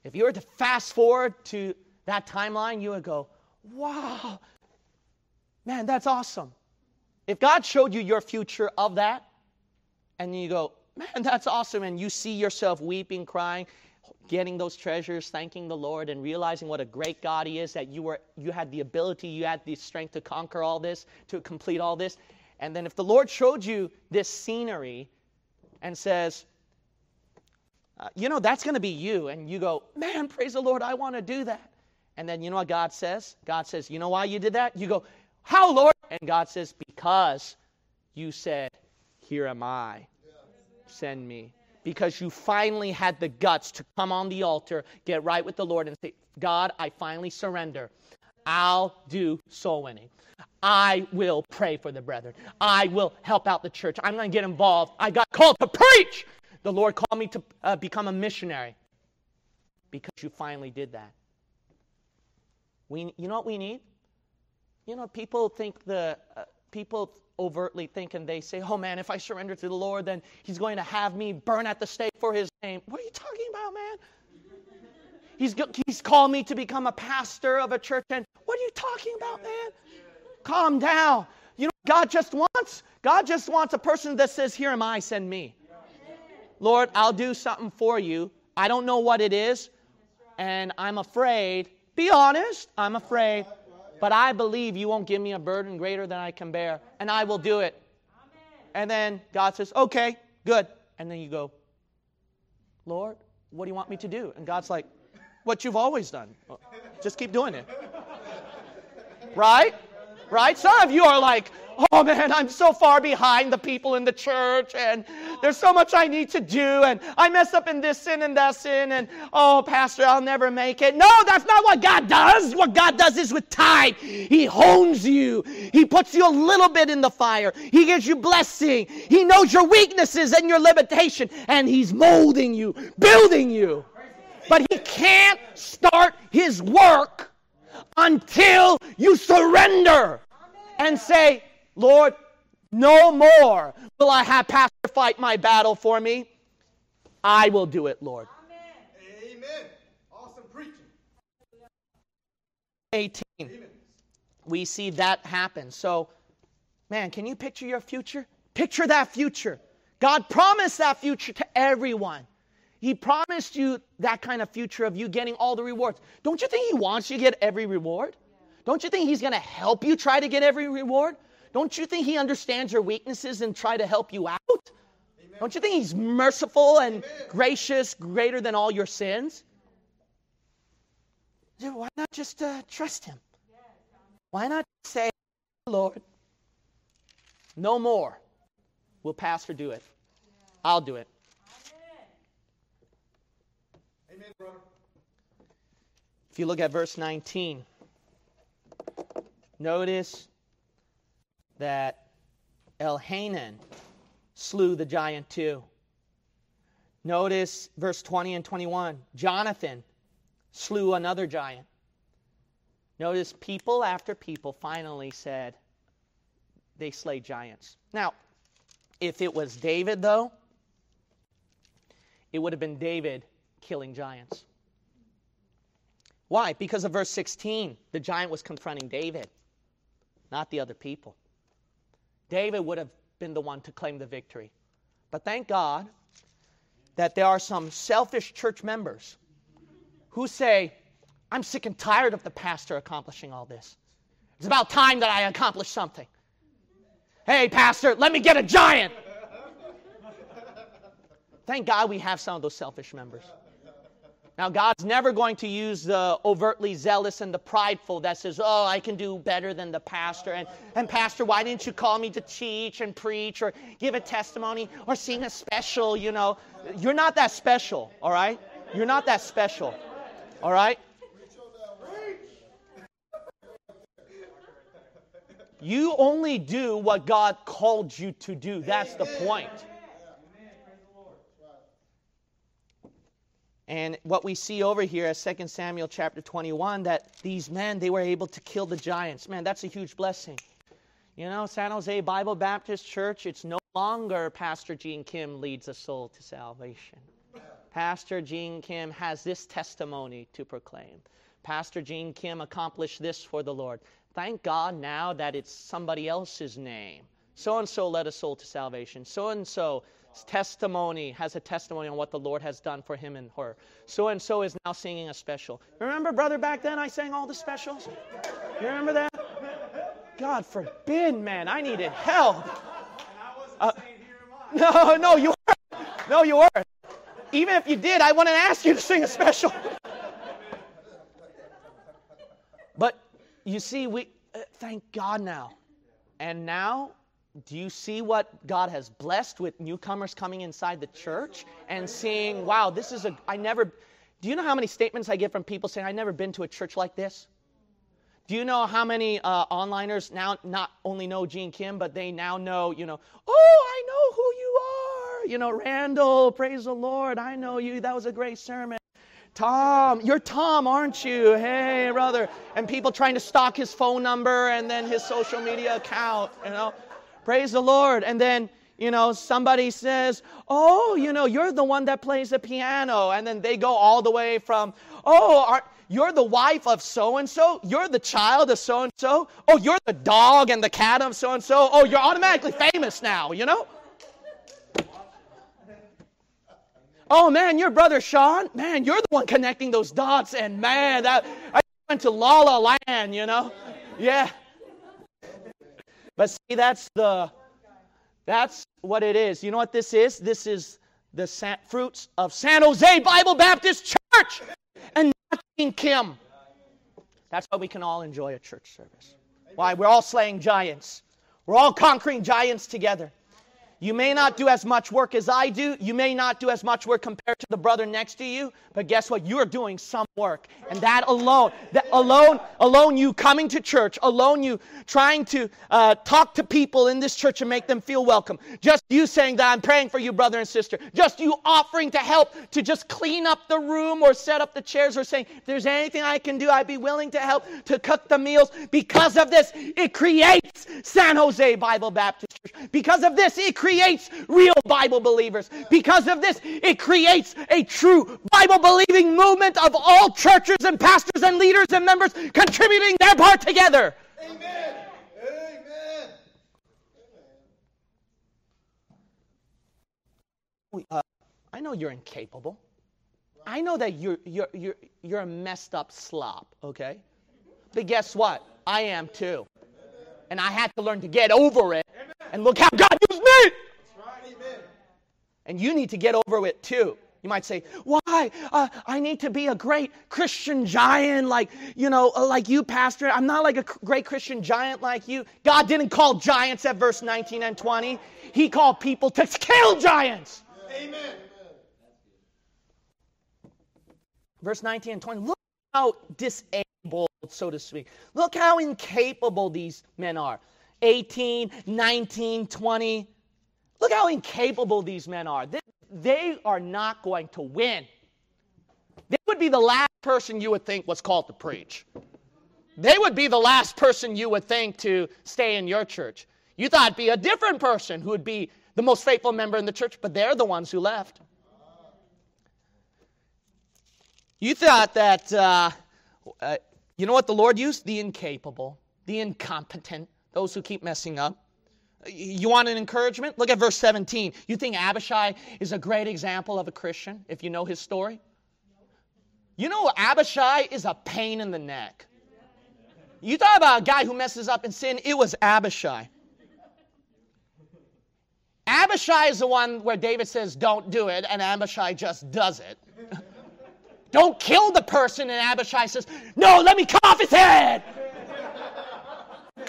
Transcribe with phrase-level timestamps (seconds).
[0.05, 1.75] If you were to fast forward to
[2.07, 3.29] that timeline, you would go,
[3.71, 4.41] wow,
[5.67, 6.51] man, that's awesome.
[7.31, 9.25] If God showed you your future of that,
[10.19, 13.69] and you go, man, that's awesome, and you see yourself weeping, crying,
[14.27, 17.87] getting those treasures, thanking the Lord, and realizing what a great God He is, that
[17.87, 21.41] you were you had the ability, you had the strength to conquer all this, to
[21.41, 22.17] complete all this.
[22.59, 25.09] And then if the Lord showed you this scenery
[25.83, 26.47] and says,
[28.01, 30.83] uh, you know, that's going to be you, and you go, man, praise the Lord,
[30.83, 31.71] I want to do that.
[32.17, 33.37] And then you know what God says?
[33.45, 34.77] God says, you know why you did that?
[34.77, 35.05] You go,
[35.43, 35.95] how, Lord?
[36.11, 37.57] And God says, because
[38.13, 38.71] you said,
[39.21, 40.07] here am I.
[40.87, 41.51] Send me
[41.83, 45.65] because you finally had the guts to come on the altar, get right with the
[45.65, 47.91] Lord, and say, God, I finally surrender.
[48.45, 50.11] I'll do soul winning.
[50.63, 52.35] I will pray for the brethren.
[52.61, 53.97] I will help out the church.
[54.05, 54.93] I'm going to get involved.
[54.99, 56.27] I got called to preach.
[56.65, 58.77] The Lord called me to uh, become a missionary
[59.91, 61.13] because you finally did that.
[62.91, 63.81] We, you know what we need?
[64.85, 69.11] You know, people think the uh, people overtly think and they say, oh man, if
[69.11, 72.13] I surrender to the Lord, then he's going to have me burn at the stake
[72.19, 72.83] for his name.
[72.87, 73.97] What are you talking about, man?
[75.39, 75.55] He's,
[75.87, 79.15] he's called me to become a pastor of a church, and what are you talking
[79.17, 79.71] about, man?
[80.45, 81.27] Calm down.
[81.57, 82.83] You know God just wants?
[83.01, 85.55] God just wants a person that says, Here am I, send me.
[86.59, 88.31] Lord, I'll do something for you.
[88.55, 89.71] I don't know what it is,
[90.37, 91.71] and I'm afraid.
[91.97, 93.47] Be honest, I'm afraid
[94.01, 97.11] but I believe you won't give me a burden greater than I can bear, and
[97.11, 97.81] I will do it.
[98.75, 100.67] And then God says, Okay, good.
[100.99, 101.51] And then you go,
[102.87, 103.17] Lord,
[103.51, 104.33] what do you want me to do?
[104.37, 104.87] And God's like,
[105.45, 106.35] What you've always done.
[107.03, 107.69] Just keep doing it.
[109.35, 109.75] Right?
[110.31, 110.57] Right?
[110.57, 111.51] Some of you are like,
[111.93, 115.05] oh man, I'm so far behind the people in the church, and
[115.43, 118.37] there's so much I need to do, and I mess up in this sin and
[118.37, 120.95] that sin, and oh, Pastor, I'll never make it.
[120.95, 122.55] No, that's not what God does.
[122.55, 126.91] What God does is with time, He hones you, He puts you a little bit
[126.91, 131.69] in the fire, He gives you blessing, He knows your weaknesses and your limitation, and
[131.69, 133.85] He's molding you, building you.
[134.49, 137.31] But He can't start His work
[137.97, 140.21] until you surrender
[140.79, 141.43] and say,
[141.77, 142.15] Lord,
[142.73, 146.29] no more will I have Pastor fight my battle for me.
[147.23, 148.29] I will do it, Lord.
[148.47, 149.37] Amen.
[149.37, 149.67] Amen.
[150.13, 150.73] Awesome preaching.
[152.93, 153.23] 18.
[153.41, 153.65] Amen.
[154.47, 155.71] We see that happen.
[155.71, 156.09] So,
[156.89, 158.27] man, can you picture your future?
[158.55, 159.61] Picture that future.
[160.01, 162.27] God promised that future to everyone.
[162.81, 166.01] He promised you that kind of future of you getting all the rewards.
[166.23, 168.17] Don't you think He wants you to get every reward?
[168.65, 171.17] Don't you think He's going to help you try to get every reward?
[171.53, 174.41] Don't you think He understands your weaknesses and try to help you out?
[174.49, 175.39] Amen.
[175.39, 177.11] Don't you think He's merciful and Amen.
[177.29, 179.45] gracious, greater than all your sins?
[181.59, 183.19] Dude, why not just uh, trust Him?
[184.31, 185.11] Why not say,
[185.67, 186.01] Lord,
[187.57, 188.19] no more
[189.03, 189.83] will Pastor do it?
[190.65, 191.09] I'll do it.
[194.13, 194.30] Amen, brother.
[196.31, 197.65] If you look at verse 19,
[199.59, 200.29] notice
[201.59, 202.07] that
[202.81, 203.57] Elhanan
[204.35, 205.63] slew the giant too.
[207.05, 208.99] Notice verse 20 and 21.
[209.15, 209.83] Jonathan
[210.53, 211.67] slew another giant.
[212.99, 215.55] Notice people after people finally said
[216.79, 217.77] they slay giants.
[217.93, 218.15] Now,
[219.01, 220.31] if it was David, though,
[222.33, 223.25] it would have been David
[223.61, 224.45] killing giants.
[226.29, 226.53] Why?
[226.53, 227.77] Because of verse 16.
[227.93, 229.29] The giant was confronting David,
[230.31, 231.17] not the other people.
[232.29, 232.89] David would have
[233.19, 234.51] been the one to claim the victory.
[235.11, 235.89] But thank God
[236.95, 239.17] that there are some selfish church members
[240.11, 240.73] who say,
[241.33, 243.77] I'm sick and tired of the pastor accomplishing all this.
[244.39, 246.07] It's about time that I accomplish something.
[247.27, 248.93] Hey, pastor, let me get a giant.
[251.47, 253.25] Thank God we have some of those selfish members.
[254.39, 258.65] Now, God's never going to use the overtly zealous and the prideful that says, Oh,
[258.65, 260.33] I can do better than the pastor.
[260.33, 264.01] And, and, Pastor, why didn't you call me to teach and preach or give a
[264.01, 265.97] testimony or sing a special?
[265.97, 266.39] You know,
[266.79, 268.41] you're not that special, all right?
[268.75, 269.75] You're not that special,
[270.43, 270.79] all right?
[275.61, 278.63] You only do what God called you to do.
[278.63, 279.51] That's the point.
[283.71, 287.89] And what we see over here as 2 Samuel chapter 21, that these men, they
[287.89, 289.29] were able to kill the giants.
[289.29, 290.37] Man, that's a huge blessing.
[291.15, 295.75] You know, San Jose Bible Baptist Church, it's no longer Pastor Gene Kim leads a
[295.75, 296.99] soul to salvation.
[297.71, 301.01] Pastor Gene Kim has this testimony to proclaim.
[301.45, 303.79] Pastor Gene Kim accomplished this for the Lord.
[304.15, 307.05] Thank God now that it's somebody else's name
[307.37, 309.05] So and so led a soul to salvation.
[309.05, 309.85] So and so
[310.27, 313.57] testimony has a testimony on what the Lord has done for him and her.
[313.87, 315.61] So and so is now singing a special.
[315.79, 317.89] Remember, brother, back then I sang all the specials?
[318.61, 319.11] You remember that?
[320.19, 322.45] God forbid, man, I needed help.
[323.61, 323.73] Uh,
[324.55, 325.87] no, no, you weren't.
[326.09, 326.67] No, you weren't.
[327.33, 329.53] Even if you did, I wouldn't ask you to sing a special.
[332.77, 332.99] But
[333.45, 335.53] you see, we uh, thank God now.
[336.19, 336.93] And now,
[337.47, 342.45] do you see what God has blessed with newcomers coming inside the church and seeing,
[342.47, 343.73] wow, this is a, I never,
[344.21, 346.43] do you know how many statements I get from people saying, I've never been to
[346.43, 347.27] a church like this?
[348.27, 352.13] Do you know how many uh, onliners now not only know Gene Kim, but they
[352.13, 355.27] now know, you know, oh, I know who you are.
[355.27, 357.19] You know, Randall, praise the Lord.
[357.19, 357.81] I know you.
[357.81, 358.79] That was a great sermon.
[359.35, 361.35] Tom, you're Tom, aren't you?
[361.35, 362.29] Hey, brother.
[362.55, 366.51] And people trying to stalk his phone number and then his social media account, you
[366.51, 366.73] know.
[367.25, 368.05] Praise the Lord.
[368.05, 368.49] And then,
[368.79, 373.11] you know, somebody says, Oh, you know, you're the one that plays the piano.
[373.11, 374.73] And then they go all the way from,
[375.05, 377.61] Oh, are, you're the wife of so and so.
[377.65, 379.29] You're the child of so and so.
[379.49, 381.69] Oh, you're the dog and the cat of so and so.
[381.73, 383.67] Oh, you're automatically famous now, you know?
[387.11, 391.27] Oh man, your brother Sean, man, you're the one connecting those dots, and man, that
[391.53, 393.53] I went to La La Land, you know?
[393.99, 394.31] Yeah.
[396.21, 397.33] But see, that's the
[398.27, 399.43] that's what it is.
[399.43, 400.19] You know what this is?
[400.19, 400.79] This is
[401.15, 404.43] the San, fruits of San Jose Bible Baptist Church
[404.97, 406.19] and not Gene Kim.
[407.31, 409.15] That's why we can all enjoy a church service.
[409.55, 409.73] Why?
[409.73, 411.05] We're all slaying giants.
[411.47, 413.11] We're all conquering giants together.
[413.83, 415.75] You may not do as much work as I do.
[415.81, 418.87] You may not do as much work compared to the brother next to you, but
[418.87, 419.27] guess what?
[419.27, 420.49] You're doing some work.
[420.69, 425.95] And that alone, that alone, alone you coming to church, alone you trying to uh,
[426.05, 428.39] talk to people in this church and make them feel welcome.
[428.61, 430.79] Just you saying that I'm praying for you, brother and sister.
[430.93, 434.61] Just you offering to help to just clean up the room or set up the
[434.61, 437.79] chairs or saying, if there's anything I can do, I'd be willing to help to
[437.79, 438.51] cook the meals.
[438.71, 442.69] Because of this, it creates San Jose Bible Baptist Church.
[442.73, 445.49] Because of this, it creates creates real Bible believers.
[445.71, 451.23] Because of this, it creates a true Bible believing movement of all churches and pastors
[451.23, 453.95] and leaders and members contributing their part together.
[454.23, 454.75] Amen.
[460.73, 460.85] Amen.
[460.91, 461.01] Uh,
[461.53, 462.59] I know you're incapable.
[463.47, 466.99] I know that you're, you're, you're, you're a messed up slop, okay?
[467.73, 468.45] But guess what?
[468.67, 469.47] I am too.
[470.31, 471.87] And I had to learn to get over it.
[472.33, 472.97] And look how God
[473.45, 473.53] me.
[475.47, 476.97] And you need to get over it too.
[477.23, 478.31] You might say, why?
[478.51, 482.63] Uh, I need to be a great Christian giant like, you know, uh, like you,
[482.63, 483.11] Pastor.
[483.11, 485.27] I'm not like a great Christian giant like you.
[485.45, 487.99] God didn't call giants at verse 19 and 20.
[488.33, 490.43] He called people to kill giants.
[490.75, 491.17] Amen.
[494.43, 495.21] Verse 19 and 20.
[495.21, 495.39] Look
[495.75, 497.89] how disabled, so to speak.
[498.15, 500.41] Look how incapable these men are.
[500.81, 503.09] 18, 19, 20.
[503.81, 505.47] Look how incapable these men are.
[505.91, 507.85] They, are not going to win.
[509.09, 511.87] They would be the last person you would think was called to preach.
[512.77, 516.27] They would be the last person you would think to stay in your church.
[516.57, 519.65] You thought it'd be a different person who would be the most faithful member in
[519.65, 521.21] the church, but they're the ones who left.
[524.39, 525.71] You thought that, uh,
[526.41, 526.57] uh,
[526.97, 527.85] you know what the Lord used?
[527.85, 531.37] The incapable, the incompetent, those who keep messing up.
[532.07, 533.39] You want an encouragement?
[533.39, 534.33] Look at verse 17.
[534.49, 538.21] You think Abishai is a great example of a Christian if you know his story?
[539.57, 542.07] You know, Abishai is a pain in the neck.
[543.21, 546.09] You thought about a guy who messes up in sin, it was Abishai.
[548.67, 552.79] Abishai is the one where David says, Don't do it, and Abishai just does it.
[554.11, 557.83] Don't kill the person, and Abishai says, No, let me cut off his head.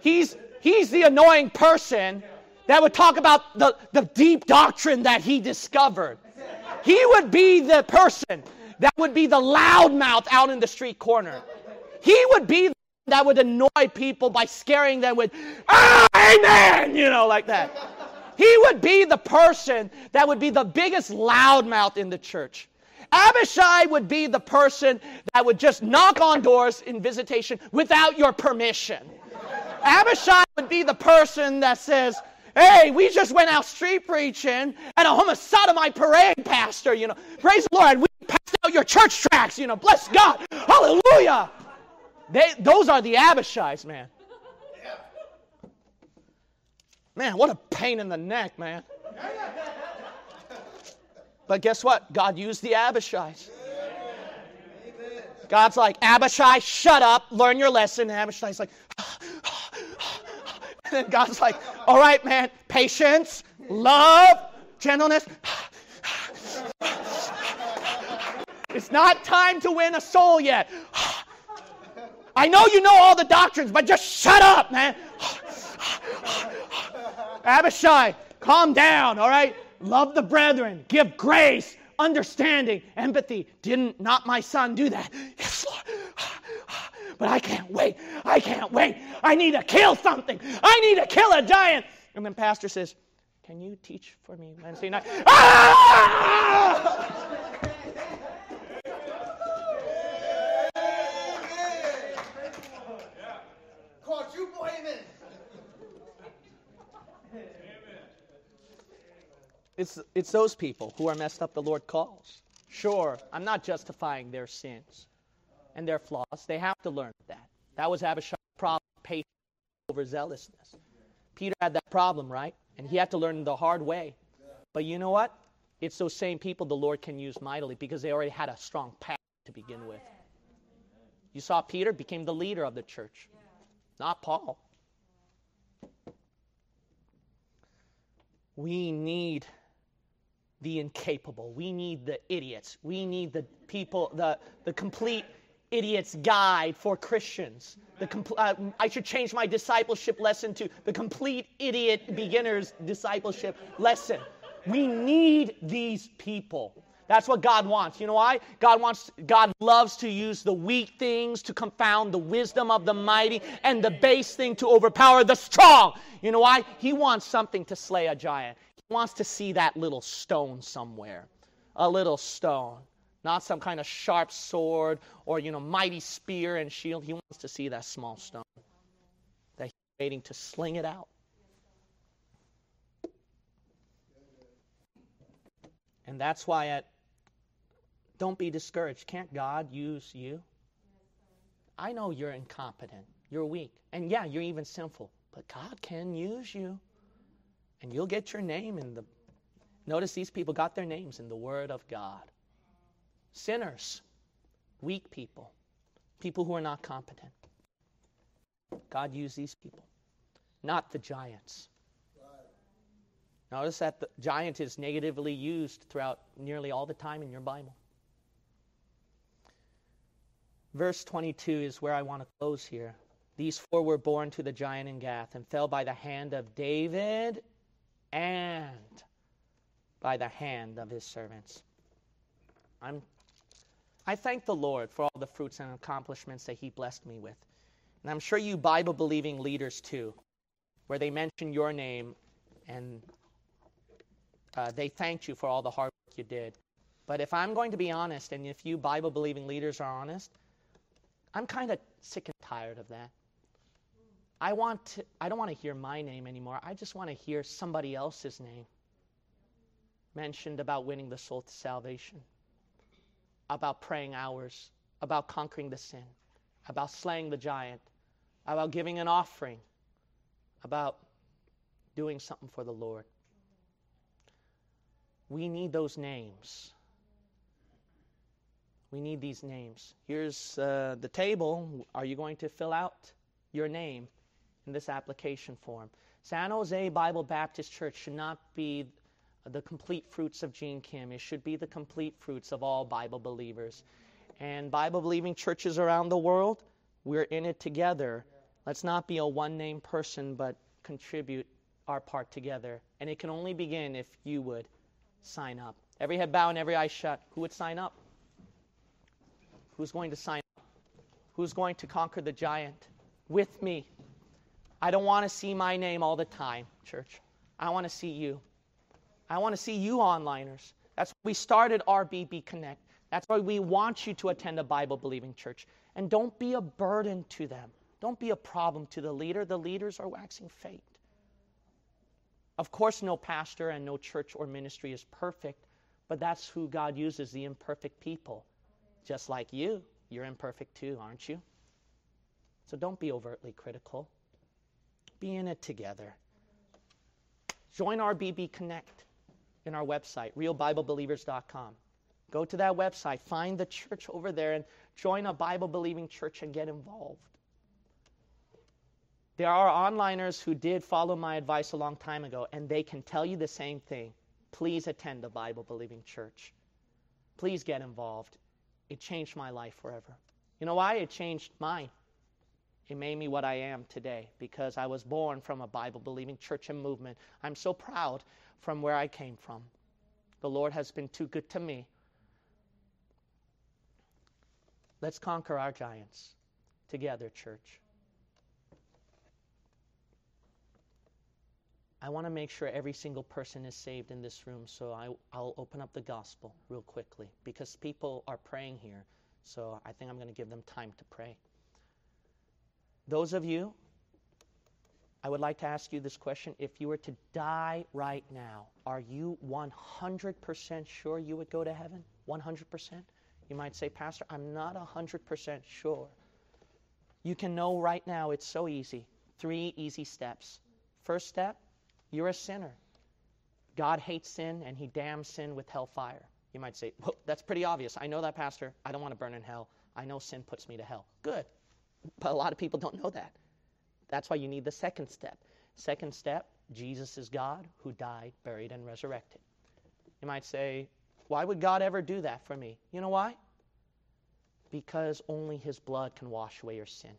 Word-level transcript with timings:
He's 0.00 0.36
He's 0.62 0.90
the 0.90 1.02
annoying 1.02 1.50
person 1.50 2.22
that 2.68 2.80
would 2.80 2.94
talk 2.94 3.18
about 3.18 3.58
the, 3.58 3.76
the 3.92 4.02
deep 4.14 4.46
doctrine 4.46 5.02
that 5.02 5.20
he 5.20 5.40
discovered. 5.40 6.16
He 6.84 7.04
would 7.06 7.30
be 7.30 7.60
the 7.60 7.82
person 7.82 8.42
that 8.78 8.94
would 8.96 9.12
be 9.12 9.26
the 9.26 9.40
loudmouth 9.40 10.26
out 10.30 10.50
in 10.50 10.60
the 10.60 10.66
street 10.66 10.98
corner. 10.98 11.42
He 12.00 12.16
would 12.30 12.46
be 12.46 12.68
the 12.68 12.74
that 13.06 13.26
would 13.26 13.38
annoy 13.38 13.88
people 13.92 14.30
by 14.30 14.44
scaring 14.44 15.00
them 15.00 15.16
with, 15.16 15.32
amen, 16.14 16.94
you 16.94 17.10
know, 17.10 17.26
like 17.26 17.46
that. 17.46 17.76
He 18.38 18.56
would 18.64 18.80
be 18.80 19.04
the 19.04 19.16
person 19.16 19.90
that 20.12 20.26
would 20.26 20.38
be 20.38 20.50
the 20.50 20.64
biggest 20.64 21.10
loudmouth 21.10 21.96
in 21.96 22.08
the 22.08 22.18
church. 22.18 22.68
Abishai 23.10 23.86
would 23.86 24.06
be 24.06 24.28
the 24.28 24.40
person 24.40 25.00
that 25.34 25.44
would 25.44 25.58
just 25.58 25.82
knock 25.82 26.20
on 26.20 26.40
doors 26.40 26.80
in 26.82 27.02
visitation 27.02 27.58
without 27.72 28.16
your 28.16 28.32
permission. 28.32 29.02
Abishai 29.82 30.44
would 30.56 30.68
be 30.68 30.82
the 30.82 30.94
person 30.94 31.60
that 31.60 31.78
says, 31.78 32.16
Hey, 32.54 32.90
we 32.90 33.08
just 33.08 33.32
went 33.32 33.48
out 33.48 33.64
street 33.64 34.06
preaching 34.06 34.52
and 34.52 34.76
a 34.98 35.04
homosodomite 35.04 35.94
parade, 35.94 36.44
Pastor. 36.44 36.92
You 36.92 37.08
know, 37.08 37.16
praise 37.40 37.66
the 37.70 37.78
Lord. 37.78 37.98
We 37.98 38.06
passed 38.26 38.56
out 38.64 38.72
your 38.72 38.84
church 38.84 39.22
tracks. 39.22 39.58
You 39.58 39.66
know, 39.66 39.76
bless 39.76 40.08
God. 40.08 40.38
Hallelujah. 40.50 41.50
They, 42.30 42.52
those 42.58 42.88
are 42.88 43.00
the 43.00 43.14
Abishais, 43.14 43.84
man. 43.86 44.08
Man, 47.14 47.36
what 47.36 47.50
a 47.50 47.54
pain 47.70 48.00
in 48.00 48.08
the 48.08 48.16
neck, 48.16 48.58
man. 48.58 48.82
But 51.46 51.60
guess 51.60 51.84
what? 51.84 52.10
God 52.12 52.38
used 52.38 52.62
the 52.62 52.72
Abishais. 52.72 53.50
God's 55.48 55.76
like, 55.76 55.98
Abishai, 56.00 56.60
shut 56.60 57.02
up, 57.02 57.26
learn 57.30 57.58
your 57.58 57.68
lesson. 57.68 58.08
And 58.08 58.18
Abishai's 58.18 58.58
like, 58.58 58.70
then 60.92 61.06
God's 61.10 61.40
like, 61.40 61.56
all 61.86 61.98
right, 61.98 62.24
man, 62.24 62.50
patience, 62.68 63.42
love, 63.68 64.38
gentleness. 64.78 65.26
It's 68.74 68.90
not 68.90 69.24
time 69.24 69.60
to 69.62 69.70
win 69.72 69.94
a 69.94 70.00
soul 70.00 70.40
yet. 70.40 70.70
I 72.34 72.48
know 72.48 72.66
you 72.66 72.80
know 72.80 72.94
all 72.94 73.14
the 73.14 73.24
doctrines, 73.24 73.70
but 73.70 73.86
just 73.86 74.04
shut 74.04 74.40
up, 74.40 74.72
man. 74.72 74.94
Abishai, 77.44 78.14
calm 78.40 78.72
down, 78.72 79.18
all 79.18 79.28
right? 79.28 79.54
Love 79.80 80.14
the 80.14 80.22
brethren, 80.22 80.84
give 80.88 81.16
grace, 81.16 81.76
understanding, 81.98 82.80
empathy. 82.96 83.46
Didn't 83.62 84.00
not 84.00 84.26
my 84.26 84.40
son 84.40 84.74
do 84.74 84.88
that? 84.90 85.10
Yes. 85.38 85.51
But 87.22 87.30
I 87.30 87.38
can't 87.38 87.70
wait. 87.70 87.98
I 88.24 88.40
can't 88.40 88.72
wait. 88.72 88.96
I 89.22 89.36
need 89.36 89.52
to 89.52 89.62
kill 89.62 89.94
something. 89.94 90.40
I 90.60 90.80
need 90.80 90.96
to 90.96 91.06
kill 91.06 91.32
a 91.32 91.40
giant. 91.40 91.86
And 92.16 92.26
then 92.26 92.34
pastor 92.34 92.68
says, 92.68 92.96
"Can 93.46 93.60
you 93.60 93.78
teach 93.80 94.16
for 94.24 94.36
me 94.36 94.56
Wednesday 94.60 94.90
night?" 94.90 95.04
Ah! 95.28 96.82
Caught 104.04 104.34
you, 104.34 104.48
boy, 104.48 104.70
amen. 104.80 104.98
It's, 109.76 110.00
it's 110.16 110.32
those 110.32 110.56
people 110.56 110.92
who 110.98 111.06
are 111.06 111.14
messed 111.14 111.40
up 111.40 111.54
the 111.54 111.62
Lord 111.62 111.86
calls. 111.86 112.42
Sure, 112.68 113.20
I'm 113.32 113.44
not 113.44 113.62
justifying 113.62 114.32
their 114.32 114.48
sins 114.48 115.06
and 115.74 115.86
their 115.86 115.98
flaws. 115.98 116.46
They 116.46 116.58
have 116.58 116.80
to 116.82 116.90
learn 116.90 117.12
that. 117.28 117.46
That 117.76 117.90
was 117.90 118.02
Abishai's 118.02 118.36
problem, 118.58 118.80
patience 119.02 119.26
over 119.88 120.04
zealousness. 120.04 120.76
Peter 121.34 121.54
had 121.60 121.74
that 121.74 121.90
problem, 121.90 122.30
right? 122.30 122.54
And 122.78 122.86
he 122.86 122.96
had 122.96 123.10
to 123.12 123.18
learn 123.18 123.44
the 123.44 123.56
hard 123.56 123.82
way. 123.82 124.14
But 124.72 124.84
you 124.84 124.98
know 124.98 125.10
what? 125.10 125.36
It's 125.80 125.98
those 125.98 126.14
same 126.14 126.38
people 126.38 126.66
the 126.66 126.76
Lord 126.76 127.02
can 127.02 127.18
use 127.18 127.40
mightily 127.40 127.74
because 127.74 128.02
they 128.02 128.12
already 128.12 128.30
had 128.30 128.48
a 128.48 128.56
strong 128.56 128.92
path 129.00 129.16
to 129.46 129.52
begin 129.52 129.86
with. 129.86 130.00
You 131.32 131.40
saw 131.40 131.60
Peter 131.60 131.92
became 131.92 132.24
the 132.24 132.34
leader 132.34 132.64
of 132.64 132.74
the 132.74 132.82
church, 132.82 133.28
not 133.98 134.22
Paul. 134.22 134.58
We 138.56 138.92
need 138.92 139.46
the 140.60 140.78
incapable. 140.78 141.52
We 141.52 141.72
need 141.72 142.06
the 142.06 142.20
idiots. 142.28 142.78
We 142.82 143.06
need 143.06 143.32
the 143.32 143.42
people, 143.66 144.12
the, 144.14 144.38
the 144.64 144.72
complete 144.72 145.24
idiot's 145.72 146.14
guide 146.16 146.76
for 146.76 146.96
Christians. 146.96 147.78
The 147.98 148.06
compl- 148.06 148.34
uh, 148.38 148.54
I 148.78 148.88
should 148.88 149.04
change 149.04 149.34
my 149.34 149.46
discipleship 149.46 150.20
lesson 150.20 150.54
to 150.54 150.68
the 150.84 150.92
complete 150.92 151.46
idiot 151.58 152.14
beginner's 152.14 152.74
discipleship 152.84 153.56
lesson. 153.78 154.20
We 154.66 154.86
need 154.86 155.56
these 155.62 156.08
people. 156.18 156.74
That's 157.08 157.28
what 157.28 157.42
God 157.42 157.66
wants. 157.66 158.00
You 158.00 158.06
know 158.06 158.14
why? 158.14 158.40
God 158.60 158.80
wants 158.80 159.10
God 159.26 159.52
loves 159.60 159.96
to 159.98 160.08
use 160.08 160.42
the 160.42 160.52
weak 160.52 160.94
things 160.98 161.42
to 161.42 161.52
confound 161.52 162.12
the 162.12 162.18
wisdom 162.18 162.70
of 162.70 162.84
the 162.84 162.94
mighty 162.94 163.42
and 163.64 163.82
the 163.82 163.90
base 163.90 164.34
thing 164.34 164.54
to 164.56 164.68
overpower 164.68 165.24
the 165.24 165.34
strong. 165.34 165.94
You 166.22 166.32
know 166.32 166.40
why? 166.40 166.64
He 166.78 166.92
wants 166.92 167.26
something 167.26 167.64
to 167.66 167.76
slay 167.76 168.06
a 168.06 168.14
giant. 168.14 168.56
He 168.76 168.94
wants 168.94 169.12
to 169.14 169.24
see 169.24 169.52
that 169.52 169.76
little 169.76 170.00
stone 170.00 170.62
somewhere. 170.62 171.26
A 171.76 171.88
little 171.88 172.16
stone. 172.16 172.78
Not 173.24 173.42
some 173.42 173.60
kind 173.60 173.78
of 173.78 173.86
sharp 173.86 174.32
sword 174.32 174.98
or 175.26 175.38
you 175.38 175.52
know 175.52 175.60
mighty 175.60 176.00
spear 176.00 176.56
and 176.56 176.70
shield. 176.70 177.04
He 177.04 177.12
wants 177.12 177.38
to 177.38 177.48
see 177.48 177.68
that 177.68 177.84
small 177.84 178.16
stone. 178.16 178.42
That 179.56 179.66
he's 179.66 179.72
waiting 180.00 180.22
to 180.22 180.34
sling 180.34 180.76
it 180.76 180.84
out. 180.84 181.08
And 186.06 186.20
that's 186.20 186.46
why 186.46 186.68
at 186.68 186.86
don't 188.18 188.38
be 188.38 188.50
discouraged. 188.50 189.06
Can't 189.06 189.32
God 189.32 189.72
use 189.72 190.10
you? 190.14 190.42
I 191.78 191.92
know 191.92 192.10
you're 192.10 192.32
incompetent. 192.32 193.06
You're 193.30 193.46
weak. 193.46 193.72
And 193.92 194.10
yeah, 194.10 194.24
you're 194.24 194.42
even 194.42 194.64
sinful. 194.64 195.10
But 195.32 195.48
God 195.48 195.80
can 195.80 196.14
use 196.14 196.54
you. 196.54 196.78
And 197.80 197.92
you'll 197.92 198.06
get 198.06 198.32
your 198.32 198.42
name 198.42 198.78
in 198.78 198.94
the 198.94 199.04
Notice 199.86 200.12
these 200.12 200.30
people 200.30 200.54
got 200.54 200.74
their 200.74 200.84
names 200.84 201.18
in 201.18 201.28
the 201.28 201.36
word 201.36 201.70
of 201.70 201.86
God. 201.88 202.22
Sinners, 203.32 204.02
weak 204.80 205.10
people, 205.10 205.52
people 206.20 206.44
who 206.44 206.54
are 206.54 206.60
not 206.60 206.82
competent. 206.82 207.32
God 208.90 209.14
used 209.14 209.36
these 209.36 209.54
people, 209.54 209.84
not 210.62 210.92
the 210.92 210.98
giants. 210.98 211.68
Notice 213.50 213.78
that 213.80 214.00
the 214.00 214.08
giant 214.18 214.60
is 214.60 214.78
negatively 214.78 215.32
used 215.32 215.84
throughout 215.90 216.20
nearly 216.38 216.70
all 216.70 216.86
the 216.86 216.94
time 216.94 217.22
in 217.22 217.30
your 217.30 217.42
Bible. 217.42 217.74
Verse 220.72 221.04
22 221.04 221.52
is 221.52 221.82
where 221.82 221.92
I 221.92 222.00
want 222.00 222.22
to 222.22 222.28
close 222.38 222.64
here. 222.64 222.94
These 223.36 223.58
four 223.58 223.82
were 223.82 223.98
born 223.98 224.30
to 224.30 224.42
the 224.42 224.52
giant 224.52 224.88
in 224.88 224.98
Gath 224.98 225.34
and 225.34 225.46
fell 225.48 225.68
by 225.68 225.84
the 225.84 225.92
hand 225.92 226.32
of 226.32 226.54
David 226.54 227.42
and 228.10 229.02
by 230.00 230.16
the 230.16 230.28
hand 230.28 230.78
of 230.78 230.88
his 230.88 231.04
servants. 231.04 231.62
I'm, 232.80 233.02
I 234.06 234.16
thank 234.16 234.44
the 234.44 234.54
Lord 234.54 234.90
for 234.90 235.02
all 235.04 235.20
the 235.20 235.26
fruits 235.26 235.60
and 235.60 235.72
accomplishments 235.74 236.44
that 236.44 236.58
he 236.60 236.70
blessed 236.70 237.06
me 237.06 237.18
with. 237.18 237.36
And 238.02 238.10
I'm 238.10 238.18
sure 238.18 238.38
you 238.38 238.56
Bible 238.56 238.92
believing 238.92 239.38
leaders 239.38 239.80
too, 239.80 240.12
where 240.88 240.98
they 240.98 241.10
mention 241.10 241.52
your 241.52 241.72
name 241.72 242.16
and 242.68 243.00
uh, 244.56 244.72
they 244.74 244.88
thanked 244.88 245.28
you 245.28 245.34
for 245.34 245.48
all 245.48 245.62
the 245.62 245.70
hard 245.70 245.90
work 245.90 246.18
you 246.18 246.24
did. 246.24 246.54
But 247.06 247.20
if 247.20 247.32
I'm 247.32 247.54
going 247.54 247.70
to 247.70 247.76
be 247.76 247.90
honest, 247.90 248.32
and 248.32 248.46
if 248.46 248.64
you 248.64 248.76
Bible 248.76 249.10
believing 249.10 249.46
leaders 249.46 249.80
are 249.80 250.00
honest, 250.00 250.30
I'm 251.34 251.46
kind 251.46 251.70
of 251.70 251.78
sick 252.00 252.28
and 252.28 252.34
tired 252.42 252.78
of 252.78 252.88
that. 252.88 253.10
I 254.40 254.52
want 254.52 254.84
to, 254.86 255.04
I 255.20 255.28
don't 255.28 255.38
want 255.38 255.50
to 255.50 255.56
hear 255.56 255.74
my 255.74 256.02
name 256.02 256.26
anymore. 256.26 256.58
I 256.64 256.74
just 256.74 256.94
want 256.96 257.08
to 257.08 257.14
hear 257.14 257.44
somebody 257.44 257.94
else's 257.94 258.40
name 258.40 258.66
mentioned 260.14 260.60
about 260.60 260.84
winning 260.84 261.08
the 261.08 261.16
soul 261.16 261.42
to 261.42 261.52
salvation, 261.52 262.20
about 263.54 263.80
praying 263.80 264.14
hours, 264.14 264.70
about 265.00 265.28
conquering 265.28 265.70
the 265.70 265.76
sin, 265.76 266.04
about 266.66 266.90
slaying 266.90 267.30
the 267.30 267.36
giant, 267.36 267.80
about 268.46 268.70
giving 268.70 268.98
an 268.98 269.08
offering, 269.08 269.58
about 270.64 270.96
doing 271.94 272.18
something 272.18 272.48
for 272.48 272.64
the 272.64 272.72
Lord. 272.72 273.04
We 275.28 275.48
need 275.48 275.72
those 275.72 275.96
names. 275.98 276.72
We 278.90 279.00
need 279.00 279.20
these 279.20 279.42
names. 279.42 279.94
Here's 280.06 280.58
uh, 280.58 280.96
the 281.00 281.08
table. 281.08 281.86
Are 281.94 282.04
you 282.04 282.16
going 282.16 282.36
to 282.36 282.48
fill 282.48 282.72
out 282.72 283.12
your 283.52 283.68
name 283.68 284.08
in 284.66 284.72
this 284.72 284.88
application 284.88 285.56
form? 285.56 285.88
San 286.22 286.50
Jose 286.50 286.88
Bible 286.90 287.22
Baptist 287.22 287.72
Church 287.72 287.96
should 287.96 288.12
not 288.12 288.38
be 288.54 288.86
the 289.50 289.62
complete 289.62 290.04
fruits 290.08 290.42
of 290.42 290.52
Gene 290.52 290.80
Kim. 290.80 291.12
It 291.12 291.20
should 291.20 291.42
be 291.42 291.56
the 291.56 291.66
complete 291.66 292.14
fruits 292.18 292.52
of 292.52 292.62
all 292.62 292.84
Bible 292.84 293.18
believers. 293.18 293.82
And 294.40 294.70
Bible 294.70 295.00
believing 295.00 295.34
churches 295.34 295.78
around 295.78 296.08
the 296.08 296.18
world, 296.18 296.62
we're 297.04 297.22
in 297.24 297.44
it 297.46 297.58
together. 297.60 298.24
Let's 298.66 298.84
not 298.84 299.08
be 299.08 299.18
a 299.18 299.26
one 299.26 299.56
name 299.56 299.80
person, 299.80 300.34
but 300.34 300.56
contribute 300.82 301.46
our 301.88 302.00
part 302.00 302.30
together. 302.30 302.80
And 303.00 303.10
it 303.10 303.18
can 303.18 303.30
only 303.30 303.54
begin 303.54 303.96
if 303.96 304.06
you 304.24 304.42
would 304.42 304.66
sign 305.22 305.58
up. 305.58 305.76
Every 306.00 306.16
head 306.16 306.32
bow 306.32 306.48
and 306.48 306.58
every 306.58 306.76
eye 306.76 306.86
shut. 306.86 307.20
Who 307.30 307.40
would 307.42 307.52
sign 307.52 307.78
up? 307.78 307.94
Who's 309.76 309.92
going 309.92 310.10
to 310.10 310.16
sign 310.16 310.40
up? 310.58 310.64
Who's 311.34 311.52
going 311.52 311.74
to 311.76 311.86
conquer 311.86 312.20
the 312.20 312.32
giant 312.32 312.88
with 313.28 313.62
me? 313.62 313.86
I 314.80 314.90
don't 314.90 315.04
want 315.04 315.24
to 315.24 315.28
see 315.28 315.54
my 315.54 315.76
name 315.76 316.02
all 316.02 316.16
the 316.16 316.24
time, 316.24 316.66
church. 316.84 317.20
I 317.58 317.70
want 317.70 317.84
to 317.84 317.90
see 317.90 318.10
you. 318.10 318.40
I 319.28 319.38
want 319.38 319.54
to 319.54 319.56
see 319.60 319.76
you 319.76 319.98
onliners. 319.98 320.72
That's 320.96 321.10
why 321.10 321.30
we 321.30 321.34
started 321.34 321.82
RBB 321.86 322.44
Connect. 322.44 322.80
That's 323.10 323.28
why 323.28 323.38
we 323.38 323.60
want 323.60 324.06
you 324.06 324.14
to 324.14 324.30
attend 324.30 324.58
a 324.58 324.64
Bible 324.64 324.96
believing 324.96 325.34
church. 325.34 325.66
And 325.96 326.08
don't 326.08 326.36
be 326.38 326.54
a 326.54 326.60
burden 326.60 327.24
to 327.30 327.46
them. 327.46 327.70
Don't 328.00 328.18
be 328.18 328.30
a 328.30 328.36
problem 328.36 328.86
to 328.88 329.00
the 329.00 329.12
leader. 329.12 329.44
The 329.44 329.58
leaders 329.58 330.00
are 330.00 330.08
waxing 330.08 330.48
faint. 330.48 330.82
Of 332.58 332.70
course, 332.70 333.02
no 333.02 333.16
pastor 333.16 333.70
and 333.70 333.84
no 333.84 333.96
church 333.96 334.32
or 334.34 334.46
ministry 334.46 334.92
is 334.92 335.04
perfect, 335.10 335.66
but 336.08 336.20
that's 336.20 336.48
who 336.48 336.68
God 336.68 336.96
uses 336.96 337.30
the 337.30 337.44
imperfect 337.44 338.00
people. 338.00 338.44
Just 339.04 339.28
like 339.28 339.52
you, 339.52 339.82
you're 340.10 340.24
imperfect 340.24 340.74
too, 340.76 340.98
aren't 341.00 341.28
you? 341.28 341.40
So 342.66 342.76
don't 342.76 342.98
be 343.00 343.12
overtly 343.12 343.52
critical. 343.52 344.08
Be 345.20 345.36
in 345.36 345.48
it 345.48 345.62
together. 345.62 346.14
Join 347.74 347.98
RBB 347.98 348.52
Connect 348.52 349.04
in 349.66 349.74
our 349.74 349.84
website, 349.84 350.32
realbiblebelievers.com. 350.34 351.74
Go 352.30 352.44
to 352.44 352.56
that 352.56 352.72
website, 352.72 353.20
find 353.20 353.58
the 353.58 353.66
church 353.66 354.08
over 354.08 354.32
there, 354.32 354.54
and 354.54 354.64
join 354.96 355.26
a 355.26 355.32
Bible 355.32 355.68
believing 355.68 356.08
church 356.08 356.42
and 356.42 356.52
get 356.52 356.68
involved. 356.68 357.20
There 359.36 359.50
are 359.50 359.90
onliners 359.90 360.42
who 360.42 360.54
did 360.54 360.82
follow 360.82 361.16
my 361.16 361.36
advice 361.36 361.72
a 361.72 361.76
long 361.76 361.96
time 361.96 362.24
ago, 362.24 362.46
and 362.52 362.68
they 362.68 362.82
can 362.82 363.02
tell 363.02 363.26
you 363.26 363.36
the 363.36 363.48
same 363.48 363.80
thing. 363.80 364.12
Please 364.50 364.86
attend 364.86 365.24
a 365.24 365.30
Bible 365.30 365.62
believing 365.62 366.02
church. 366.04 366.52
Please 367.36 367.64
get 367.64 367.80
involved. 367.80 368.36
It 368.88 369.00
changed 369.00 369.36
my 369.36 369.50
life 369.50 369.74
forever. 369.80 370.16
You 370.60 370.66
know 370.66 370.74
why? 370.74 370.96
It 370.96 371.10
changed 371.10 371.52
mine. 371.58 371.90
It 372.88 372.96
made 372.96 373.16
me 373.16 373.28
what 373.28 373.44
I 373.44 373.54
am 373.54 373.84
today 373.88 374.28
because 374.38 374.76
I 374.76 374.86
was 374.86 375.02
born 375.02 375.40
from 375.40 375.60
a 375.60 375.66
Bible 375.66 376.00
believing 376.00 376.36
church 376.36 376.68
and 376.68 376.80
movement. 376.82 377.16
I'm 377.42 377.54
so 377.54 377.72
proud 377.72 378.22
from 378.60 378.82
where 378.82 378.94
I 378.94 379.08
came 379.08 379.36
from. 379.36 379.62
The 380.40 380.50
Lord 380.50 380.72
has 380.72 380.90
been 380.90 381.08
too 381.08 381.26
good 381.28 381.48
to 381.50 381.60
me. 381.60 381.86
Let's 385.00 385.18
conquer 385.18 385.58
our 385.58 385.72
giants 385.72 386.34
together, 386.88 387.30
church. 387.34 387.80
I 392.04 392.08
want 392.08 392.26
to 392.26 392.30
make 392.30 392.50
sure 392.50 392.68
every 392.68 392.92
single 392.92 393.22
person 393.22 393.64
is 393.64 393.76
saved 393.76 394.10
in 394.10 394.20
this 394.20 394.44
room, 394.46 394.62
so 394.66 394.92
I, 394.92 395.08
will 395.38 395.54
open 395.56 395.80
up 395.80 395.92
the 395.92 396.00
gospel 396.00 396.52
real 396.68 396.82
quickly 396.82 397.28
because 397.44 397.76
people 397.76 398.24
are 398.26 398.38
praying 398.38 398.78
here. 398.82 399.04
So 399.44 399.80
I 399.86 399.92
think 399.92 400.10
I'm 400.10 400.16
going 400.16 400.28
to 400.28 400.34
give 400.34 400.50
them 400.50 400.62
time 400.66 400.92
to 400.98 401.04
pray. 401.04 401.36
Those 403.12 403.34
of 403.34 403.44
you, 403.44 403.74
I 405.22 405.28
would 405.28 405.40
like 405.40 405.58
to 405.58 405.66
ask 405.66 405.92
you 405.92 406.00
this 406.00 406.16
question. 406.16 406.54
If 406.58 406.80
you 406.80 406.88
were 406.88 406.96
to 406.96 407.14
die 407.34 407.84
right 407.92 408.24
now, 408.32 408.68
are 408.86 409.00
you 409.00 409.36
100% 409.46 410.88
sure 410.88 411.18
you 411.18 411.36
would 411.36 411.50
go 411.50 411.62
to 411.62 411.74
heaven? 411.74 412.02
100%? 412.26 413.02
You 413.50 413.56
might 413.56 413.76
say, 413.76 413.90
Pastor, 413.90 414.24
I'm 414.30 414.54
not 414.54 414.76
100% 414.76 415.60
sure. 415.62 416.08
You 417.22 417.34
can 417.34 417.54
know 417.54 417.78
right 417.78 418.02
now, 418.06 418.30
it's 418.30 418.46
so 418.46 418.66
easy. 418.66 419.04
Three 419.38 419.74
easy 419.76 420.04
steps. 420.04 420.60
First 421.04 421.28
step, 421.28 421.58
you're 422.12 422.28
a 422.28 422.34
sinner. 422.34 422.72
God 423.76 423.98
hates 423.98 424.30
sin 424.30 424.62
and 424.64 424.74
he 424.74 424.86
damns 424.86 425.28
sin 425.28 425.54
with 425.54 425.68
hellfire. 425.68 426.22
You 426.54 426.60
might 426.60 426.78
say, 426.78 426.94
well, 426.98 427.16
that's 427.26 427.42
pretty 427.42 427.66
obvious. 427.66 427.98
I 428.00 428.06
know 428.06 428.22
that, 428.22 428.36
Pastor. 428.36 428.72
I 428.86 428.90
don't 428.90 429.02
want 429.02 429.12
to 429.12 429.18
burn 429.18 429.34
in 429.34 429.42
hell. 429.42 429.68
I 429.94 430.06
know 430.06 430.18
sin 430.18 430.42
puts 430.44 430.66
me 430.66 430.78
to 430.78 430.82
hell. 430.82 431.04
Good. 431.22 431.44
But 432.18 432.32
a 432.32 432.34
lot 432.34 432.52
of 432.52 432.58
people 432.58 432.78
don't 432.78 433.02
know 433.02 433.10
that. 433.10 433.32
That's 434.08 434.28
why 434.28 434.36
you 434.36 434.48
need 434.48 434.64
the 434.64 434.70
second 434.70 435.08
step. 435.08 435.38
Second 435.76 436.14
step, 436.14 436.46
Jesus 436.72 437.18
is 437.18 437.28
God 437.28 437.66
who 437.78 437.92
died, 437.92 438.32
buried, 438.44 438.72
and 438.72 438.84
resurrected. 438.86 439.40
You 440.20 440.28
might 440.28 440.44
say, 440.44 440.88
why 441.28 441.44
would 441.44 441.60
God 441.60 441.82
ever 441.82 442.02
do 442.02 442.20
that 442.20 442.44
for 442.46 442.56
me? 442.56 442.78
You 442.92 443.00
know 443.00 443.08
why? 443.08 443.34
Because 444.70 445.22
only 445.28 445.56
His 445.56 445.78
blood 445.78 446.14
can 446.14 446.30
wash 446.30 446.62
away 446.62 446.76
your 446.76 446.86
sin. 446.86 447.12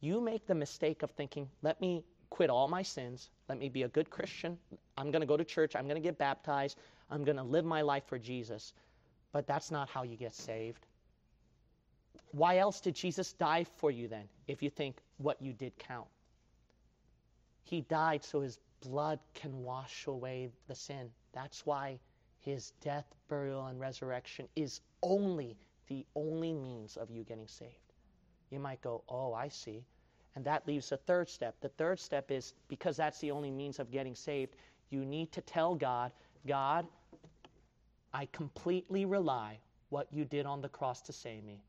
You 0.00 0.20
make 0.20 0.46
the 0.46 0.54
mistake 0.54 1.02
of 1.02 1.10
thinking, 1.10 1.48
let 1.62 1.80
me 1.80 2.04
quit 2.30 2.50
all 2.50 2.66
my 2.66 2.82
sins, 2.82 3.30
let 3.48 3.58
me 3.58 3.68
be 3.68 3.82
a 3.82 3.88
good 3.88 4.08
Christian, 4.08 4.58
I'm 4.96 5.10
going 5.10 5.20
to 5.20 5.26
go 5.26 5.36
to 5.36 5.44
church, 5.44 5.76
I'm 5.76 5.84
going 5.84 5.96
to 5.96 6.00
get 6.00 6.18
baptized, 6.18 6.78
I'm 7.10 7.24
going 7.24 7.36
to 7.36 7.42
live 7.42 7.64
my 7.64 7.82
life 7.82 8.04
for 8.06 8.18
Jesus. 8.18 8.72
But 9.32 9.46
that's 9.46 9.70
not 9.70 9.88
how 9.88 10.02
you 10.02 10.16
get 10.16 10.34
saved. 10.34 10.86
Why 12.32 12.58
else 12.58 12.80
did 12.80 12.94
Jesus 12.94 13.32
die 13.34 13.64
for 13.76 13.90
you 13.90 14.08
then, 14.08 14.28
if 14.48 14.62
you 14.62 14.70
think 14.70 14.96
what 15.18 15.40
you 15.40 15.52
did 15.52 15.78
count? 15.78 16.08
He 17.62 17.82
died 17.82 18.24
so 18.24 18.40
his 18.40 18.58
blood 18.80 19.20
can 19.34 19.62
wash 19.62 20.06
away 20.06 20.50
the 20.66 20.74
sin. 20.74 21.10
That's 21.32 21.64
why 21.64 21.98
his 22.40 22.72
death, 22.80 23.06
burial, 23.28 23.66
and 23.66 23.78
resurrection 23.78 24.48
is 24.56 24.80
only 25.02 25.56
the 25.88 26.04
only 26.14 26.52
means 26.52 26.96
of 26.96 27.10
you 27.10 27.22
getting 27.22 27.48
saved. 27.48 27.92
You 28.50 28.58
might 28.58 28.80
go, 28.80 29.02
Oh, 29.08 29.32
I 29.34 29.48
see. 29.48 29.84
And 30.34 30.44
that 30.46 30.66
leaves 30.66 30.90
a 30.92 30.96
third 30.96 31.28
step. 31.28 31.54
The 31.60 31.68
third 31.68 32.00
step 32.00 32.30
is 32.30 32.54
because 32.68 32.96
that's 32.96 33.18
the 33.18 33.30
only 33.30 33.50
means 33.50 33.78
of 33.78 33.90
getting 33.90 34.14
saved, 34.14 34.56
you 34.88 35.04
need 35.04 35.30
to 35.32 35.42
tell 35.42 35.74
God, 35.74 36.12
God, 36.46 36.86
I 38.14 38.26
completely 38.32 39.04
rely 39.04 39.58
what 39.90 40.06
you 40.10 40.24
did 40.24 40.46
on 40.46 40.62
the 40.62 40.68
cross 40.68 41.02
to 41.02 41.12
save 41.12 41.44
me. 41.44 41.62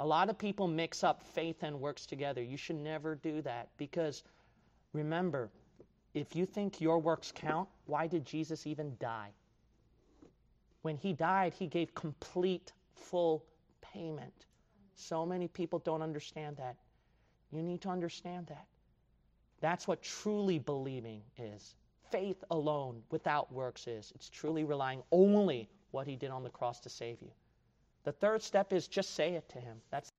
A 0.00 0.06
lot 0.06 0.30
of 0.30 0.38
people 0.38 0.66
mix 0.66 1.04
up 1.04 1.22
faith 1.22 1.62
and 1.62 1.78
works 1.78 2.06
together. 2.06 2.42
You 2.42 2.56
should 2.56 2.76
never 2.76 3.16
do 3.16 3.42
that 3.42 3.68
because 3.76 4.22
remember, 4.94 5.50
if 6.14 6.34
you 6.34 6.46
think 6.46 6.80
your 6.80 6.98
works 6.98 7.32
count, 7.34 7.68
why 7.84 8.06
did 8.06 8.24
Jesus 8.24 8.66
even 8.66 8.96
die? 8.98 9.28
When 10.80 10.96
he 10.96 11.12
died, 11.12 11.52
he 11.52 11.66
gave 11.66 11.94
complete, 11.94 12.72
full 12.94 13.44
payment. 13.82 14.46
So 14.94 15.26
many 15.26 15.48
people 15.48 15.80
don't 15.80 16.00
understand 16.00 16.56
that. 16.56 16.76
You 17.52 17.60
need 17.60 17.82
to 17.82 17.90
understand 17.90 18.46
that. 18.46 18.64
That's 19.60 19.86
what 19.86 20.02
truly 20.02 20.58
believing 20.58 21.20
is. 21.36 21.74
Faith 22.10 22.42
alone, 22.50 23.02
without 23.10 23.52
works, 23.52 23.86
is. 23.86 24.12
It's 24.14 24.30
truly 24.30 24.64
relying 24.64 25.02
only 25.12 25.68
what 25.90 26.06
he 26.06 26.16
did 26.16 26.30
on 26.30 26.42
the 26.42 26.48
cross 26.48 26.80
to 26.80 26.88
save 26.88 27.20
you. 27.20 27.30
The 28.04 28.12
third 28.12 28.42
step 28.42 28.72
is 28.72 28.88
just 28.88 29.14
say 29.14 29.34
it 29.34 29.48
to 29.50 29.58
him. 29.58 29.80
That's 29.90 30.10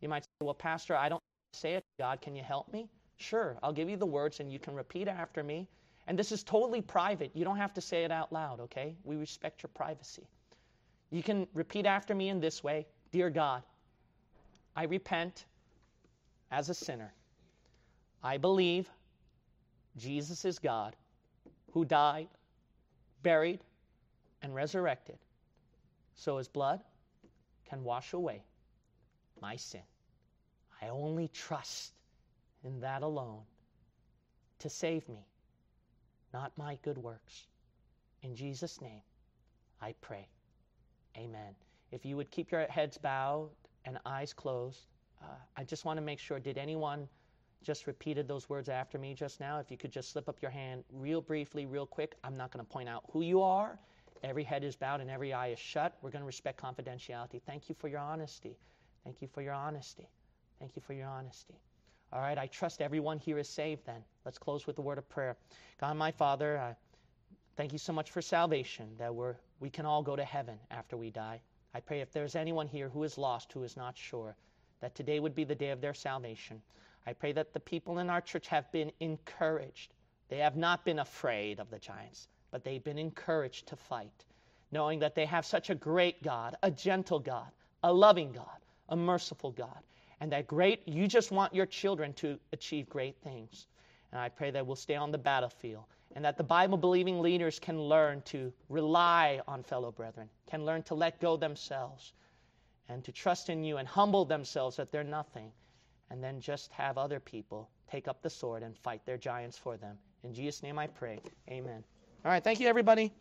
you 0.00 0.08
might 0.08 0.24
say, 0.24 0.30
"Well, 0.40 0.54
pastor, 0.54 0.94
I 0.96 1.08
don't 1.08 1.22
say 1.52 1.74
it 1.74 1.84
God. 1.98 2.20
Can 2.20 2.36
you 2.36 2.42
help 2.42 2.72
me?" 2.72 2.88
Sure, 3.16 3.58
I'll 3.62 3.72
give 3.72 3.88
you 3.88 3.96
the 3.96 4.06
words 4.06 4.40
and 4.40 4.52
you 4.52 4.58
can 4.58 4.74
repeat 4.74 5.08
after 5.08 5.42
me. 5.42 5.68
And 6.06 6.18
this 6.18 6.30
is 6.30 6.44
totally 6.44 6.82
private. 6.82 7.34
You 7.34 7.44
don't 7.44 7.56
have 7.56 7.74
to 7.74 7.80
say 7.80 8.04
it 8.04 8.12
out 8.12 8.32
loud, 8.32 8.60
okay? 8.60 8.94
We 9.04 9.16
respect 9.16 9.62
your 9.62 9.70
privacy. 9.74 10.28
You 11.10 11.22
can 11.22 11.48
repeat 11.54 11.86
after 11.86 12.14
me 12.14 12.28
in 12.28 12.40
this 12.40 12.62
way 12.62 12.86
Dear 13.12 13.30
God, 13.30 13.62
I 14.74 14.84
repent 14.84 15.46
as 16.50 16.68
a 16.68 16.74
sinner. 16.74 17.12
I 18.22 18.36
believe 18.36 18.90
Jesus 19.96 20.44
is 20.44 20.58
God 20.58 20.94
who 21.72 21.84
died, 21.84 22.28
buried, 23.22 23.60
and 24.42 24.54
resurrected. 24.54 25.18
So 26.14 26.36
his 26.38 26.48
blood 26.48 26.82
can 27.68 27.82
wash 27.82 28.12
away 28.12 28.42
my 29.40 29.56
sin. 29.56 29.82
I 30.80 30.88
only 30.88 31.28
trust 31.28 31.92
in 32.64 32.80
that 32.80 33.02
alone 33.02 33.42
to 34.58 34.68
save 34.70 35.08
me, 35.08 35.26
not 36.32 36.52
my 36.56 36.78
good 36.82 36.98
works. 36.98 37.46
In 38.22 38.34
Jesus' 38.34 38.80
name, 38.80 39.02
I 39.80 39.94
pray. 40.00 40.28
Amen. 41.16 41.54
If 41.92 42.04
you 42.04 42.16
would 42.16 42.30
keep 42.30 42.50
your 42.50 42.66
heads 42.66 42.98
bowed 42.98 43.50
and 43.84 43.98
eyes 44.04 44.32
closed, 44.32 44.86
uh, 45.22 45.26
I 45.56 45.64
just 45.64 45.84
want 45.84 45.96
to 45.98 46.02
make 46.02 46.18
sure 46.18 46.38
did 46.38 46.58
anyone 46.58 47.08
just 47.62 47.86
repeated 47.86 48.28
those 48.28 48.48
words 48.48 48.68
after 48.68 48.98
me 48.98 49.14
just 49.14 49.40
now? 49.40 49.58
If 49.58 49.70
you 49.70 49.76
could 49.76 49.92
just 49.92 50.10
slip 50.10 50.28
up 50.28 50.40
your 50.42 50.50
hand 50.50 50.84
real 50.92 51.20
briefly, 51.20 51.66
real 51.66 51.86
quick. 51.86 52.16
I'm 52.22 52.36
not 52.36 52.52
going 52.52 52.64
to 52.64 52.70
point 52.70 52.88
out 52.88 53.04
who 53.12 53.22
you 53.22 53.40
are 53.40 53.78
Every 54.22 54.44
head 54.44 54.64
is 54.64 54.76
bowed 54.76 55.00
and 55.00 55.10
every 55.10 55.32
eye 55.32 55.48
is 55.48 55.58
shut. 55.58 55.96
We're 56.02 56.10
going 56.10 56.22
to 56.22 56.26
respect 56.26 56.60
confidentiality. 56.60 57.40
Thank 57.46 57.68
you 57.68 57.74
for 57.74 57.88
your 57.88 58.00
honesty. 58.00 58.56
Thank 59.04 59.22
you 59.22 59.28
for 59.28 59.42
your 59.42 59.54
honesty. 59.54 60.08
Thank 60.58 60.76
you 60.76 60.82
for 60.82 60.92
your 60.92 61.08
honesty. 61.08 61.54
All 62.12 62.20
right, 62.20 62.38
I 62.38 62.46
trust 62.46 62.80
everyone 62.80 63.18
here 63.18 63.38
is 63.38 63.48
saved 63.48 63.84
then. 63.86 64.02
Let's 64.24 64.38
close 64.38 64.66
with 64.66 64.78
a 64.78 64.82
word 64.82 64.98
of 64.98 65.08
prayer. 65.08 65.36
God, 65.80 65.96
my 65.96 66.10
Father, 66.12 66.58
I 66.58 66.76
thank 67.56 67.72
you 67.72 67.78
so 67.78 67.92
much 67.92 68.10
for 68.10 68.22
salvation, 68.22 68.88
that 68.98 69.14
we're, 69.14 69.36
we 69.60 69.70
can 69.70 69.86
all 69.86 70.02
go 70.02 70.16
to 70.16 70.24
heaven 70.24 70.58
after 70.70 70.96
we 70.96 71.10
die. 71.10 71.40
I 71.74 71.80
pray 71.80 72.00
if 72.00 72.12
there's 72.12 72.36
anyone 72.36 72.68
here 72.68 72.88
who 72.88 73.02
is 73.02 73.18
lost, 73.18 73.52
who 73.52 73.64
is 73.64 73.76
not 73.76 73.98
sure, 73.98 74.36
that 74.80 74.94
today 74.94 75.20
would 75.20 75.34
be 75.34 75.44
the 75.44 75.54
day 75.54 75.70
of 75.70 75.80
their 75.80 75.94
salvation. 75.94 76.62
I 77.06 77.12
pray 77.12 77.32
that 77.32 77.52
the 77.52 77.60
people 77.60 77.98
in 77.98 78.08
our 78.08 78.20
church 78.20 78.48
have 78.48 78.70
been 78.72 78.92
encouraged. 79.00 79.92
They 80.28 80.38
have 80.38 80.56
not 80.56 80.84
been 80.84 81.00
afraid 81.00 81.60
of 81.60 81.70
the 81.70 81.78
giants 81.78 82.28
but 82.56 82.64
they've 82.64 82.84
been 82.84 82.96
encouraged 82.96 83.66
to 83.66 83.76
fight, 83.76 84.24
knowing 84.72 84.98
that 85.00 85.14
they 85.14 85.26
have 85.26 85.44
such 85.44 85.68
a 85.68 85.74
great 85.74 86.22
God, 86.22 86.56
a 86.62 86.70
gentle 86.70 87.18
God, 87.18 87.50
a 87.82 87.92
loving 87.92 88.32
God, 88.32 88.64
a 88.88 88.96
merciful 88.96 89.50
God, 89.50 89.78
and 90.22 90.32
that 90.32 90.46
great, 90.46 90.88
you 90.88 91.06
just 91.06 91.30
want 91.30 91.54
your 91.54 91.66
children 91.66 92.14
to 92.14 92.38
achieve 92.54 92.88
great 92.88 93.14
things. 93.22 93.66
And 94.10 94.18
I 94.18 94.30
pray 94.30 94.50
that 94.52 94.66
we'll 94.66 94.74
stay 94.74 94.94
on 94.94 95.12
the 95.12 95.18
battlefield 95.18 95.84
and 96.14 96.24
that 96.24 96.38
the 96.38 96.44
Bible 96.44 96.78
believing 96.78 97.20
leaders 97.20 97.58
can 97.58 97.78
learn 97.78 98.22
to 98.22 98.50
rely 98.70 99.42
on 99.46 99.62
fellow 99.62 99.92
brethren, 99.92 100.30
can 100.46 100.64
learn 100.64 100.82
to 100.84 100.94
let 100.94 101.20
go 101.20 101.36
themselves 101.36 102.14
and 102.88 103.04
to 103.04 103.12
trust 103.12 103.50
in 103.50 103.64
you 103.64 103.76
and 103.76 103.86
humble 103.86 104.24
themselves 104.24 104.76
that 104.76 104.90
they're 104.90 105.04
nothing, 105.04 105.52
and 106.08 106.24
then 106.24 106.40
just 106.40 106.72
have 106.72 106.96
other 106.96 107.20
people 107.20 107.68
take 107.90 108.08
up 108.08 108.22
the 108.22 108.30
sword 108.30 108.62
and 108.62 108.78
fight 108.78 109.04
their 109.04 109.18
giants 109.18 109.58
for 109.58 109.76
them. 109.76 109.98
In 110.24 110.32
Jesus' 110.32 110.62
name 110.62 110.78
I 110.78 110.86
pray. 110.86 111.20
Amen. 111.50 111.84
All 112.24 112.30
right, 112.32 112.42
thank 112.42 112.60
you, 112.60 112.68
everybody. 112.68 113.12